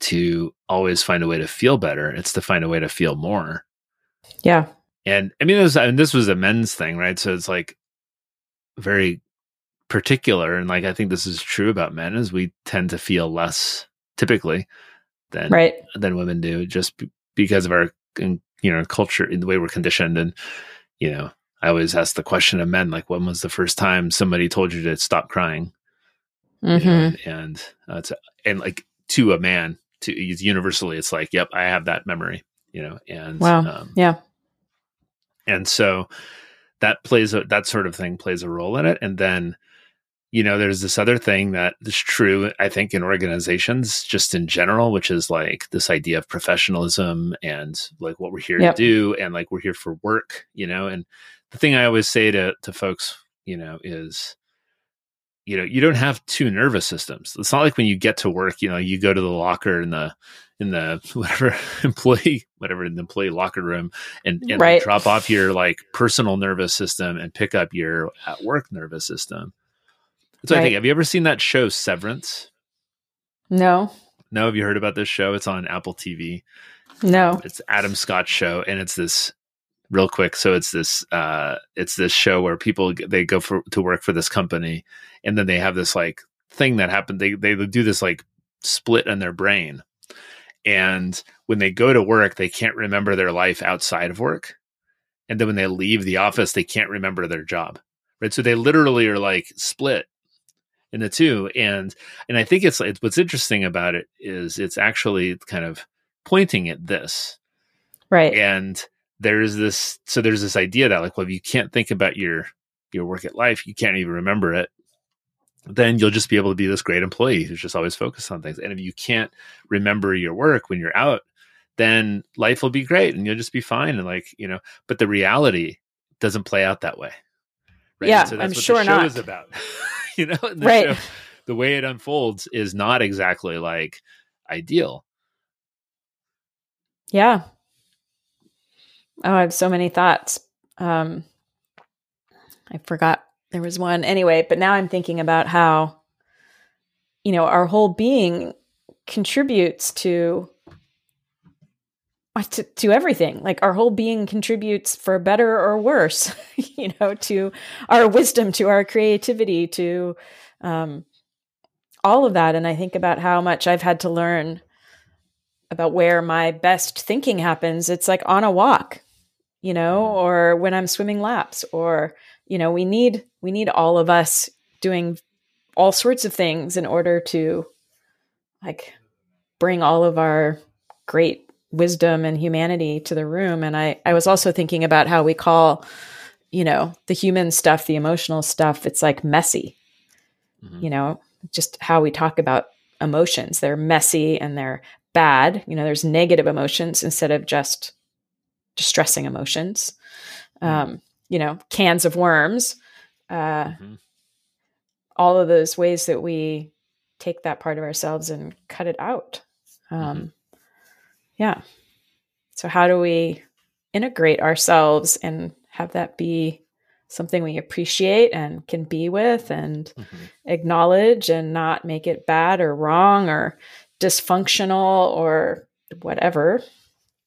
to 0.00 0.54
always 0.66 1.02
find 1.02 1.22
a 1.22 1.26
way 1.26 1.36
to 1.36 1.46
feel 1.46 1.76
better 1.76 2.10
it's 2.10 2.32
to 2.32 2.40
find 2.40 2.64
a 2.64 2.68
way 2.68 2.80
to 2.80 2.88
feel 2.88 3.16
more. 3.16 3.66
Yeah. 4.42 4.68
And 5.04 5.32
i 5.40 5.44
mean, 5.44 5.58
was, 5.60 5.76
I 5.76 5.86
mean 5.86 5.96
this 5.96 6.14
was 6.14 6.28
a 6.28 6.34
men's 6.34 6.74
thing 6.74 6.96
right? 6.96 7.18
So 7.18 7.34
it's 7.34 7.48
like 7.48 7.76
very 8.78 9.20
particular 9.88 10.54
and 10.56 10.68
like 10.68 10.84
i 10.84 10.92
think 10.92 11.10
this 11.10 11.26
is 11.26 11.42
true 11.42 11.70
about 11.70 11.94
men 11.94 12.16
is 12.16 12.32
we 12.32 12.52
tend 12.64 12.90
to 12.90 12.98
feel 12.98 13.32
less 13.32 13.86
typically 14.16 14.66
than 15.30 15.50
right. 15.50 15.74
than 15.94 16.16
women 16.16 16.40
do 16.40 16.64
just 16.66 16.96
b- 16.96 17.10
because 17.34 17.66
of 17.66 17.72
our 17.72 17.92
you 18.18 18.40
know 18.64 18.84
culture 18.84 19.28
in 19.28 19.40
the 19.40 19.46
way 19.46 19.58
we're 19.58 19.68
conditioned 19.68 20.16
and 20.16 20.32
you 21.00 21.10
know 21.10 21.30
I 21.64 21.68
always 21.68 21.96
ask 21.96 22.14
the 22.14 22.22
question 22.22 22.60
of 22.60 22.68
men, 22.68 22.90
like, 22.90 23.08
when 23.08 23.24
was 23.24 23.40
the 23.40 23.48
first 23.48 23.78
time 23.78 24.10
somebody 24.10 24.50
told 24.50 24.74
you 24.74 24.82
to 24.82 24.98
stop 24.98 25.30
crying? 25.30 25.72
Mm-hmm. 26.62 26.86
And, 26.86 27.18
and 27.24 27.62
uh, 27.88 28.02
and 28.44 28.60
like 28.60 28.84
to 29.08 29.32
a 29.32 29.38
man, 29.38 29.78
to 30.00 30.12
universally, 30.12 30.98
it's 30.98 31.10
like, 31.10 31.32
yep, 31.32 31.48
I 31.54 31.62
have 31.62 31.86
that 31.86 32.06
memory, 32.06 32.42
you 32.72 32.82
know. 32.82 32.98
And 33.08 33.40
wow, 33.40 33.60
um, 33.60 33.94
yeah. 33.96 34.16
And 35.46 35.66
so 35.66 36.10
that 36.80 37.02
plays 37.02 37.32
a, 37.32 37.44
that 37.44 37.66
sort 37.66 37.86
of 37.86 37.96
thing 37.96 38.18
plays 38.18 38.42
a 38.42 38.50
role 38.50 38.76
in 38.76 38.84
it. 38.84 38.98
And 39.00 39.16
then, 39.16 39.56
you 40.34 40.42
know, 40.42 40.58
there's 40.58 40.80
this 40.80 40.98
other 40.98 41.16
thing 41.16 41.52
that 41.52 41.76
is 41.82 41.96
true, 41.96 42.50
I 42.58 42.68
think, 42.68 42.92
in 42.92 43.04
organizations 43.04 44.02
just 44.02 44.34
in 44.34 44.48
general, 44.48 44.90
which 44.90 45.08
is 45.08 45.30
like 45.30 45.70
this 45.70 45.90
idea 45.90 46.18
of 46.18 46.28
professionalism 46.28 47.36
and 47.40 47.80
like 48.00 48.18
what 48.18 48.32
we're 48.32 48.40
here 48.40 48.60
yep. 48.60 48.74
to 48.74 48.82
do 48.82 49.14
and 49.14 49.32
like 49.32 49.52
we're 49.52 49.60
here 49.60 49.74
for 49.74 49.94
work, 50.02 50.46
you 50.52 50.66
know, 50.66 50.88
and 50.88 51.06
the 51.52 51.58
thing 51.58 51.76
I 51.76 51.84
always 51.84 52.08
say 52.08 52.32
to 52.32 52.52
to 52.62 52.72
folks, 52.72 53.16
you 53.46 53.56
know, 53.56 53.78
is 53.84 54.34
you 55.46 55.56
know, 55.56 55.62
you 55.62 55.80
don't 55.80 55.94
have 55.94 56.26
two 56.26 56.50
nervous 56.50 56.84
systems. 56.84 57.36
It's 57.38 57.52
not 57.52 57.62
like 57.62 57.76
when 57.76 57.86
you 57.86 57.96
get 57.96 58.16
to 58.18 58.30
work, 58.30 58.60
you 58.60 58.68
know, 58.68 58.76
you 58.76 59.00
go 59.00 59.14
to 59.14 59.20
the 59.20 59.28
locker 59.28 59.80
in 59.80 59.90
the 59.90 60.16
in 60.58 60.72
the 60.72 61.00
whatever 61.14 61.54
employee 61.84 62.44
whatever 62.58 62.84
in 62.84 62.96
the 62.96 63.00
employee 63.02 63.30
locker 63.30 63.62
room 63.62 63.92
and, 64.24 64.42
and 64.50 64.60
right. 64.60 64.82
drop 64.82 65.06
off 65.06 65.30
your 65.30 65.52
like 65.52 65.78
personal 65.92 66.36
nervous 66.36 66.74
system 66.74 67.18
and 67.18 67.32
pick 67.32 67.54
up 67.54 67.68
your 67.72 68.10
at 68.26 68.42
work 68.42 68.72
nervous 68.72 69.06
system. 69.06 69.52
That's 70.44 70.50
what 70.50 70.56
right. 70.56 70.60
I 70.60 70.64
think. 70.66 70.74
Have 70.74 70.84
you 70.84 70.90
ever 70.90 71.04
seen 71.04 71.22
that 71.22 71.40
show 71.40 71.68
Severance? 71.68 72.50
No. 73.48 73.90
No, 74.30 74.46
have 74.46 74.56
you 74.56 74.62
heard 74.62 74.76
about 74.76 74.94
this 74.94 75.08
show? 75.08 75.32
It's 75.34 75.46
on 75.46 75.66
Apple 75.66 75.94
TV. 75.94 76.42
No. 77.02 77.40
It's 77.44 77.62
Adam 77.68 77.94
Scott's 77.94 78.30
show 78.30 78.62
and 78.66 78.78
it's 78.78 78.94
this 78.94 79.32
real 79.90 80.08
quick. 80.08 80.36
So 80.36 80.52
it's 80.52 80.70
this 80.70 81.04
uh, 81.12 81.56
it's 81.76 81.96
this 81.96 82.12
show 82.12 82.42
where 82.42 82.56
people 82.56 82.92
they 83.06 83.24
go 83.24 83.40
for 83.40 83.62
to 83.70 83.82
work 83.82 84.02
for 84.02 84.12
this 84.12 84.28
company, 84.28 84.84
and 85.24 85.38
then 85.38 85.46
they 85.46 85.58
have 85.58 85.74
this 85.74 85.96
like 85.96 86.20
thing 86.50 86.76
that 86.76 86.90
happened. 86.90 87.20
They 87.20 87.34
they 87.34 87.54
do 87.54 87.82
this 87.82 88.02
like 88.02 88.24
split 88.62 89.06
in 89.06 89.18
their 89.18 89.32
brain, 89.32 89.82
and 90.64 91.22
when 91.46 91.58
they 91.58 91.70
go 91.70 91.92
to 91.92 92.02
work, 92.02 92.34
they 92.34 92.48
can't 92.48 92.76
remember 92.76 93.16
their 93.16 93.32
life 93.32 93.62
outside 93.62 94.10
of 94.10 94.20
work, 94.20 94.56
and 95.28 95.40
then 95.40 95.48
when 95.48 95.56
they 95.56 95.66
leave 95.66 96.04
the 96.04 96.18
office, 96.18 96.52
they 96.52 96.64
can't 96.64 96.90
remember 96.90 97.26
their 97.26 97.44
job. 97.44 97.78
Right, 98.20 98.32
so 98.32 98.42
they 98.42 98.54
literally 98.54 99.08
are 99.08 99.18
like 99.18 99.46
split 99.56 100.06
in 100.94 101.00
the 101.00 101.08
two, 101.08 101.50
and 101.56 101.94
and 102.28 102.38
I 102.38 102.44
think 102.44 102.64
it's, 102.64 102.80
it's 102.80 103.02
what's 103.02 103.18
interesting 103.18 103.64
about 103.64 103.94
it 103.94 104.06
is 104.20 104.58
it's 104.58 104.78
actually 104.78 105.36
kind 105.46 105.64
of 105.64 105.84
pointing 106.24 106.68
at 106.68 106.86
this. 106.86 107.38
Right. 108.10 108.34
And 108.34 108.82
there's 109.20 109.56
this 109.56 109.98
so 110.06 110.20
there's 110.20 110.42
this 110.42 110.56
idea 110.56 110.88
that 110.88 111.00
like 111.00 111.16
well 111.16 111.26
if 111.26 111.32
you 111.32 111.40
can't 111.40 111.72
think 111.72 111.90
about 111.90 112.16
your 112.16 112.46
your 112.92 113.04
work 113.04 113.24
at 113.24 113.34
life 113.34 113.66
you 113.66 113.74
can't 113.74 113.96
even 113.96 114.12
remember 114.12 114.52
it 114.52 114.68
then 115.66 115.98
you'll 115.98 116.10
just 116.10 116.28
be 116.28 116.36
able 116.36 116.50
to 116.50 116.56
be 116.56 116.66
this 116.66 116.82
great 116.82 117.02
employee 117.02 117.44
who's 117.44 117.60
just 117.60 117.74
always 117.74 117.94
focused 117.94 118.30
on 118.30 118.42
things. 118.42 118.58
And 118.58 118.70
if 118.70 118.78
you 118.78 118.92
can't 118.92 119.32
remember 119.70 120.14
your 120.14 120.34
work 120.34 120.68
when 120.68 120.78
you're 120.78 120.96
out 120.96 121.22
then 121.76 122.22
life 122.36 122.62
will 122.62 122.70
be 122.70 122.84
great 122.84 123.14
and 123.14 123.26
you'll 123.26 123.34
just 123.34 123.52
be 123.52 123.60
fine 123.60 123.96
and 123.96 124.04
like 124.04 124.26
you 124.38 124.46
know 124.46 124.58
but 124.86 124.98
the 124.98 125.08
reality 125.08 125.76
doesn't 126.20 126.44
play 126.44 126.64
out 126.64 126.82
that 126.82 126.98
way. 126.98 127.12
Right? 128.00 128.08
yeah 128.08 128.24
so 128.24 128.36
that's 128.36 128.52
I'm 128.52 128.56
what 128.56 128.64
sure 128.64 128.78
the 128.78 128.84
show 128.84 128.96
not. 128.96 129.06
is 129.06 129.16
about 129.16 129.46
you 130.16 130.26
know 130.26 130.38
the 130.42 130.66
right. 130.66 130.96
show, 130.96 131.02
the 131.46 131.54
way 131.54 131.76
it 131.76 131.84
unfolds 131.84 132.48
is 132.52 132.74
not 132.74 133.02
exactly 133.02 133.58
like 133.58 134.02
ideal. 134.50 135.04
Yeah. 137.12 137.42
Oh, 139.22 139.32
I 139.32 139.40
have 139.42 139.54
so 139.54 139.68
many 139.68 139.88
thoughts. 139.88 140.40
Um, 140.78 141.24
I 142.72 142.78
forgot 142.78 143.24
there 143.52 143.62
was 143.62 143.78
one. 143.78 144.04
Anyway, 144.04 144.44
but 144.48 144.58
now 144.58 144.72
I'm 144.72 144.88
thinking 144.88 145.20
about 145.20 145.46
how, 145.46 146.00
you 147.22 147.32
know, 147.32 147.44
our 147.44 147.66
whole 147.66 147.88
being 147.88 148.52
contributes 149.06 149.92
to 149.92 150.50
to, 152.50 152.62
to 152.62 152.92
everything. 152.92 153.40
Like 153.40 153.60
our 153.62 153.72
whole 153.72 153.90
being 153.90 154.26
contributes 154.26 154.96
for 154.96 155.18
better 155.18 155.58
or 155.58 155.80
worse 155.80 156.34
you 156.56 156.92
know 157.00 157.14
to 157.14 157.52
our 157.88 158.08
wisdom 158.08 158.52
to 158.52 158.68
our 158.68 158.84
creativity 158.84 159.66
to 159.68 160.16
um, 160.60 161.04
all 162.02 162.26
of 162.26 162.34
that. 162.34 162.54
And 162.54 162.66
i 162.66 162.76
think 162.76 162.94
about 162.94 163.18
how 163.18 163.40
much 163.40 163.66
i've 163.66 163.82
had 163.82 164.00
to 164.00 164.10
learn 164.10 164.60
about 165.70 165.92
where 165.92 166.22
my 166.22 166.52
best 166.52 167.00
thinking 167.00 167.38
happens. 167.38 167.88
It's 167.88 168.08
like 168.08 168.22
on 168.26 168.44
a 168.44 168.50
walk 168.50 169.00
you 169.64 169.72
know, 169.72 170.02
mm-hmm. 170.02 170.16
or 170.18 170.56
when 170.56 170.74
I'm 170.74 170.86
swimming 170.86 171.22
laps 171.22 171.64
or, 171.72 172.14
you 172.46 172.58
know, 172.58 172.70
we 172.70 172.84
need 172.84 173.24
we 173.40 173.50
need 173.50 173.70
all 173.70 173.96
of 173.96 174.10
us 174.10 174.50
doing 174.82 175.18
all 175.74 175.90
sorts 175.90 176.26
of 176.26 176.34
things 176.34 176.76
in 176.76 176.84
order 176.84 177.18
to 177.28 177.64
like 178.62 178.92
bring 179.58 179.82
all 179.82 180.04
of 180.04 180.18
our 180.18 180.60
great 181.06 181.48
wisdom 181.74 182.24
and 182.24 182.38
humanity 182.38 183.00
to 183.00 183.14
the 183.14 183.26
room 183.26 183.62
and 183.62 183.76
I 183.76 184.00
I 184.06 184.14
was 184.14 184.26
also 184.26 184.52
thinking 184.52 184.84
about 184.84 185.06
how 185.08 185.22
we 185.22 185.34
call 185.34 185.84
you 186.54 186.62
know, 186.62 186.92
the 187.06 187.14
human 187.14 187.50
stuff, 187.50 187.86
the 187.86 187.96
emotional 187.96 188.40
stuff, 188.40 188.86
it's 188.86 189.02
like 189.02 189.24
messy. 189.24 189.76
Mm-hmm. 190.64 190.84
You 190.84 190.90
know, 190.90 191.20
just 191.50 191.76
how 191.80 192.00
we 192.00 192.12
talk 192.12 192.38
about 192.38 192.66
emotions. 193.00 193.58
They're 193.58 193.76
messy 193.76 194.40
and 194.40 194.56
they're 194.56 194.82
bad. 195.14 195.64
You 195.66 195.74
know, 195.74 195.82
there's 195.82 196.04
negative 196.04 196.46
emotions 196.46 197.02
instead 197.02 197.32
of 197.32 197.44
just 197.44 197.92
distressing 198.76 199.24
emotions. 199.24 199.94
Mm-hmm. 200.62 200.90
Um, 200.92 201.02
you 201.28 201.40
know, 201.40 201.58
cans 201.70 202.04
of 202.04 202.14
worms. 202.14 202.76
Uh, 203.28 203.64
mm-hmm. 203.64 203.94
all 205.16 205.40
of 205.40 205.48
those 205.48 205.76
ways 205.76 206.06
that 206.06 206.22
we 206.22 206.70
take 207.18 207.42
that 207.42 207.58
part 207.58 207.78
of 207.78 207.84
ourselves 207.84 208.30
and 208.30 208.54
cut 208.68 208.86
it 208.86 208.96
out. 209.00 209.42
Um, 209.90 209.98
mm-hmm. 209.98 210.26
Yeah. 211.36 211.62
So, 212.54 212.68
how 212.68 212.86
do 212.86 213.00
we 213.00 213.42
integrate 213.92 214.40
ourselves 214.40 215.16
and 215.16 215.52
have 215.70 215.92
that 215.92 216.16
be 216.16 216.62
something 217.08 217.42
we 217.42 217.58
appreciate 217.58 218.30
and 218.32 218.66
can 218.66 218.84
be 218.84 219.08
with 219.08 219.50
and 219.50 219.92
mm-hmm. 219.96 220.24
acknowledge 220.46 221.28
and 221.28 221.52
not 221.52 221.84
make 221.84 222.06
it 222.06 222.26
bad 222.26 222.60
or 222.60 222.74
wrong 222.74 223.28
or 223.28 223.58
dysfunctional 224.00 225.10
or 225.16 225.68
whatever? 226.02 226.62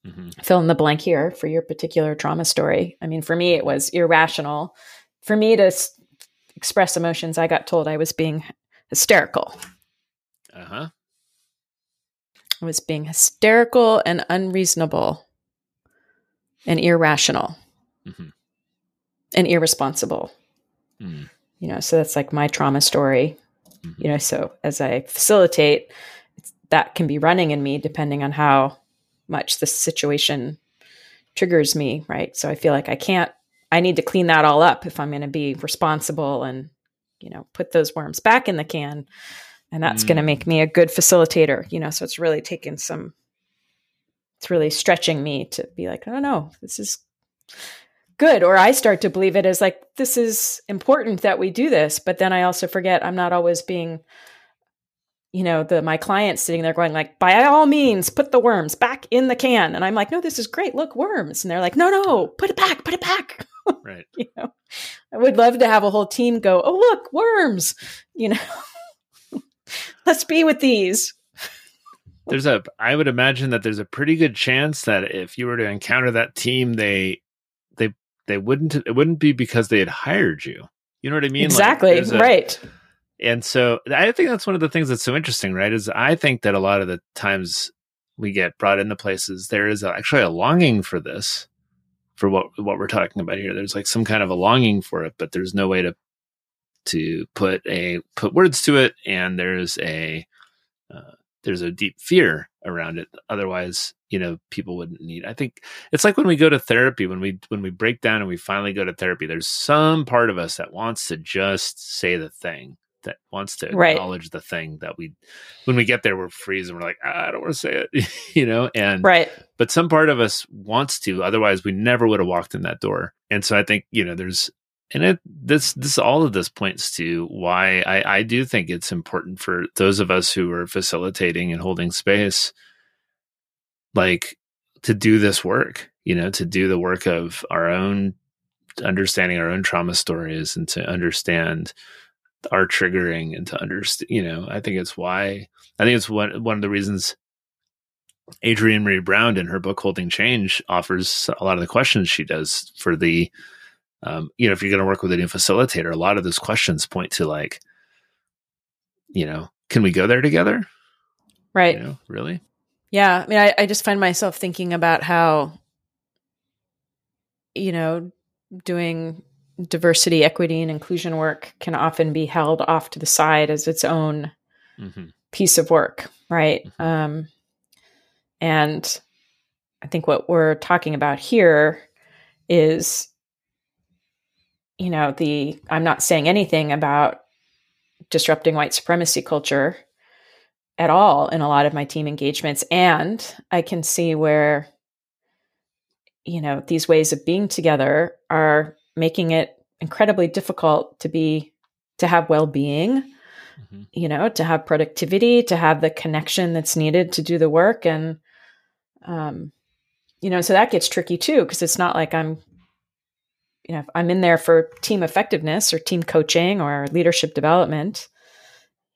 Mm-hmm. 0.05 0.29
Fill 0.41 0.59
in 0.59 0.67
the 0.67 0.75
blank 0.75 1.01
here 1.01 1.31
for 1.31 1.47
your 1.47 1.61
particular 1.61 2.15
trauma 2.15 2.45
story. 2.45 2.97
I 3.01 3.07
mean, 3.07 3.21
for 3.21 3.35
me, 3.35 3.53
it 3.53 3.65
was 3.65 3.89
irrational. 3.89 4.75
For 5.21 5.35
me 5.35 5.57
to 5.57 5.65
s- 5.65 5.99
express 6.55 6.95
emotions, 6.95 7.37
I 7.37 7.47
got 7.47 7.67
told 7.67 7.87
I 7.87 7.97
was 7.97 8.13
being 8.13 8.43
hysterical. 8.89 9.59
Uh 10.53 10.65
huh. 10.65 10.89
I 12.61 12.65
was 12.65 12.79
being 12.79 13.05
hysterical 13.05 14.01
and 14.05 14.25
unreasonable 14.29 15.25
and 16.65 16.79
irrational 16.79 17.55
mm-hmm. 18.05 18.29
and 19.35 19.47
irresponsible. 19.47 20.31
Mm. 21.01 21.29
You 21.59 21.67
know, 21.67 21.79
so 21.79 21.97
that's 21.97 22.15
like 22.15 22.33
my 22.33 22.47
trauma 22.47 22.81
story. 22.81 23.37
Mm-hmm. 23.83 24.01
You 24.01 24.09
know, 24.09 24.17
so 24.17 24.53
as 24.63 24.81
I 24.81 25.01
facilitate, 25.01 25.91
that 26.69 26.95
can 26.95 27.07
be 27.07 27.17
running 27.17 27.51
in 27.51 27.63
me 27.63 27.77
depending 27.77 28.23
on 28.23 28.31
how 28.31 28.77
much 29.27 29.59
the 29.59 29.65
situation 29.65 30.57
triggers 31.35 31.75
me, 31.75 32.03
right? 32.07 32.35
So 32.35 32.49
I 32.49 32.55
feel 32.55 32.73
like 32.73 32.89
I 32.89 32.95
can't, 32.95 33.31
I 33.71 33.79
need 33.79 33.97
to 33.97 34.01
clean 34.01 34.27
that 34.27 34.45
all 34.45 34.61
up 34.61 34.85
if 34.85 34.99
I'm 34.99 35.11
going 35.11 35.21
to 35.21 35.27
be 35.27 35.53
responsible 35.55 36.43
and, 36.43 36.69
you 37.19 37.29
know, 37.29 37.45
put 37.53 37.71
those 37.71 37.95
worms 37.95 38.19
back 38.19 38.47
in 38.47 38.57
the 38.57 38.63
can. 38.63 39.05
And 39.71 39.84
that's 39.84 40.03
mm. 40.03 40.08
going 40.08 40.17
to 40.17 40.23
make 40.23 40.47
me 40.47 40.62
a 40.62 40.67
good 40.67 40.89
facilitator, 40.89 41.69
you 41.71 41.80
know? 41.80 41.89
So 41.89 42.06
it's 42.06 42.19
really 42.19 42.41
taken 42.41 42.77
some, 42.77 43.13
it's 44.39 44.49
really 44.49 44.69
stretching 44.69 45.21
me 45.21 45.45
to 45.51 45.67
be 45.75 45.88
like, 45.88 46.08
oh 46.08 46.19
no, 46.19 46.51
this 46.62 46.80
is 46.80 46.99
good. 48.17 48.43
Or 48.43 48.58
I 48.58 48.71
start 48.71 49.01
to 49.01 49.10
believe 49.10 49.36
it 49.36 49.45
as 49.45 49.62
like, 49.62 49.82
this 49.97 50.17
is 50.17 50.62
important 50.69 51.21
that 51.21 51.39
we 51.39 51.49
do 51.49 51.69
this. 51.69 51.99
But 51.99 52.17
then 52.17 52.34
I 52.34 52.43
also 52.43 52.67
forget 52.67 53.06
I'm 53.06 53.15
not 53.15 53.34
always 53.34 53.62
being 53.62 53.99
you 55.34 55.43
know 55.43 55.63
the 55.63 55.82
my 55.82 55.97
clients 55.97 56.41
sitting 56.41 56.62
there 56.62 56.73
going 56.73 56.93
like 56.93 57.19
by 57.19 57.43
all 57.43 57.65
means 57.65 58.10
put 58.10 58.32
the 58.32 58.39
worms 58.39 58.75
back 58.75 59.06
in 59.12 59.27
the 59.27 59.36
can 59.36 59.75
and 59.75 59.84
i'm 59.84 59.93
like 59.93 60.10
no 60.10 60.21
this 60.21 60.39
is 60.39 60.47
great 60.47 60.73
look 60.73 60.95
worms 60.95 61.43
and 61.43 61.51
they're 61.51 61.60
like 61.60 61.75
no 61.75 61.89
no 61.89 62.27
put 62.27 62.49
it 62.49 62.56
back 62.56 62.84
put 62.84 62.93
it 62.93 63.01
back 63.01 63.45
right 63.84 64.06
you 64.17 64.25
know 64.36 64.51
i 65.13 65.17
would 65.17 65.38
love 65.38 65.60
to 65.60 65.67
have 65.67 65.84
a 65.84 65.91
whole 65.91 66.08
team 66.08 66.39
go 66.39 66.62
oh 66.63 66.75
look 66.75 67.12
worms 67.12 67.75
you 68.15 68.30
know 68.30 68.38
let's 70.06 70.23
be 70.23 70.43
with 70.43 70.60
these 70.60 71.13
there's 72.27 72.45
a 72.45 72.63
i 72.80 72.95
would 72.95 73.08
imagine 73.08 73.49
that 73.51 73.63
there's 73.63 73.80
a 73.80 73.86
pretty 73.86 74.15
good 74.15 74.36
chance 74.36 74.84
that 74.84 75.15
if 75.15 75.38
you 75.38 75.45
were 75.45 75.58
to 75.58 75.69
encounter 75.69 76.12
that 76.12 76.36
team 76.36 76.73
they 76.73 77.21
they 77.77 77.93
they 78.27 78.38
wouldn't 78.38 78.75
it 78.75 78.95
wouldn't 78.95 79.19
be 79.19 79.32
because 79.32 79.67
they 79.69 79.80
had 79.80 79.88
hired 79.88 80.45
you 80.45 80.67
you 81.01 81.10
know 81.10 81.15
what 81.15 81.25
i 81.25 81.30
mean 81.30 81.45
exactly 81.45 81.99
like, 82.01 82.13
a, 82.13 82.17
right 82.17 82.60
and 83.19 83.43
so 83.43 83.80
I 83.91 84.12
think 84.12 84.30
that's 84.30 84.45
one 84.45 84.56
of 84.56 84.60
the 84.60 84.69
things 84.69 84.89
that's 84.89 85.03
so 85.03 85.15
interesting, 85.15 85.53
right? 85.53 85.73
Is 85.73 85.89
I 85.89 86.15
think 86.15 86.43
that 86.43 86.53
a 86.53 86.60
lot 86.60 86.82
of 86.82 86.88
the 86.88 86.99
times 87.15 87.71
we 88.15 88.32
get 88.32 88.58
brought 88.58 88.80
into 88.80 88.95
places, 88.95 89.47
there 89.47 89.67
is 89.67 89.84
actually 89.84 90.21
a 90.21 90.30
longing 90.30 90.84
for 90.84 90.99
this, 90.99 91.47
for 92.15 92.30
what 92.30 92.47
what 92.58 92.77
we're 92.77 92.88
talking 92.88 93.21
about 93.21 93.38
here. 93.38 93.53
There's 93.53 93.75
like 93.75 93.88
some 93.88 94.06
kind 94.06 94.21
of 94.21 94.30
a 94.30 94.36
longing 94.36 94.82
for 94.82 95.03
it, 95.03 95.15
but 95.17 95.32
there's 95.32 95.56
no 95.56 95.67
way 95.67 95.82
to 95.82 95.95
to 96.88 97.26
put 97.36 97.62
a 97.67 98.00
put 98.15 98.34
words 98.34 98.62
to 98.63 98.78
it, 98.78 98.95
and 99.06 99.38
there's 99.38 99.78
a 99.80 100.26
uh, 100.93 101.12
there's 101.43 101.62
a 101.62 101.71
deep 101.71 102.00
fear 102.00 102.50
around 102.65 103.00
it. 103.00 103.08
Otherwise, 103.30 103.93
you 104.10 104.19
know, 104.19 104.38
people 104.50 104.78
wouldn't 104.78 105.02
need. 105.02 105.26
I 105.26 105.34
think 105.34 105.62
it's 105.91 106.04
like 106.04 106.17
when 106.17 106.28
we 106.28 106.36
go 106.36 106.50
to 106.50 106.60
therapy, 106.60 107.08
when 107.08 107.19
we 107.19 107.39
when 107.50 107.62
we 107.62 107.69
break 107.69 108.02
down 108.02 108.21
and 108.21 108.28
we 108.28 108.38
finally 108.38 108.73
go 108.73 108.84
to 108.84 108.93
therapy. 108.93 109.26
There's 109.26 109.47
some 109.47 110.06
part 110.06 110.30
of 110.30 110.38
us 110.38 110.58
that 110.58 110.73
wants 110.73 111.08
to 111.08 111.17
just 111.17 111.97
say 111.97 112.17
the 112.17 112.30
thing 112.30 112.78
that 113.08 113.17
wants 113.32 113.56
to 113.58 113.67
acknowledge 113.67 114.26
right. 114.26 114.32
the 114.32 114.41
thing 114.41 114.78
that 114.82 114.97
we 114.97 115.13
when 115.65 115.78
we 115.78 115.86
get 115.86 116.04
there 116.04 116.17
we're 116.17 116.30
freezing 116.30 116.76
we're 116.76 116.82
like 116.82 116.97
ah, 117.04 117.28
i 117.28 117.32
don't 117.32 117.41
want 117.41 117.54
to 117.54 117.60
say 117.60 117.86
it 117.93 118.10
you 118.36 118.45
know 118.45 118.69
and 118.76 119.04
right 119.04 119.30
but 119.58 119.71
some 119.71 119.88
part 119.88 120.10
of 120.10 120.19
us 120.19 120.45
wants 120.52 121.00
to 121.00 121.23
otherwise 121.23 121.63
we 121.63 121.71
never 121.71 122.08
would 122.08 122.19
have 122.19 122.28
walked 122.28 122.54
in 122.54 122.63
that 122.63 122.82
door 122.82 123.13
and 123.30 123.45
so 123.45 123.58
i 123.58 123.63
think 123.63 123.86
you 123.91 124.04
know 124.04 124.13
there's 124.13 124.50
and 124.93 125.04
it 125.04 125.19
this 125.26 125.73
this 125.73 125.97
all 125.97 126.23
of 126.23 126.34
this 126.34 126.50
points 126.50 126.95
to 126.95 127.26
why 127.28 127.82
i 127.82 128.17
i 128.17 128.23
do 128.23 128.45
think 128.45 128.69
it's 128.69 128.91
important 128.91 129.39
for 129.39 129.65
those 129.76 130.00
of 130.00 130.12
us 130.12 130.32
who 130.32 130.52
are 130.52 130.67
facilitating 130.67 131.52
and 131.52 131.62
holding 131.62 131.91
space 131.91 132.54
like 133.95 134.38
to 134.84 134.93
do 134.93 135.19
this 135.19 135.43
work 135.43 135.89
you 136.06 136.15
know 136.15 136.30
to 136.30 136.45
do 136.45 136.67
the 136.67 136.80
work 136.80 137.06
of 137.06 137.45
our 137.50 137.69
own 137.69 138.13
understanding 138.84 139.38
our 139.38 139.50
own 139.50 139.63
trauma 139.63 139.95
stories 139.95 140.56
and 140.56 140.67
to 140.67 140.88
understand 140.88 141.73
our 142.52 142.67
triggering 142.67 143.36
and 143.36 143.47
to 143.47 143.60
understand 143.62 144.10
you 144.10 144.21
know 144.21 144.47
i 144.50 144.60
think 144.60 144.78
it's 144.78 144.95
why 144.95 145.47
i 145.80 145.84
think 145.84 145.95
it's 145.95 146.10
one 146.10 146.43
one 146.43 146.56
of 146.56 146.62
the 146.62 146.69
reasons 146.69 147.15
adrienne 148.45 148.84
maree 148.84 149.04
brown 149.04 149.38
in 149.38 149.47
her 149.47 149.60
book 149.60 149.80
holding 149.80 150.10
change 150.10 150.62
offers 150.69 151.30
a 151.39 151.43
lot 151.43 151.56
of 151.56 151.62
the 151.62 151.67
questions 151.67 152.10
she 152.10 152.23
does 152.23 152.71
for 152.78 152.95
the 152.95 153.32
um, 154.03 154.29
you 154.38 154.47
know 154.47 154.53
if 154.53 154.62
you're 154.62 154.71
going 154.71 154.81
to 154.81 154.86
work 154.86 155.03
with 155.03 155.12
a 155.12 155.17
new 155.17 155.27
facilitator 155.27 155.91
a 155.91 155.97
lot 155.97 156.17
of 156.17 156.23
those 156.23 156.39
questions 156.39 156.86
point 156.86 157.12
to 157.12 157.25
like 157.25 157.60
you 159.10 159.25
know 159.25 159.49
can 159.69 159.81
we 159.83 159.91
go 159.91 160.07
there 160.07 160.21
together 160.21 160.63
right 161.53 161.77
you 161.77 161.83
know, 161.83 161.97
really 162.07 162.41
yeah 162.91 163.23
i 163.23 163.27
mean 163.27 163.39
I, 163.39 163.53
I 163.57 163.65
just 163.65 163.83
find 163.83 163.99
myself 163.99 164.38
thinking 164.38 164.73
about 164.73 165.03
how 165.03 165.60
you 167.55 167.71
know 167.71 168.12
doing 168.63 169.23
diversity, 169.62 170.23
equity, 170.23 170.62
and 170.62 170.69
inclusion 170.69 171.17
work 171.17 171.53
can 171.60 171.75
often 171.75 172.13
be 172.13 172.25
held 172.25 172.62
off 172.62 172.91
to 172.91 172.99
the 172.99 173.05
side 173.05 173.49
as 173.49 173.67
its 173.67 173.83
own 173.83 174.31
mm-hmm. 174.79 175.05
piece 175.31 175.57
of 175.57 175.69
work, 175.69 176.10
right? 176.29 176.65
Mm-hmm. 176.65 176.83
Um, 176.83 177.27
and 178.39 179.01
I 179.81 179.88
think 179.88 180.07
what 180.07 180.29
we're 180.29 180.55
talking 180.55 180.93
about 180.93 181.19
here 181.19 181.81
is, 182.47 183.07
you 184.77 184.89
know, 184.89 185.11
the 185.11 185.59
I'm 185.69 185.83
not 185.83 186.03
saying 186.03 186.27
anything 186.27 186.71
about 186.71 187.21
disrupting 188.09 188.55
white 188.55 188.73
supremacy 188.73 189.21
culture 189.21 189.77
at 190.77 190.89
all 190.89 191.27
in 191.29 191.41
a 191.41 191.47
lot 191.47 191.65
of 191.65 191.73
my 191.73 191.85
team 191.85 192.07
engagements. 192.07 192.63
And 192.69 193.25
I 193.51 193.61
can 193.61 193.81
see 193.83 194.13
where, 194.13 194.67
you 196.25 196.41
know, 196.41 196.63
these 196.65 196.87
ways 196.87 197.11
of 197.11 197.25
being 197.25 197.47
together 197.47 198.13
are 198.29 198.75
making 198.95 199.31
it 199.31 199.57
incredibly 199.79 200.27
difficult 200.27 200.99
to 200.99 201.09
be 201.09 201.53
to 201.99 202.07
have 202.07 202.29
well-being 202.29 203.01
mm-hmm. 203.01 203.83
you 203.91 204.09
know 204.09 204.29
to 204.29 204.43
have 204.43 204.65
productivity 204.65 205.43
to 205.43 205.55
have 205.55 205.81
the 205.81 205.89
connection 205.89 206.53
that's 206.53 206.75
needed 206.75 207.11
to 207.11 207.21
do 207.21 207.37
the 207.37 207.49
work 207.49 207.85
and 207.85 208.17
um 209.05 209.51
you 210.21 210.29
know 210.29 210.41
so 210.41 210.53
that 210.53 210.71
gets 210.71 210.89
tricky 210.89 211.17
too 211.17 211.41
because 211.41 211.61
it's 211.61 211.77
not 211.77 211.95
like 211.95 212.13
i'm 212.13 212.37
you 213.67 213.73
know 213.73 213.80
if 213.80 213.89
i'm 213.95 214.10
in 214.10 214.21
there 214.21 214.38
for 214.38 214.69
team 214.82 215.03
effectiveness 215.03 215.73
or 215.73 215.80
team 215.80 216.03
coaching 216.03 216.62
or 216.62 216.88
leadership 216.91 217.34
development 217.34 218.08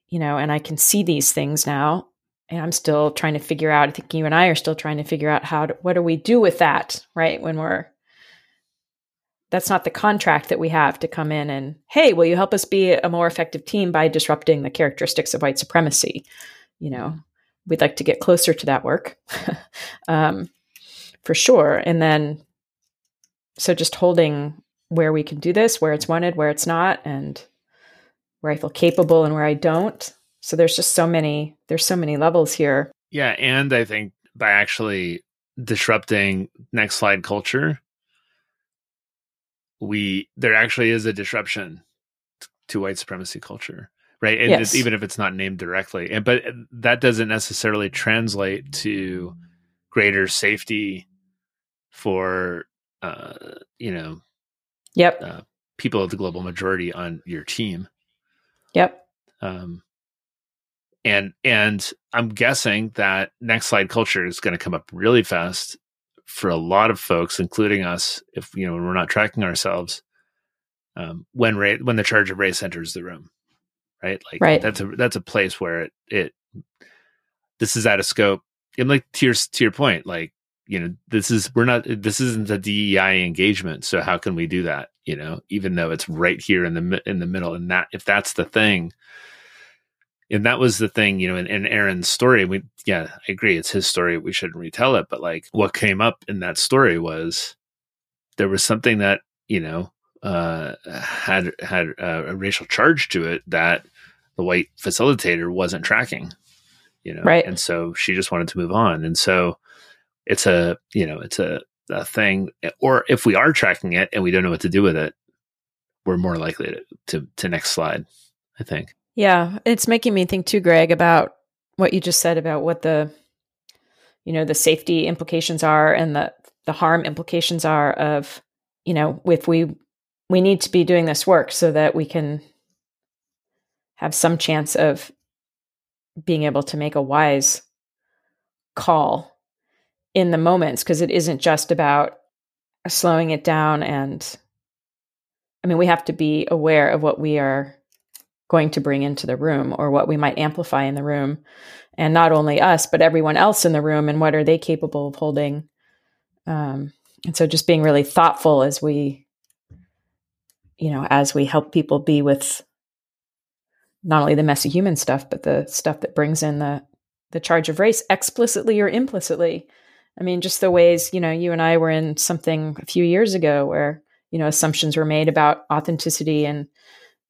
you 0.09 0.19
know 0.19 0.37
and 0.37 0.51
i 0.51 0.59
can 0.59 0.77
see 0.77 1.03
these 1.03 1.31
things 1.31 1.65
now 1.65 2.07
and 2.49 2.61
i'm 2.61 2.71
still 2.71 3.11
trying 3.11 3.33
to 3.33 3.39
figure 3.39 3.71
out 3.71 3.89
i 3.89 3.91
think 3.91 4.13
you 4.13 4.25
and 4.25 4.35
i 4.35 4.47
are 4.47 4.55
still 4.55 4.75
trying 4.75 4.97
to 4.97 5.03
figure 5.03 5.29
out 5.29 5.45
how 5.45 5.65
to 5.65 5.77
what 5.81 5.93
do 5.93 6.01
we 6.01 6.15
do 6.15 6.39
with 6.39 6.59
that 6.59 7.05
right 7.15 7.41
when 7.41 7.57
we're 7.57 7.85
that's 9.49 9.69
not 9.69 9.83
the 9.83 9.89
contract 9.89 10.47
that 10.47 10.59
we 10.59 10.69
have 10.69 10.97
to 10.97 11.07
come 11.07 11.31
in 11.31 11.49
and 11.49 11.75
hey 11.89 12.13
will 12.13 12.25
you 12.25 12.35
help 12.35 12.53
us 12.53 12.65
be 12.65 12.93
a 12.93 13.09
more 13.09 13.27
effective 13.27 13.65
team 13.65 13.91
by 13.91 14.07
disrupting 14.07 14.63
the 14.63 14.69
characteristics 14.69 15.33
of 15.33 15.41
white 15.41 15.59
supremacy? 15.59 16.25
You 16.79 16.89
know 16.89 17.19
we'd 17.67 17.81
like 17.81 17.95
to 17.97 18.03
get 18.03 18.19
closer 18.19 18.53
to 18.53 18.65
that 18.65 18.83
work 18.83 19.17
um, 20.07 20.49
for 21.23 21.33
sure. 21.33 21.81
And 21.85 22.01
then 22.01 22.43
so 23.57 23.73
just 23.73 23.95
holding 23.95 24.61
where 24.89 25.13
we 25.13 25.23
can 25.23 25.39
do 25.39 25.53
this 25.53 25.79
where 25.79 25.93
it's 25.93 26.07
wanted 26.07 26.35
where 26.35 26.49
it's 26.49 26.67
not 26.67 26.99
and 27.05 27.45
where 28.41 28.51
i 28.51 28.57
feel 28.57 28.69
capable 28.69 29.23
and 29.23 29.33
where 29.33 29.45
i 29.45 29.53
don't. 29.53 30.13
So 30.43 30.55
there's 30.55 30.75
just 30.75 30.93
so 30.93 31.05
many 31.05 31.57
there's 31.67 31.85
so 31.85 31.95
many 31.95 32.17
levels 32.17 32.53
here. 32.53 32.91
Yeah 33.11 33.35
and 33.37 33.71
i 33.73 33.85
think 33.85 34.13
by 34.35 34.51
actually 34.51 35.23
disrupting 35.61 36.49
next 36.71 36.95
slide 36.95 37.23
culture 37.23 37.79
we 39.79 40.29
there 40.37 40.55
actually 40.55 40.89
is 40.91 41.05
a 41.05 41.13
disruption 41.13 41.81
to 42.69 42.79
white 42.79 42.97
supremacy 42.97 43.39
culture 43.39 43.89
right? 44.21 44.39
And 44.39 44.51
yes. 44.51 44.75
even 44.75 44.93
if 44.93 45.01
it's 45.01 45.17
not 45.17 45.33
named 45.33 45.57
directly 45.57 46.11
and 46.11 46.23
but 46.23 46.43
that 46.71 47.01
doesn't 47.01 47.27
necessarily 47.27 47.89
translate 47.89 48.71
to 48.73 49.35
greater 49.89 50.27
safety 50.27 51.07
for 51.89 52.65
uh 53.01 53.33
you 53.79 53.91
know 53.91 54.21
yep 54.95 55.21
uh, 55.21 55.41
people 55.77 56.03
of 56.03 56.09
the 56.11 56.17
global 56.17 56.41
majority 56.41 56.93
on 56.93 57.21
your 57.25 57.43
team 57.43 57.87
Yep. 58.73 59.05
Um, 59.41 59.83
and 61.03 61.33
and 61.43 61.91
I'm 62.13 62.29
guessing 62.29 62.91
that 62.95 63.31
next 63.41 63.67
slide 63.67 63.89
culture 63.89 64.25
is 64.25 64.39
going 64.39 64.53
to 64.53 64.63
come 64.63 64.73
up 64.73 64.89
really 64.93 65.23
fast 65.23 65.77
for 66.25 66.49
a 66.49 66.55
lot 66.55 66.91
of 66.91 66.99
folks, 66.99 67.39
including 67.39 67.83
us, 67.83 68.21
if 68.33 68.51
you 68.55 68.67
know 68.67 68.73
we're 68.73 68.93
not 68.93 69.09
tracking 69.09 69.43
ourselves. 69.43 70.03
Um, 70.95 71.25
when 71.33 71.55
Ray, 71.55 71.77
when 71.77 71.95
the 71.95 72.03
charge 72.03 72.29
of 72.29 72.37
race 72.37 72.61
enters 72.61 72.93
the 72.93 73.03
room, 73.03 73.29
right? 74.03 74.21
Like 74.31 74.41
right. 74.41 74.61
that's 74.61 74.79
a 74.79 74.87
that's 74.87 75.15
a 75.15 75.21
place 75.21 75.59
where 75.59 75.83
it 75.83 75.93
it 76.07 76.33
this 77.59 77.75
is 77.75 77.87
out 77.87 77.99
of 77.99 78.05
scope. 78.05 78.41
And 78.77 78.87
like 78.87 79.05
to 79.13 79.25
your 79.25 79.33
to 79.33 79.63
your 79.63 79.71
point, 79.71 80.05
like 80.05 80.33
you 80.71 80.79
know 80.79 80.95
this 81.09 81.29
is 81.29 81.53
we're 81.53 81.65
not 81.65 81.83
this 81.85 82.21
isn't 82.21 82.49
a 82.49 82.57
DEI 82.57 83.25
engagement, 83.25 83.83
so 83.83 83.99
how 83.99 84.17
can 84.17 84.35
we 84.35 84.47
do 84.47 84.63
that? 84.63 84.89
You 85.03 85.17
know, 85.17 85.41
even 85.49 85.75
though 85.75 85.91
it's 85.91 86.07
right 86.07 86.41
here 86.41 86.63
in 86.63 86.73
the 86.73 87.01
in 87.05 87.19
the 87.19 87.25
middle, 87.25 87.53
and 87.55 87.69
that 87.71 87.87
if 87.91 88.05
that's 88.05 88.33
the 88.33 88.45
thing, 88.45 88.93
and 90.31 90.45
that 90.45 90.59
was 90.59 90.77
the 90.77 90.87
thing, 90.87 91.19
you 91.19 91.27
know, 91.27 91.35
in, 91.35 91.45
in 91.47 91.67
Aaron's 91.67 92.07
story, 92.07 92.45
we, 92.45 92.63
yeah, 92.85 93.09
I 93.27 93.31
agree. 93.33 93.57
It's 93.57 93.71
his 93.71 93.85
story. 93.85 94.17
We 94.17 94.31
shouldn't 94.31 94.55
retell 94.55 94.95
it. 94.95 95.07
But 95.09 95.19
like 95.19 95.47
what 95.51 95.73
came 95.73 95.99
up 95.99 96.23
in 96.29 96.39
that 96.39 96.57
story 96.57 96.97
was 96.97 97.57
there 98.37 98.47
was 98.47 98.63
something 98.63 98.99
that, 98.99 99.21
you 99.49 99.59
know, 99.59 99.91
uh, 100.23 100.75
had, 100.89 101.51
had 101.59 101.87
a 101.97 102.33
racial 102.33 102.65
charge 102.65 103.09
to 103.09 103.23
it 103.25 103.43
that 103.47 103.85
the 104.37 104.43
white 104.43 104.69
facilitator 104.79 105.51
wasn't 105.51 105.83
tracking, 105.83 106.31
you 107.03 107.13
know? 107.13 107.23
Right. 107.23 107.45
And 107.45 107.59
so 107.59 107.93
she 107.93 108.15
just 108.15 108.31
wanted 108.31 108.47
to 108.47 108.57
move 108.57 108.71
on. 108.71 109.03
And 109.03 109.17
so 109.17 109.57
it's 110.25 110.45
a, 110.45 110.77
you 110.93 111.05
know, 111.05 111.19
it's 111.19 111.39
a, 111.39 111.61
a 111.89 112.05
thing, 112.05 112.49
or 112.79 113.05
if 113.09 113.25
we 113.25 113.35
are 113.35 113.51
tracking 113.51 113.93
it 113.93 114.09
and 114.13 114.23
we 114.23 114.31
don't 114.31 114.43
know 114.43 114.49
what 114.49 114.61
to 114.61 114.69
do 114.69 114.81
with 114.81 114.95
it, 114.95 115.13
we're 116.05 116.17
more 116.17 116.37
likely 116.37 116.67
to, 116.67 116.81
to, 117.07 117.27
to 117.37 117.49
next 117.49 117.71
slide, 117.71 118.05
I 118.59 118.63
think. 118.63 118.95
Yeah, 119.15 119.59
it's 119.65 119.87
making 119.87 120.13
me 120.13 120.25
think 120.25 120.45
too, 120.45 120.61
Greg, 120.61 120.91
about 120.91 121.35
what 121.75 121.93
you 121.93 121.99
just 121.99 122.21
said 122.21 122.37
about 122.37 122.61
what 122.61 122.81
the 122.81 123.11
you 124.23 124.33
know 124.33 124.45
the 124.45 124.53
safety 124.53 125.07
implications 125.07 125.63
are 125.63 125.93
and 125.93 126.15
the 126.15 126.33
the 126.65 126.71
harm 126.71 127.03
implications 127.05 127.65
are 127.65 127.91
of 127.93 128.41
you 128.85 128.93
know 128.93 129.19
if 129.25 129.47
we 129.47 129.75
we 130.29 130.41
need 130.41 130.61
to 130.61 130.71
be 130.71 130.83
doing 130.83 131.05
this 131.05 131.25
work 131.25 131.51
so 131.51 131.71
that 131.71 131.95
we 131.95 132.05
can 132.05 132.41
have 133.95 134.15
some 134.15 134.37
chance 134.37 134.75
of 134.75 135.11
being 136.23 136.43
able 136.43 136.63
to 136.63 136.77
make 136.77 136.95
a 136.95 137.01
wise 137.01 137.61
call 138.75 139.30
in 140.13 140.31
the 140.31 140.37
moments 140.37 140.83
because 140.83 141.01
it 141.01 141.11
isn't 141.11 141.39
just 141.39 141.71
about 141.71 142.17
slowing 142.87 143.29
it 143.29 143.43
down 143.43 143.83
and 143.83 144.37
i 145.63 145.67
mean 145.67 145.77
we 145.77 145.85
have 145.85 146.03
to 146.03 146.13
be 146.13 146.47
aware 146.49 146.89
of 146.89 147.03
what 147.03 147.19
we 147.19 147.37
are 147.37 147.75
going 148.51 148.69
to 148.69 148.81
bring 148.81 149.01
into 149.01 149.25
the 149.25 149.37
room 149.37 149.73
or 149.79 149.89
what 149.89 150.09
we 150.09 150.17
might 150.17 150.37
amplify 150.37 150.83
in 150.83 150.93
the 150.93 151.03
room. 151.03 151.37
And 151.97 152.13
not 152.13 152.33
only 152.33 152.59
us, 152.59 152.85
but 152.85 153.01
everyone 153.01 153.37
else 153.37 153.63
in 153.63 153.71
the 153.71 153.81
room 153.81 154.09
and 154.09 154.19
what 154.19 154.35
are 154.35 154.43
they 154.43 154.57
capable 154.57 155.07
of 155.07 155.15
holding. 155.15 155.69
Um, 156.45 156.91
and 157.25 157.35
so 157.35 157.47
just 157.47 157.65
being 157.65 157.81
really 157.81 158.03
thoughtful 158.03 158.61
as 158.61 158.81
we, 158.81 159.25
you 160.77 160.91
know, 160.91 161.07
as 161.09 161.33
we 161.33 161.45
help 161.45 161.71
people 161.71 161.99
be 161.99 162.21
with 162.21 162.61
not 164.03 164.19
only 164.19 164.35
the 164.35 164.43
messy 164.43 164.67
human 164.67 164.97
stuff, 164.97 165.29
but 165.29 165.43
the 165.43 165.65
stuff 165.67 166.01
that 166.01 166.13
brings 166.13 166.43
in 166.43 166.59
the 166.59 166.83
the 167.31 167.39
charge 167.39 167.69
of 167.69 167.79
race 167.79 168.03
explicitly 168.09 168.81
or 168.81 168.89
implicitly. 168.89 169.65
I 170.19 170.23
mean, 170.23 170.41
just 170.41 170.61
the 170.61 170.71
ways, 170.71 171.13
you 171.13 171.19
know, 171.19 171.31
you 171.31 171.51
and 171.51 171.61
I 171.61 171.77
were 171.77 171.89
in 171.89 172.17
something 172.17 172.75
a 172.81 172.85
few 172.85 173.03
years 173.03 173.33
ago 173.33 173.65
where, 173.65 174.03
you 174.29 174.39
know, 174.39 174.47
assumptions 174.47 174.97
were 174.97 175.05
made 175.05 175.29
about 175.29 175.65
authenticity 175.71 176.45
and 176.45 176.67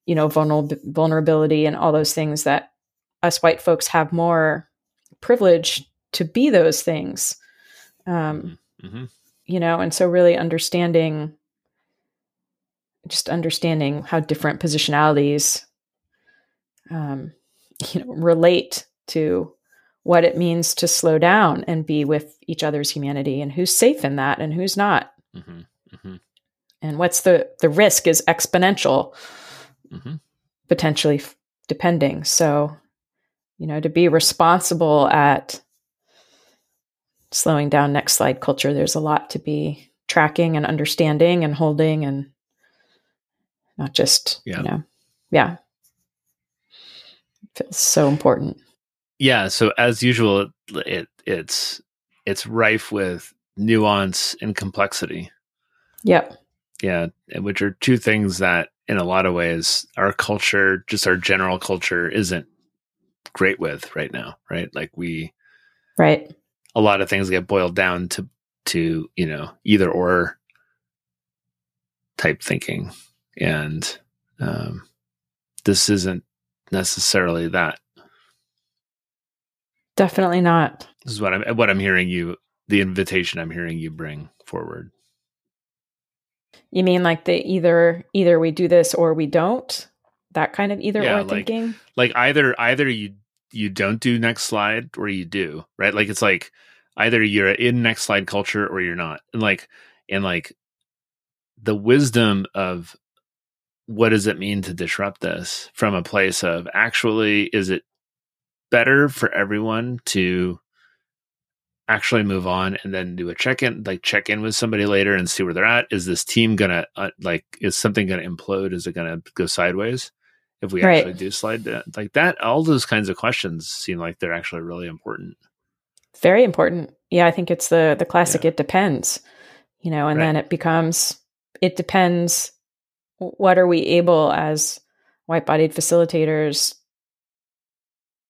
you 0.06 0.16
know, 0.16 0.28
vulnerability 0.28 1.66
and 1.66 1.76
all 1.76 1.92
those 1.92 2.14
things 2.14 2.44
that 2.44 2.72
us 3.24 3.42
white 3.44 3.62
folks 3.62 3.88
have 3.88 4.12
more 4.12 4.68
privilege 5.22 5.90
to 6.14 6.26
be 6.26 6.50
those 6.50 6.82
things. 6.82 7.38
Um, 8.06 8.58
mm-hmm. 8.84 8.88
mm-hmm. 8.88 9.06
You 9.46 9.60
know, 9.60 9.80
and 9.80 9.94
so 9.94 10.08
really 10.08 10.38
understanding, 10.38 11.34
just 13.08 13.28
understanding 13.28 14.04
how 14.04 14.20
different 14.22 14.62
positionalities, 14.62 15.66
um, 16.90 17.34
you 17.92 18.04
know, 18.04 18.14
relate 18.14 18.86
to 19.08 19.54
what 20.04 20.24
it 20.24 20.38
means 20.38 20.74
to 20.76 20.88
slow 20.88 21.20
down 21.20 21.64
and 21.68 21.86
be 21.86 22.06
with 22.06 22.38
each 22.48 22.64
other's 22.64 22.90
humanity 22.90 23.42
and 23.42 23.52
who's 23.52 23.76
safe 23.76 24.04
in 24.04 24.16
that 24.16 24.40
and 24.40 24.54
who's 24.54 24.76
not. 24.76 25.12
Mm-hmm. 25.36 25.60
Mm-hmm. 25.96 26.16
And 26.82 26.98
what's 26.98 27.22
the 27.22 27.50
the 27.60 27.70
risk 27.70 28.08
is 28.08 28.24
exponential 28.28 29.14
mm-hmm. 29.92 30.16
potentially 30.68 31.18
f- 31.18 31.36
depending. 31.68 32.24
So, 32.24 32.76
you 33.60 33.68
know, 33.68 33.80
to 33.80 33.90
be 33.90 34.08
responsible 34.08 35.08
at 35.08 35.62
slowing 37.32 37.70
down 37.70 37.94
next 37.94 38.14
slide 38.14 38.42
culture, 38.42 38.74
there's 38.74 38.96
a 38.96 39.00
lot 39.00 39.30
to 39.32 39.40
be 39.40 39.92
tracking 40.08 40.58
and 40.58 40.66
understanding 40.66 41.44
and 41.44 41.54
holding 41.54 42.04
and 42.04 42.32
not 43.78 43.94
just, 43.94 44.42
yeah. 44.46 44.58
you 44.58 44.64
know, 44.64 44.84
yeah. 45.30 45.58
It 47.44 47.66
feels 47.66 47.78
so 47.78 48.08
important. 48.08 48.58
Yeah. 49.22 49.50
So 49.50 49.72
as 49.78 50.02
usual, 50.02 50.42
it, 50.42 50.88
it 50.88 51.08
it's 51.28 51.80
it's 52.26 52.48
rife 52.48 52.92
with 52.92 53.32
nuance 53.56 54.36
and 54.42 54.56
complexity. 54.56 55.30
Yep. 56.04 56.38
Yeah, 56.82 57.08
which 57.36 57.62
are 57.62 57.78
two 57.82 57.98
things 57.98 58.40
that 58.40 58.70
in 58.88 58.98
a 58.98 59.04
lot 59.04 59.28
of 59.28 59.36
ways 59.36 59.86
our 59.96 60.12
culture 60.12 60.84
just 60.88 61.06
our 61.06 61.18
general 61.18 61.60
culture 61.60 62.10
isn't 62.10 62.48
great 63.34 63.60
with 63.60 63.96
right 63.96 64.12
now 64.12 64.36
right 64.50 64.74
like 64.76 64.92
we 64.96 65.32
right 65.98 66.34
a 66.76 66.82
lot 66.82 67.00
of 67.00 67.08
things 67.08 67.30
get 67.30 67.48
boiled 67.48 67.76
down 67.76 68.10
to 68.10 68.28
to 68.66 69.10
you 69.16 69.28
know 69.28 69.52
either 69.64 69.90
or 69.90 70.38
type 72.18 72.42
thinking 72.42 72.92
and 73.38 74.00
um 74.42 74.82
this 75.64 75.88
isn't 75.88 76.24
necessarily 76.72 77.48
that 77.48 77.80
definitely 79.96 80.42
not 80.42 80.88
this 81.04 81.14
is 81.14 81.22
what 81.22 81.34
i'm 81.34 81.56
what 81.56 81.70
i'm 81.70 81.80
hearing 81.80 82.10
you 82.10 82.36
the 82.68 82.82
invitation 82.82 83.40
i'm 83.40 83.52
hearing 83.52 83.78
you 83.78 83.92
bring 83.92 84.30
forward 84.46 84.92
you 86.72 86.84
mean 86.84 87.04
like 87.04 87.26
the 87.26 87.46
either 87.46 88.06
either 88.14 88.40
we 88.40 88.52
do 88.52 88.68
this 88.68 88.94
or 88.94 89.14
we 89.14 89.28
don't? 89.28 89.88
That 90.32 90.54
kind 90.54 90.72
of 90.72 90.80
either 90.80 91.04
yeah, 91.04 91.18
or 91.18 91.24
like, 91.24 91.48
thinking? 91.48 91.76
Like 91.98 92.16
either 92.16 92.60
either 92.60 92.88
you 92.88 93.16
you 93.52 93.70
don't 93.70 94.00
do 94.00 94.18
next 94.18 94.44
slide 94.44 94.90
or 94.98 95.10
you 95.10 95.26
do, 95.26 95.66
right? 95.78 95.94
Like 95.94 96.08
it's 96.08 96.22
like 96.22 96.52
either 96.96 97.22
you're 97.22 97.52
in 97.52 97.82
next 97.82 98.04
slide 98.04 98.26
culture 98.26 98.66
or 98.66 98.80
you're 98.80 98.96
not. 98.96 99.20
And 99.34 99.42
like 99.42 99.68
and 100.10 100.24
like 100.24 100.56
the 101.62 101.76
wisdom 101.76 102.46
of 102.56 102.96
what 103.88 104.10
does 104.10 104.28
it 104.28 104.40
mean 104.40 104.62
to 104.62 104.74
disrupt 104.74 105.20
this 105.20 105.70
from 105.74 105.94
a 105.94 106.04
place 106.04 106.44
of 106.46 106.70
actually 106.74 107.44
is 107.44 107.70
it 107.70 107.84
better 108.72 109.10
for 109.10 109.32
everyone 109.32 110.00
to 110.06 110.60
actually 111.88 112.24
move 112.24 112.48
on 112.48 112.78
and 112.84 112.94
then 112.94 113.16
do 113.16 113.30
a 113.30 113.36
check 113.36 113.62
in, 113.62 113.84
like 113.84 114.02
check 114.02 114.30
in 114.30 114.42
with 114.42 114.56
somebody 114.56 114.86
later 114.86 115.14
and 115.14 115.30
see 115.30 115.44
where 115.44 115.54
they're 115.54 115.66
at. 115.66 115.88
Is 115.92 116.06
this 116.06 116.24
team 116.24 116.56
gonna 116.56 116.88
uh, 116.96 117.12
like? 117.20 117.46
Is 117.60 117.78
something 117.78 118.08
gonna 118.08 118.28
implode? 118.28 118.74
Is 118.74 118.88
it 118.88 118.94
gonna 118.94 119.22
go 119.36 119.46
sideways? 119.46 120.12
If 120.62 120.72
we 120.72 120.84
right. 120.84 121.00
actually 121.00 121.14
do 121.16 121.32
slide 121.32 121.64
that, 121.66 121.98
like 121.98 122.14
that, 122.14 122.40
all 122.40 122.64
those 122.64 122.86
kinds 122.86 123.10
of 123.10 123.18
questions 123.18 123.68
seem 123.68 123.98
like 123.98 124.20
they're 124.20 124.34
actually 124.34 124.62
really 124.62 124.88
important. 124.88 125.36
Very 126.22 126.44
important. 126.44 126.92
Yeah, 127.10 127.26
I 127.26 127.32
think 127.32 127.52
it's 127.52 127.68
the 127.68 127.96
the 127.98 128.06
classic. 128.06 128.44
Yeah. 128.44 128.50
It 128.50 128.58
depends, 128.58 129.20
you 129.82 129.92
know, 129.92 130.08
and 130.08 130.20
right. 130.20 130.26
then 130.26 130.36
it 130.38 130.50
becomes 130.50 131.20
it 131.62 131.76
depends. 131.76 132.52
What 133.18 133.58
are 133.58 133.68
we 133.68 133.82
able 133.82 134.32
as 134.32 134.80
white 135.26 135.46
bodied 135.46 135.74
facilitators 135.74 136.76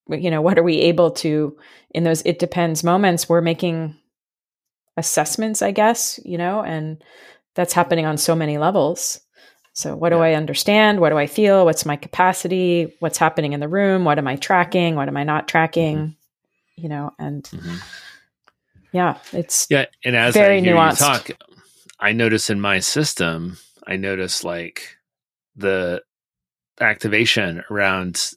you 0.10 0.32
know 0.32 0.42
what 0.42 0.58
are 0.58 0.64
we 0.64 0.80
able 0.80 1.12
to 1.12 1.58
in 1.92 2.04
those 2.04 2.22
it 2.24 2.40
depends 2.40 2.84
moments 2.84 3.30
we're 3.30 3.42
making 3.42 3.96
assessments 4.98 5.62
i 5.62 5.72
guess 5.72 6.20
you 6.26 6.38
know 6.38 6.62
and 6.62 7.02
that's 7.56 7.74
happening 7.74 8.06
on 8.06 8.18
so 8.18 8.36
many 8.36 8.58
levels. 8.58 9.20
So 9.74 9.96
what 9.96 10.10
do 10.10 10.18
i 10.20 10.34
understand? 10.34 11.00
What 11.00 11.10
do 11.10 11.18
i 11.18 11.28
feel? 11.28 11.66
What's 11.66 11.86
my 11.86 11.96
capacity? 11.96 12.94
What's 13.00 13.18
happening 13.18 13.54
in 13.54 13.60
the 13.60 13.70
room? 13.70 14.04
What 14.04 14.18
am 14.18 14.28
i 14.28 14.36
tracking? 14.36 14.96
What 14.96 15.08
am 15.08 15.18
i 15.18 15.24
not 15.24 15.48
tracking? 15.48 15.98
Mm-hmm. 15.98 16.84
you 16.84 16.90
know 16.90 17.12
and 17.20 17.44
mm-hmm. 17.44 17.76
yeah 18.92 19.18
it's 19.34 19.68
yeah 19.70 19.86
and 20.04 20.16
as 20.16 20.34
very 20.34 20.58
I 20.58 20.62
hear 20.62 20.76
nuanced. 20.76 21.00
you 21.00 21.06
talk 21.06 21.32
i 22.00 22.14
notice 22.14 22.50
in 22.50 22.60
my 22.60 22.80
system 22.80 23.58
i 23.88 23.98
notice 23.98 24.44
like 24.44 24.98
the 25.56 26.02
activation 26.80 27.64
around 27.70 28.32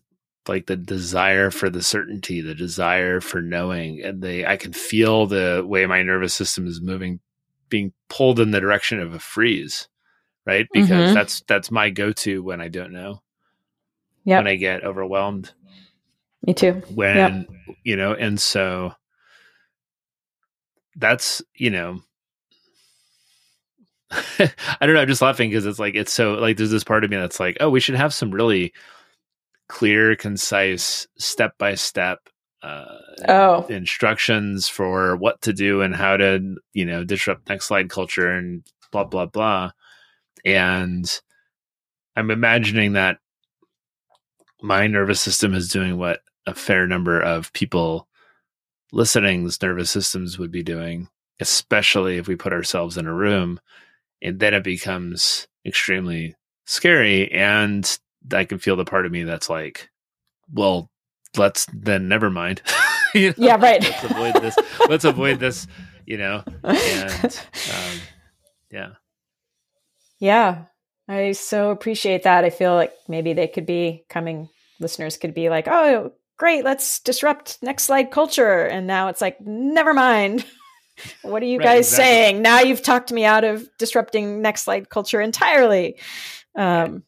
like 0.49 0.66
the 0.66 0.76
desire 0.76 1.51
for 1.51 1.70
the 1.70 1.82
certainty, 1.82 2.40
the 2.40 2.55
desire 2.55 3.20
for 3.20 3.40
knowing, 3.40 4.03
and 4.03 4.22
the 4.22 4.47
I 4.47 4.57
can 4.57 4.72
feel 4.72 5.26
the 5.26 5.64
way 5.66 5.86
my 5.86 6.03
nervous 6.03 6.34
system 6.34 6.66
is 6.66 6.80
moving, 6.80 7.20
being 7.68 7.92
pulled 8.09 8.40
in 8.40 8.51
the 8.51 8.61
direction 8.61 9.01
of 9.01 9.14
a 9.14 9.18
freeze, 9.18 9.88
right? 10.47 10.66
Because 10.72 10.90
mm-hmm. 10.90 11.14
that's 11.14 11.42
that's 11.49 11.70
my 11.70 11.90
go-to 11.90 12.42
when 12.42 12.61
I 12.61 12.68
don't 12.68 12.92
know. 12.92 13.22
yep. 14.24 14.40
when 14.40 14.49
I 14.49 14.57
get 14.57 14.84
overwhelmed. 14.84 15.53
Me 16.47 16.55
too. 16.55 16.82
When 16.95 17.16
yep. 17.16 17.76
you 17.84 17.97
know, 17.97 18.12
and 18.12 18.40
so 18.40 18.92
that's 20.97 21.42
you 21.55 21.70
know 21.70 22.01
I 24.38 24.86
don't 24.86 24.95
know. 24.95 25.01
I'm 25.01 25.09
just 25.09 25.22
laughing 25.22 25.51
because 25.51 25.66
it's 25.66 25.78
like 25.78 25.95
it's 25.95 26.12
so 26.12 26.34
like 26.34 26.57
there's 26.57 26.70
this 26.70 26.84
part 26.84 27.05
of 27.05 27.11
me 27.11 27.16
that's 27.16 27.40
like, 27.40 27.57
oh, 27.61 27.70
we 27.70 27.80
should 27.80 27.95
have 27.95 28.14
some 28.14 28.30
really 28.30 28.72
clear, 29.74 30.14
concise, 30.14 31.08
step 31.18 31.58
by 31.58 31.74
step 31.74 32.20
oh 33.28 33.66
instructions 33.68 34.68
for 34.68 35.16
what 35.16 35.42
to 35.42 35.52
do 35.52 35.82
and 35.82 35.94
how 35.94 36.16
to 36.16 36.56
you 36.72 36.86
know 36.86 37.04
disrupt 37.04 37.48
next 37.48 37.66
slide 37.66 37.90
culture 37.90 38.30
and 38.30 38.64
blah 38.92 39.04
blah 39.04 39.26
blah. 39.26 39.72
And 40.44 41.20
I'm 42.16 42.30
imagining 42.30 42.92
that 42.92 43.18
my 44.62 44.86
nervous 44.86 45.20
system 45.20 45.54
is 45.54 45.68
doing 45.68 45.98
what 45.98 46.20
a 46.46 46.54
fair 46.54 46.86
number 46.86 47.20
of 47.20 47.52
people 47.52 48.06
listening's 48.92 49.60
nervous 49.60 49.90
systems 49.90 50.38
would 50.38 50.52
be 50.52 50.62
doing, 50.62 51.08
especially 51.40 52.16
if 52.16 52.28
we 52.28 52.36
put 52.36 52.52
ourselves 52.52 52.96
in 52.96 53.06
a 53.06 53.12
room 53.12 53.58
and 54.22 54.38
then 54.38 54.54
it 54.54 54.62
becomes 54.62 55.48
extremely 55.66 56.36
scary 56.64 57.30
and 57.32 57.98
i 58.32 58.44
can 58.44 58.58
feel 58.58 58.76
the 58.76 58.84
part 58.84 59.06
of 59.06 59.12
me 59.12 59.22
that's 59.22 59.50
like 59.50 59.90
well 60.52 60.90
let's 61.36 61.66
then 61.72 62.08
never 62.08 62.30
mind. 62.30 62.62
You 63.16 63.28
know, 63.28 63.34
yeah 63.36 63.56
right. 63.60 63.80
Let's 63.80 64.02
avoid 64.02 64.34
this 64.42 64.56
let's 64.88 65.04
avoid 65.04 65.38
this 65.38 65.68
you 66.04 66.18
know? 66.18 66.42
And 66.64 67.24
um, 67.72 68.00
yeah. 68.72 68.88
Yeah. 70.18 70.64
I 71.06 71.30
so 71.30 71.70
appreciate 71.70 72.24
that. 72.24 72.42
I 72.42 72.50
feel 72.50 72.74
like 72.74 72.92
maybe 73.06 73.32
they 73.32 73.46
could 73.46 73.66
be 73.66 74.04
coming 74.08 74.48
listeners 74.80 75.16
could 75.16 75.32
be 75.32 75.48
like 75.48 75.68
oh 75.68 76.10
great 76.38 76.64
let's 76.64 76.98
disrupt 76.98 77.62
next 77.62 77.84
slide 77.84 78.10
culture. 78.10 78.64
And 78.64 78.88
now 78.88 79.06
it's 79.06 79.20
like 79.20 79.40
never 79.40 79.94
mind. 79.94 80.44
What 81.22 81.42
are 81.42 81.46
you 81.46 81.58
right, 81.58 81.64
guys 81.64 81.88
exactly. 81.88 82.04
saying? 82.04 82.42
Now 82.42 82.60
you've 82.60 82.82
talked 82.82 83.12
me 83.12 83.24
out 83.24 83.44
of 83.44 83.68
disrupting 83.78 84.42
next 84.42 84.62
slide 84.62 84.88
culture 84.88 85.20
entirely. 85.20 85.98
Um, 86.56 87.04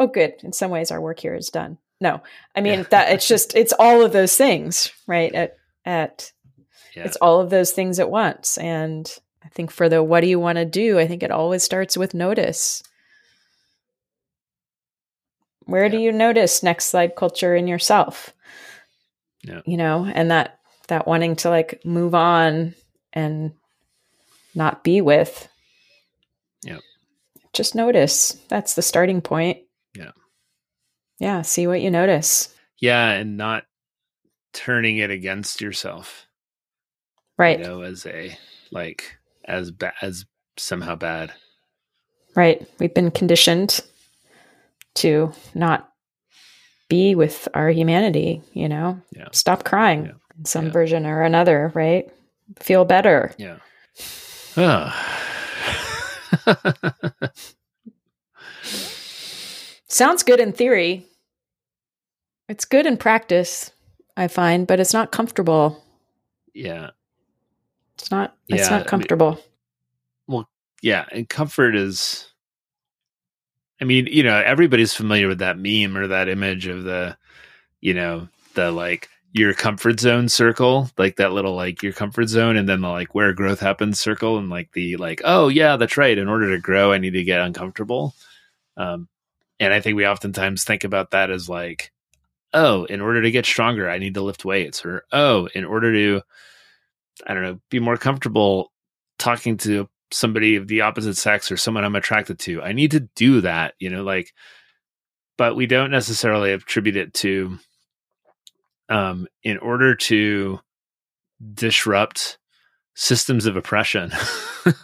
oh, 0.00 0.06
good. 0.08 0.34
In 0.42 0.52
some 0.52 0.70
ways, 0.70 0.90
our 0.90 1.00
work 1.00 1.20
here 1.20 1.34
is 1.34 1.50
done. 1.50 1.78
No, 2.00 2.22
I 2.56 2.62
mean 2.62 2.80
yeah. 2.80 2.86
that 2.90 3.12
it's 3.12 3.28
just 3.28 3.54
it's 3.54 3.74
all 3.78 4.02
of 4.02 4.12
those 4.12 4.36
things, 4.36 4.90
right? 5.06 5.32
At 5.34 5.56
at 5.84 6.32
yeah. 6.96 7.04
it's 7.04 7.16
all 7.16 7.40
of 7.40 7.50
those 7.50 7.72
things 7.72 8.00
at 8.00 8.10
once. 8.10 8.58
And 8.58 9.10
I 9.44 9.48
think 9.48 9.70
for 9.70 9.88
the 9.88 10.02
what 10.02 10.22
do 10.22 10.26
you 10.26 10.40
want 10.40 10.56
to 10.56 10.64
do, 10.64 10.98
I 10.98 11.06
think 11.06 11.22
it 11.22 11.30
always 11.30 11.62
starts 11.62 11.96
with 11.96 12.14
notice. 12.14 12.82
Where 15.66 15.84
yeah. 15.84 15.90
do 15.90 15.98
you 15.98 16.12
notice 16.12 16.62
next 16.62 16.86
slide 16.86 17.14
culture 17.16 17.54
in 17.54 17.68
yourself? 17.68 18.32
Yeah. 19.42 19.60
You 19.66 19.76
know, 19.76 20.10
and 20.12 20.30
that 20.30 20.58
that 20.88 21.06
wanting 21.06 21.36
to 21.36 21.50
like 21.50 21.84
move 21.84 22.14
on 22.14 22.74
and 23.12 23.52
not 24.54 24.82
be 24.82 25.00
with. 25.00 25.48
Yeah. 26.62 26.78
Just 27.52 27.74
notice. 27.74 28.36
That's 28.48 28.74
the 28.74 28.82
starting 28.82 29.20
point. 29.20 29.58
Yeah. 31.20 31.42
See 31.42 31.66
what 31.68 31.80
you 31.80 31.90
notice. 31.90 32.52
Yeah. 32.80 33.10
And 33.10 33.36
not 33.36 33.64
turning 34.52 34.96
it 34.96 35.10
against 35.10 35.60
yourself. 35.60 36.26
Right. 37.38 37.60
You 37.60 37.64
know, 37.64 37.82
as 37.82 38.04
a, 38.06 38.36
like, 38.72 39.16
as 39.44 39.70
bad, 39.70 39.92
as 40.02 40.24
somehow 40.56 40.96
bad. 40.96 41.32
Right. 42.34 42.66
We've 42.80 42.92
been 42.92 43.12
conditioned 43.12 43.80
to 44.96 45.32
not 45.54 45.88
be 46.88 47.14
with 47.14 47.46
our 47.54 47.70
humanity, 47.70 48.42
you 48.52 48.68
know? 48.68 49.00
Yeah. 49.12 49.28
Stop 49.32 49.64
crying 49.64 50.06
yeah. 50.06 50.12
in 50.38 50.44
some 50.44 50.66
yeah. 50.66 50.72
version 50.72 51.06
or 51.06 51.22
another, 51.22 51.70
right? 51.74 52.10
feel 52.58 52.84
better. 52.84 53.32
Yeah. 53.38 53.58
Oh. 54.56 54.92
Sounds 59.88 60.22
good 60.22 60.40
in 60.40 60.52
theory. 60.52 61.06
It's 62.50 62.64
good 62.64 62.84
in 62.84 62.96
practice, 62.96 63.70
I 64.16 64.26
find, 64.26 64.66
but 64.66 64.80
it's 64.80 64.92
not 64.92 65.12
comfortable. 65.12 65.84
Yeah. 66.52 66.90
It's 67.96 68.10
not 68.10 68.36
it's 68.48 68.68
yeah, 68.68 68.78
not 68.78 68.88
comfortable. 68.88 69.28
I 69.28 69.34
mean, 69.34 69.44
well, 70.26 70.48
yeah, 70.82 71.04
and 71.12 71.28
comfort 71.28 71.76
is 71.76 72.28
I 73.80 73.84
mean, 73.84 74.08
you 74.08 74.24
know, 74.24 74.36
everybody's 74.36 74.92
familiar 74.92 75.28
with 75.28 75.38
that 75.38 75.58
meme 75.58 75.96
or 75.96 76.08
that 76.08 76.28
image 76.28 76.66
of 76.66 76.82
the, 76.82 77.16
you 77.80 77.94
know, 77.94 78.26
the 78.54 78.72
like 78.72 79.08
your 79.32 79.54
comfort 79.54 80.00
zone 80.00 80.28
circle, 80.28 80.90
like 80.98 81.16
that 81.16 81.30
little 81.30 81.54
like 81.54 81.84
your 81.84 81.92
comfort 81.92 82.26
zone, 82.26 82.56
and 82.56 82.68
then 82.68 82.80
the 82.80 82.88
like 82.88 83.14
where 83.14 83.32
growth 83.32 83.60
happens 83.60 84.00
circle, 84.00 84.38
and 84.38 84.50
like 84.50 84.72
the 84.72 84.96
like 84.96 85.22
oh 85.24 85.46
yeah, 85.46 85.76
that's 85.76 85.96
right. 85.96 86.18
In 86.18 86.26
order 86.26 86.50
to 86.52 86.60
grow, 86.60 86.90
I 86.90 86.98
need 86.98 87.12
to 87.12 87.22
get 87.22 87.40
uncomfortable. 87.40 88.12
Um, 88.76 89.08
and 89.60 89.72
I 89.72 89.80
think 89.80 89.94
we 89.94 90.04
oftentimes 90.04 90.64
think 90.64 90.82
about 90.82 91.12
that 91.12 91.30
as 91.30 91.48
like, 91.48 91.92
oh, 92.52 92.84
in 92.84 93.00
order 93.00 93.22
to 93.22 93.30
get 93.30 93.46
stronger, 93.46 93.88
I 93.88 93.98
need 93.98 94.14
to 94.14 94.22
lift 94.22 94.44
weights, 94.44 94.84
or 94.84 95.04
oh, 95.12 95.48
in 95.54 95.64
order 95.64 95.92
to, 95.92 96.22
I 97.26 97.34
don't 97.34 97.42
know, 97.42 97.60
be 97.70 97.78
more 97.78 97.96
comfortable 97.96 98.72
talking 99.18 99.56
to 99.58 99.88
somebody 100.12 100.56
of 100.56 100.66
the 100.66 100.80
opposite 100.80 101.16
sex 101.16 101.52
or 101.52 101.56
someone 101.56 101.84
I'm 101.84 101.96
attracted 101.96 102.38
to, 102.40 102.62
I 102.62 102.72
need 102.72 102.92
to 102.92 103.00
do 103.00 103.42
that. 103.42 103.74
You 103.78 103.90
know, 103.90 104.02
like, 104.02 104.32
but 105.38 105.56
we 105.56 105.66
don't 105.66 105.90
necessarily 105.90 106.52
attribute 106.52 106.96
it 106.96 107.14
to 107.14 107.58
um, 108.88 109.26
in 109.42 109.58
order 109.58 109.94
to 109.94 110.60
disrupt 111.54 112.38
systems 112.94 113.46
of 113.46 113.56
oppression, 113.56 114.12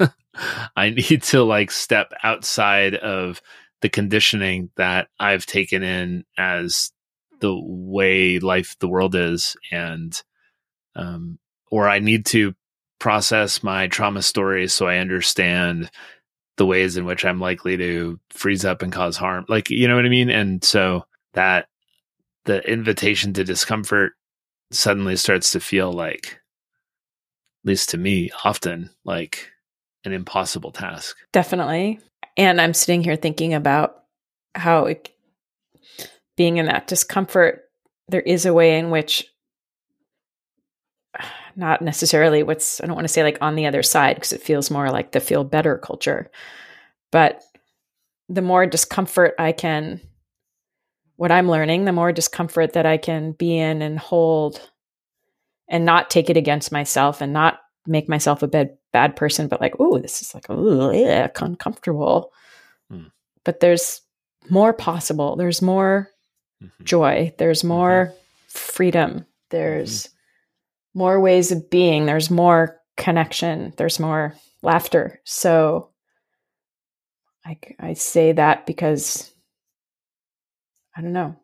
I 0.76 0.90
need 0.90 1.22
to 1.24 1.42
like 1.42 1.70
step 1.70 2.12
outside 2.22 2.94
of 2.94 3.42
the 3.82 3.88
conditioning 3.88 4.70
that 4.76 5.08
I've 5.18 5.44
taken 5.44 5.82
in 5.82 6.24
as 6.38 6.92
the 7.40 7.54
way 7.54 8.38
life, 8.38 8.76
the 8.78 8.88
world 8.88 9.14
is, 9.14 9.56
and 9.70 10.20
um, 10.94 11.38
or 11.70 11.88
I 11.88 11.98
need 11.98 12.26
to 12.26 12.54
process 12.98 13.62
my 13.62 13.88
trauma 13.88 14.22
stories 14.22 14.72
so 14.72 14.86
I 14.86 14.98
understand 14.98 15.90
the 16.56 16.66
ways 16.66 16.96
in 16.96 17.04
which 17.04 17.24
I'm 17.24 17.40
likely 17.40 17.76
to 17.76 18.18
freeze 18.30 18.64
up 18.64 18.82
and 18.82 18.90
cause 18.90 19.16
harm. 19.16 19.44
Like, 19.48 19.68
you 19.68 19.86
know 19.86 19.96
what 19.96 20.06
I 20.06 20.08
mean? 20.08 20.30
And 20.30 20.64
so 20.64 21.04
that 21.34 21.68
the 22.46 22.62
invitation 22.70 23.34
to 23.34 23.44
discomfort 23.44 24.14
suddenly 24.70 25.16
starts 25.16 25.52
to 25.52 25.60
feel 25.60 25.92
like 25.92 26.40
at 27.64 27.68
least 27.68 27.90
to 27.90 27.98
me 27.98 28.30
often 28.44 28.90
like 29.04 29.50
an 30.04 30.12
impossible 30.12 30.72
task 30.72 31.16
definitely 31.32 32.00
and 32.36 32.60
i'm 32.60 32.74
sitting 32.74 33.02
here 33.02 33.16
thinking 33.16 33.54
about 33.54 34.02
how 34.56 34.86
it, 34.86 35.10
being 36.36 36.56
in 36.58 36.66
that 36.66 36.86
discomfort 36.86 37.62
there 38.08 38.20
is 38.20 38.46
a 38.46 38.54
way 38.54 38.78
in 38.78 38.90
which 38.90 39.24
not 41.56 41.82
necessarily 41.82 42.42
what's 42.42 42.80
i 42.80 42.86
don't 42.86 42.96
want 42.96 43.06
to 43.06 43.12
say 43.12 43.22
like 43.22 43.38
on 43.40 43.56
the 43.56 43.66
other 43.66 43.82
side 43.82 44.16
because 44.16 44.32
it 44.32 44.42
feels 44.42 44.70
more 44.70 44.90
like 44.90 45.12
the 45.12 45.20
feel 45.20 45.44
better 45.44 45.78
culture 45.78 46.30
but 47.10 47.42
the 48.28 48.42
more 48.42 48.66
discomfort 48.66 49.34
i 49.38 49.52
can 49.52 50.00
what 51.16 51.32
I'm 51.32 51.50
learning, 51.50 51.84
the 51.84 51.92
more 51.92 52.12
discomfort 52.12 52.74
that 52.74 52.86
I 52.86 52.98
can 52.98 53.32
be 53.32 53.58
in 53.58 53.82
and 53.82 53.98
hold 53.98 54.60
and 55.68 55.84
not 55.84 56.10
take 56.10 56.30
it 56.30 56.36
against 56.36 56.70
myself 56.70 57.20
and 57.20 57.32
not 57.32 57.58
make 57.86 58.08
myself 58.08 58.42
a 58.42 58.48
bad 58.48 58.76
bad 58.92 59.16
person, 59.16 59.48
but 59.48 59.60
like, 59.60 59.74
oh, 59.78 59.98
this 59.98 60.22
is 60.22 60.34
like, 60.34 60.46
oh, 60.48 60.90
yeah, 60.90 61.28
uncomfortable. 61.40 62.32
Hmm. 62.90 63.08
But 63.44 63.60
there's 63.60 64.00
more 64.48 64.72
possible. 64.72 65.36
There's 65.36 65.60
more 65.60 66.08
mm-hmm. 66.62 66.84
joy. 66.84 67.34
There's 67.38 67.64
more 67.64 68.10
mm-hmm. 68.10 68.18
freedom. 68.48 69.26
There's 69.50 70.04
mm-hmm. 70.04 70.98
more 70.98 71.20
ways 71.20 71.52
of 71.52 71.70
being. 71.70 72.06
There's 72.06 72.30
more 72.30 72.80
connection. 72.96 73.72
There's 73.76 74.00
more 74.00 74.34
laughter. 74.62 75.20
So 75.24 75.90
I, 77.44 77.58
I 77.78 77.94
say 77.94 78.32
that 78.32 78.66
because 78.66 79.30
I 80.96 81.02
don't 81.02 81.12
know. 81.12 81.36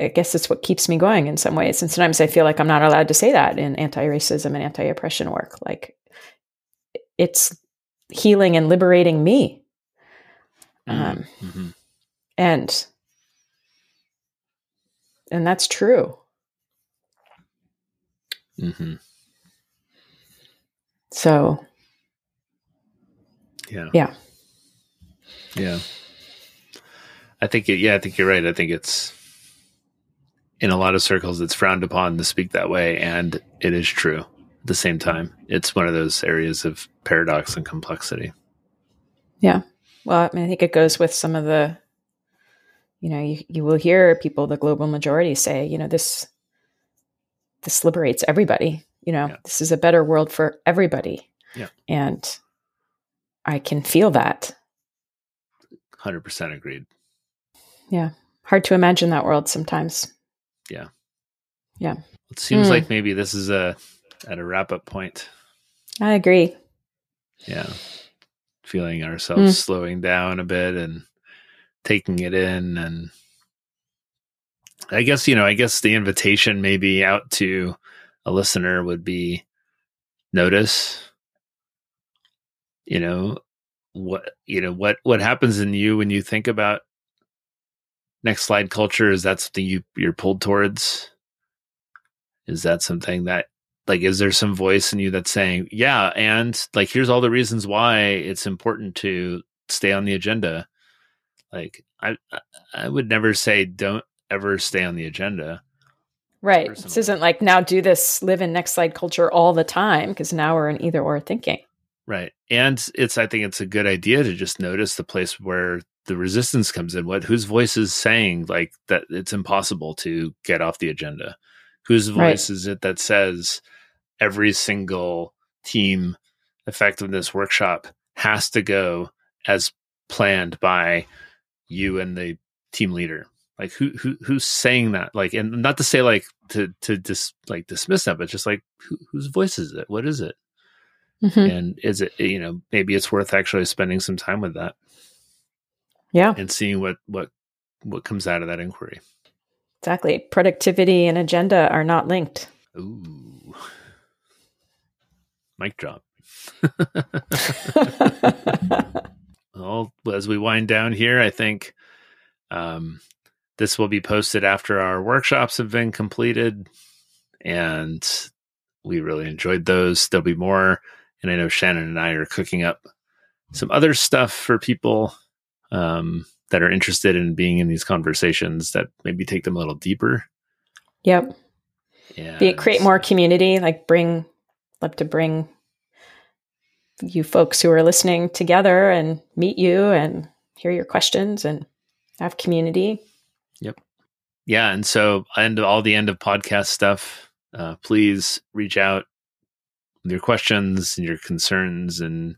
I 0.00 0.08
guess 0.08 0.34
it's 0.34 0.50
what 0.50 0.62
keeps 0.62 0.88
me 0.88 0.96
going 0.96 1.28
in 1.28 1.36
some 1.36 1.54
ways. 1.54 1.80
And 1.80 1.90
sometimes 1.90 2.20
I 2.20 2.26
feel 2.26 2.44
like 2.44 2.58
I'm 2.58 2.66
not 2.66 2.82
allowed 2.82 3.08
to 3.08 3.14
say 3.14 3.32
that 3.32 3.58
in 3.58 3.76
anti 3.76 4.04
racism 4.04 4.46
and 4.46 4.56
anti 4.56 4.84
oppression 4.84 5.30
work. 5.30 5.56
Like 5.64 5.96
it's 7.16 7.56
healing 8.10 8.56
and 8.56 8.68
liberating 8.68 9.22
me. 9.22 9.62
Mm-hmm. 10.88 11.02
Um, 11.02 11.24
mm-hmm. 11.40 11.68
And 12.36 12.86
and 15.34 15.46
that's 15.46 15.66
true. 15.66 16.16
Mm-hmm. 18.60 18.94
So, 21.12 21.64
yeah, 23.68 23.90
yeah, 23.92 24.14
yeah. 25.56 25.78
I 27.42 27.46
think 27.46 27.68
it, 27.68 27.78
yeah, 27.78 27.94
I 27.94 27.98
think 27.98 28.16
you're 28.16 28.28
right. 28.28 28.46
I 28.46 28.52
think 28.52 28.70
it's 28.70 29.12
in 30.60 30.70
a 30.70 30.76
lot 30.76 30.94
of 30.94 31.02
circles 31.02 31.40
it's 31.40 31.54
frowned 31.54 31.82
upon 31.82 32.16
to 32.18 32.24
speak 32.24 32.52
that 32.52 32.70
way, 32.70 32.98
and 32.98 33.40
it 33.60 33.72
is 33.72 33.88
true. 33.88 34.20
At 34.20 34.66
the 34.66 34.74
same 34.74 34.98
time, 34.98 35.34
it's 35.48 35.74
one 35.74 35.86
of 35.88 35.94
those 35.94 36.22
areas 36.24 36.64
of 36.64 36.88
paradox 37.02 37.56
and 37.56 37.66
complexity. 37.66 38.32
Yeah. 39.40 39.62
Well, 40.04 40.20
I 40.20 40.30
mean, 40.34 40.44
I 40.44 40.48
think 40.48 40.62
it 40.62 40.72
goes 40.72 40.98
with 40.98 41.12
some 41.12 41.34
of 41.34 41.44
the, 41.44 41.76
you 43.04 43.10
know, 43.10 43.20
you, 43.20 43.44
you 43.48 43.64
will 43.64 43.76
hear 43.76 44.14
people, 44.14 44.46
the 44.46 44.56
global 44.56 44.86
majority, 44.86 45.34
say, 45.34 45.66
you 45.66 45.76
know, 45.76 45.86
this 45.86 46.26
this 47.60 47.84
liberates 47.84 48.24
everybody. 48.26 48.82
You 49.02 49.12
know, 49.12 49.26
yeah. 49.26 49.36
this 49.44 49.60
is 49.60 49.70
a 49.70 49.76
better 49.76 50.02
world 50.02 50.32
for 50.32 50.58
everybody. 50.64 51.28
Yeah. 51.54 51.68
And 51.86 52.26
I 53.44 53.58
can 53.58 53.82
feel 53.82 54.10
that. 54.12 54.56
100% 56.02 56.54
agreed. 56.54 56.86
Yeah. 57.90 58.12
Hard 58.42 58.64
to 58.64 58.74
imagine 58.74 59.10
that 59.10 59.26
world 59.26 59.50
sometimes. 59.50 60.10
Yeah. 60.70 60.88
Yeah. 61.78 61.96
It 62.30 62.38
seems 62.38 62.68
mm. 62.68 62.70
like 62.70 62.88
maybe 62.88 63.12
this 63.12 63.34
is 63.34 63.50
a 63.50 63.76
at 64.26 64.38
a 64.38 64.44
wrap 64.44 64.72
up 64.72 64.86
point. 64.86 65.28
I 66.00 66.14
agree. 66.14 66.56
Yeah. 67.46 67.70
Feeling 68.62 69.04
ourselves 69.04 69.42
mm. 69.42 69.62
slowing 69.62 70.00
down 70.00 70.40
a 70.40 70.44
bit 70.44 70.74
and 70.74 71.02
taking 71.84 72.18
it 72.18 72.34
in 72.34 72.78
and 72.78 73.10
I 74.90 75.02
guess, 75.02 75.26
you 75.26 75.34
know, 75.34 75.46
I 75.46 75.54
guess 75.54 75.80
the 75.80 75.94
invitation 75.94 76.60
maybe 76.60 77.04
out 77.04 77.30
to 77.32 77.74
a 78.26 78.30
listener 78.30 78.82
would 78.82 79.04
be 79.04 79.44
notice 80.32 81.00
you 82.86 83.00
know 83.00 83.38
what 83.92 84.32
you 84.46 84.60
know 84.60 84.72
what 84.72 84.96
what 85.04 85.20
happens 85.20 85.60
in 85.60 85.72
you 85.72 85.96
when 85.96 86.10
you 86.10 86.22
think 86.22 86.48
about 86.48 86.82
next 88.22 88.44
slide 88.44 88.70
culture? 88.70 89.10
Is 89.10 89.22
that 89.22 89.40
something 89.40 89.64
you 89.64 89.82
you're 89.96 90.12
pulled 90.12 90.40
towards? 90.40 91.10
Is 92.46 92.62
that 92.64 92.82
something 92.82 93.24
that 93.24 93.46
like 93.86 94.02
is 94.02 94.18
there 94.18 94.32
some 94.32 94.54
voice 94.54 94.92
in 94.92 94.98
you 94.98 95.10
that's 95.10 95.30
saying 95.30 95.68
yeah 95.70 96.08
and 96.16 96.68
like 96.74 96.88
here's 96.90 97.10
all 97.10 97.20
the 97.20 97.30
reasons 97.30 97.66
why 97.66 98.00
it's 98.00 98.46
important 98.46 98.94
to 98.96 99.42
stay 99.68 99.92
on 99.92 100.04
the 100.04 100.14
agenda 100.14 100.66
like 101.54 101.84
i 102.00 102.16
i 102.74 102.88
would 102.88 103.08
never 103.08 103.34
say 103.34 103.64
don't 103.64 104.04
ever 104.30 104.58
stay 104.58 104.84
on 104.84 104.96
the 104.96 105.06
agenda 105.06 105.62
right. 106.44 106.68
Personally. 106.68 106.84
this 106.84 106.96
isn't 106.98 107.20
like 107.20 107.42
now 107.42 107.60
do 107.60 107.80
this 107.80 108.22
live 108.22 108.42
in 108.42 108.52
next 108.52 108.74
slide 108.74 108.94
culture 108.94 109.32
all 109.32 109.52
the 109.52 109.64
time 109.64 110.10
because 110.10 110.32
now 110.32 110.54
we're 110.54 110.68
in 110.68 110.82
either 110.82 111.02
or 111.02 111.18
thinking. 111.18 111.58
Right. 112.06 112.32
And 112.50 112.86
it's 112.94 113.18
i 113.18 113.26
think 113.26 113.44
it's 113.44 113.60
a 113.60 113.66
good 113.66 113.86
idea 113.86 114.22
to 114.22 114.34
just 114.34 114.60
notice 114.60 114.94
the 114.94 115.04
place 115.04 115.40
where 115.40 115.80
the 116.06 116.16
resistance 116.16 116.70
comes 116.70 116.94
in. 116.94 117.06
What 117.06 117.24
whose 117.24 117.44
voice 117.44 117.76
is 117.76 117.94
saying 117.94 118.46
like 118.48 118.74
that 118.88 119.04
it's 119.08 119.32
impossible 119.32 119.94
to 119.96 120.34
get 120.44 120.60
off 120.60 120.78
the 120.78 120.90
agenda? 120.90 121.36
Whose 121.86 122.08
voice 122.08 122.50
right. 122.50 122.56
is 122.56 122.66
it 122.66 122.82
that 122.82 122.98
says 122.98 123.62
every 124.20 124.52
single 124.52 125.34
team 125.64 126.16
effectiveness 126.66 127.32
workshop 127.32 127.88
has 128.16 128.50
to 128.50 128.62
go 128.62 129.10
as 129.46 129.72
planned 130.08 130.60
by 130.60 131.06
you 131.68 132.00
and 132.00 132.16
the 132.16 132.36
team 132.72 132.92
leader. 132.92 133.26
Like 133.58 133.72
who 133.72 133.90
who 133.90 134.16
who's 134.22 134.44
saying 134.44 134.92
that? 134.92 135.14
Like 135.14 135.32
and 135.32 135.62
not 135.62 135.76
to 135.78 135.84
say 135.84 136.02
like 136.02 136.24
to 136.50 136.74
to 136.82 136.98
just 136.98 137.34
like 137.48 137.66
dismiss 137.66 138.04
that 138.04 138.18
but 138.18 138.28
just 138.28 138.46
like 138.46 138.62
who, 138.80 138.98
whose 139.12 139.28
voice 139.28 139.58
is 139.58 139.72
it? 139.72 139.88
What 139.88 140.06
is 140.06 140.20
it? 140.20 140.34
Mm-hmm. 141.22 141.40
and 141.40 141.78
is 141.82 142.02
it 142.02 142.12
you 142.18 142.38
know 142.38 142.60
maybe 142.70 142.94
it's 142.94 143.10
worth 143.10 143.32
actually 143.32 143.64
spending 143.64 144.00
some 144.00 144.16
time 144.16 144.40
with 144.40 144.54
that. 144.54 144.74
Yeah. 146.12 146.34
And 146.36 146.50
seeing 146.50 146.80
what 146.80 146.96
what 147.06 147.30
what 147.84 148.04
comes 148.04 148.26
out 148.26 148.42
of 148.42 148.48
that 148.48 148.60
inquiry. 148.60 149.00
Exactly. 149.82 150.18
Productivity 150.18 151.06
and 151.06 151.16
agenda 151.16 151.68
are 151.70 151.84
not 151.84 152.08
linked. 152.08 152.48
Ooh. 152.76 153.54
Mic 155.58 155.76
drop 155.76 156.02
well 159.54 159.92
as 160.12 160.28
we 160.28 160.38
wind 160.38 160.68
down 160.68 160.92
here 160.92 161.20
i 161.20 161.30
think 161.30 161.74
um, 162.50 163.00
this 163.58 163.78
will 163.78 163.88
be 163.88 164.00
posted 164.00 164.44
after 164.44 164.78
our 164.80 165.02
workshops 165.02 165.56
have 165.56 165.70
been 165.70 165.90
completed 165.90 166.68
and 167.44 168.30
we 168.84 169.00
really 169.00 169.28
enjoyed 169.28 169.64
those 169.64 170.08
there'll 170.08 170.22
be 170.22 170.34
more 170.34 170.80
and 171.22 171.32
i 171.32 171.36
know 171.36 171.48
shannon 171.48 171.84
and 171.84 171.98
i 171.98 172.10
are 172.10 172.26
cooking 172.26 172.62
up 172.62 172.82
some 173.52 173.70
other 173.70 173.94
stuff 173.94 174.32
for 174.32 174.58
people 174.58 175.14
um, 175.70 176.24
that 176.50 176.62
are 176.62 176.70
interested 176.70 177.16
in 177.16 177.34
being 177.34 177.58
in 177.58 177.68
these 177.68 177.84
conversations 177.84 178.72
that 178.72 178.86
maybe 179.04 179.24
take 179.24 179.44
them 179.44 179.56
a 179.56 179.58
little 179.58 179.74
deeper. 179.74 180.24
Yep. 181.04 181.36
Yeah. 182.16 182.38
Be 182.38 182.52
create 182.52 182.82
more 182.82 182.98
community, 182.98 183.58
like 183.60 183.86
bring 183.86 184.24
love 184.82 184.96
to 184.96 185.04
bring 185.04 185.48
you 187.02 187.24
folks 187.24 187.60
who 187.60 187.70
are 187.70 187.82
listening 187.82 188.30
together 188.30 188.90
and 188.90 189.20
meet 189.36 189.58
you 189.58 189.86
and 189.86 190.28
hear 190.56 190.70
your 190.70 190.84
questions 190.84 191.44
and 191.44 191.66
have 192.20 192.36
community. 192.36 193.00
Yep. 193.60 193.80
Yeah. 194.46 194.72
And 194.72 194.86
so 194.86 195.24
end 195.36 195.58
all 195.58 195.82
the 195.82 195.94
end 195.94 196.08
of 196.08 196.18
podcast 196.18 196.66
stuff, 196.66 197.30
uh, 197.54 197.76
please 197.82 198.40
reach 198.52 198.76
out 198.76 199.06
with 200.02 200.12
your 200.12 200.20
questions 200.20 200.96
and 200.98 201.06
your 201.06 201.18
concerns 201.18 202.00
and 202.00 202.36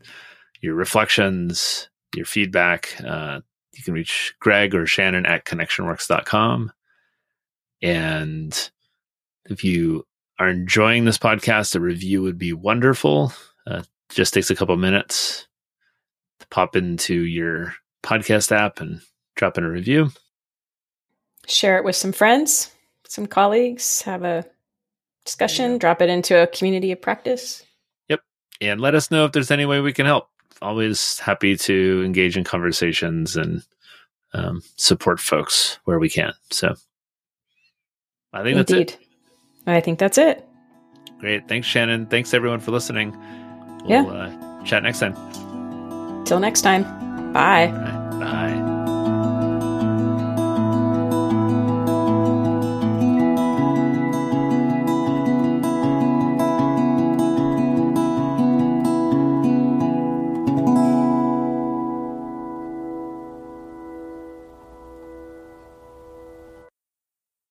your 0.61 0.73
reflections 0.73 1.89
your 2.15 2.25
feedback. 2.25 2.95
Uh, 3.05 3.41
you 3.73 3.83
can 3.83 3.93
reach 3.93 4.33
Greg 4.39 4.73
or 4.73 4.85
Shannon 4.85 5.25
at 5.25 5.45
connectionworks.com. 5.45 6.71
And 7.81 8.71
if 9.49 9.63
you 9.63 10.05
are 10.39 10.49
enjoying 10.49 11.05
this 11.05 11.17
podcast, 11.17 11.75
a 11.75 11.79
review 11.79 12.21
would 12.23 12.37
be 12.37 12.53
wonderful. 12.53 13.33
Uh, 13.65 13.83
just 14.09 14.33
takes 14.33 14.49
a 14.49 14.55
couple 14.55 14.75
minutes 14.77 15.47
to 16.39 16.47
pop 16.47 16.75
into 16.75 17.25
your 17.25 17.73
podcast 18.03 18.51
app 18.51 18.79
and 18.79 19.01
drop 19.35 19.57
in 19.57 19.63
a 19.63 19.69
review. 19.69 20.09
Share 21.47 21.77
it 21.77 21.83
with 21.83 21.95
some 21.95 22.11
friends, 22.11 22.71
some 23.07 23.25
colleagues, 23.25 24.01
have 24.01 24.23
a 24.23 24.45
discussion, 25.25 25.77
drop 25.77 26.01
it 26.01 26.09
into 26.09 26.41
a 26.41 26.47
community 26.47 26.91
of 26.91 27.01
practice. 27.01 27.63
Yep. 28.09 28.21
And 28.61 28.81
let 28.81 28.95
us 28.95 29.11
know 29.11 29.25
if 29.25 29.31
there's 29.31 29.51
any 29.51 29.65
way 29.65 29.79
we 29.79 29.93
can 29.93 30.05
help 30.05 30.29
always 30.61 31.19
happy 31.19 31.55
to 31.55 32.03
engage 32.05 32.37
in 32.37 32.43
conversations 32.43 33.35
and 33.35 33.63
um, 34.33 34.61
support 34.75 35.19
folks 35.19 35.79
where 35.85 35.99
we 35.99 36.09
can. 36.09 36.33
So 36.51 36.75
I 38.33 38.43
think 38.43 38.57
Indeed. 38.57 38.89
that's 38.89 38.93
it. 38.93 38.99
I 39.65 39.81
think 39.81 39.99
that's 39.99 40.17
it. 40.17 40.45
Great. 41.19 41.47
Thanks, 41.47 41.67
Shannon. 41.67 42.05
Thanks, 42.05 42.33
everyone, 42.33 42.59
for 42.59 42.71
listening. 42.71 43.15
We'll 43.87 44.05
yeah. 44.05 44.11
Uh, 44.11 44.63
chat 44.63 44.83
next 44.83 44.99
time. 44.99 45.15
Till 46.25 46.39
next 46.39 46.61
time. 46.61 46.83
Bye. 47.33 47.71
Right. 47.71 48.19
Bye. 48.19 48.56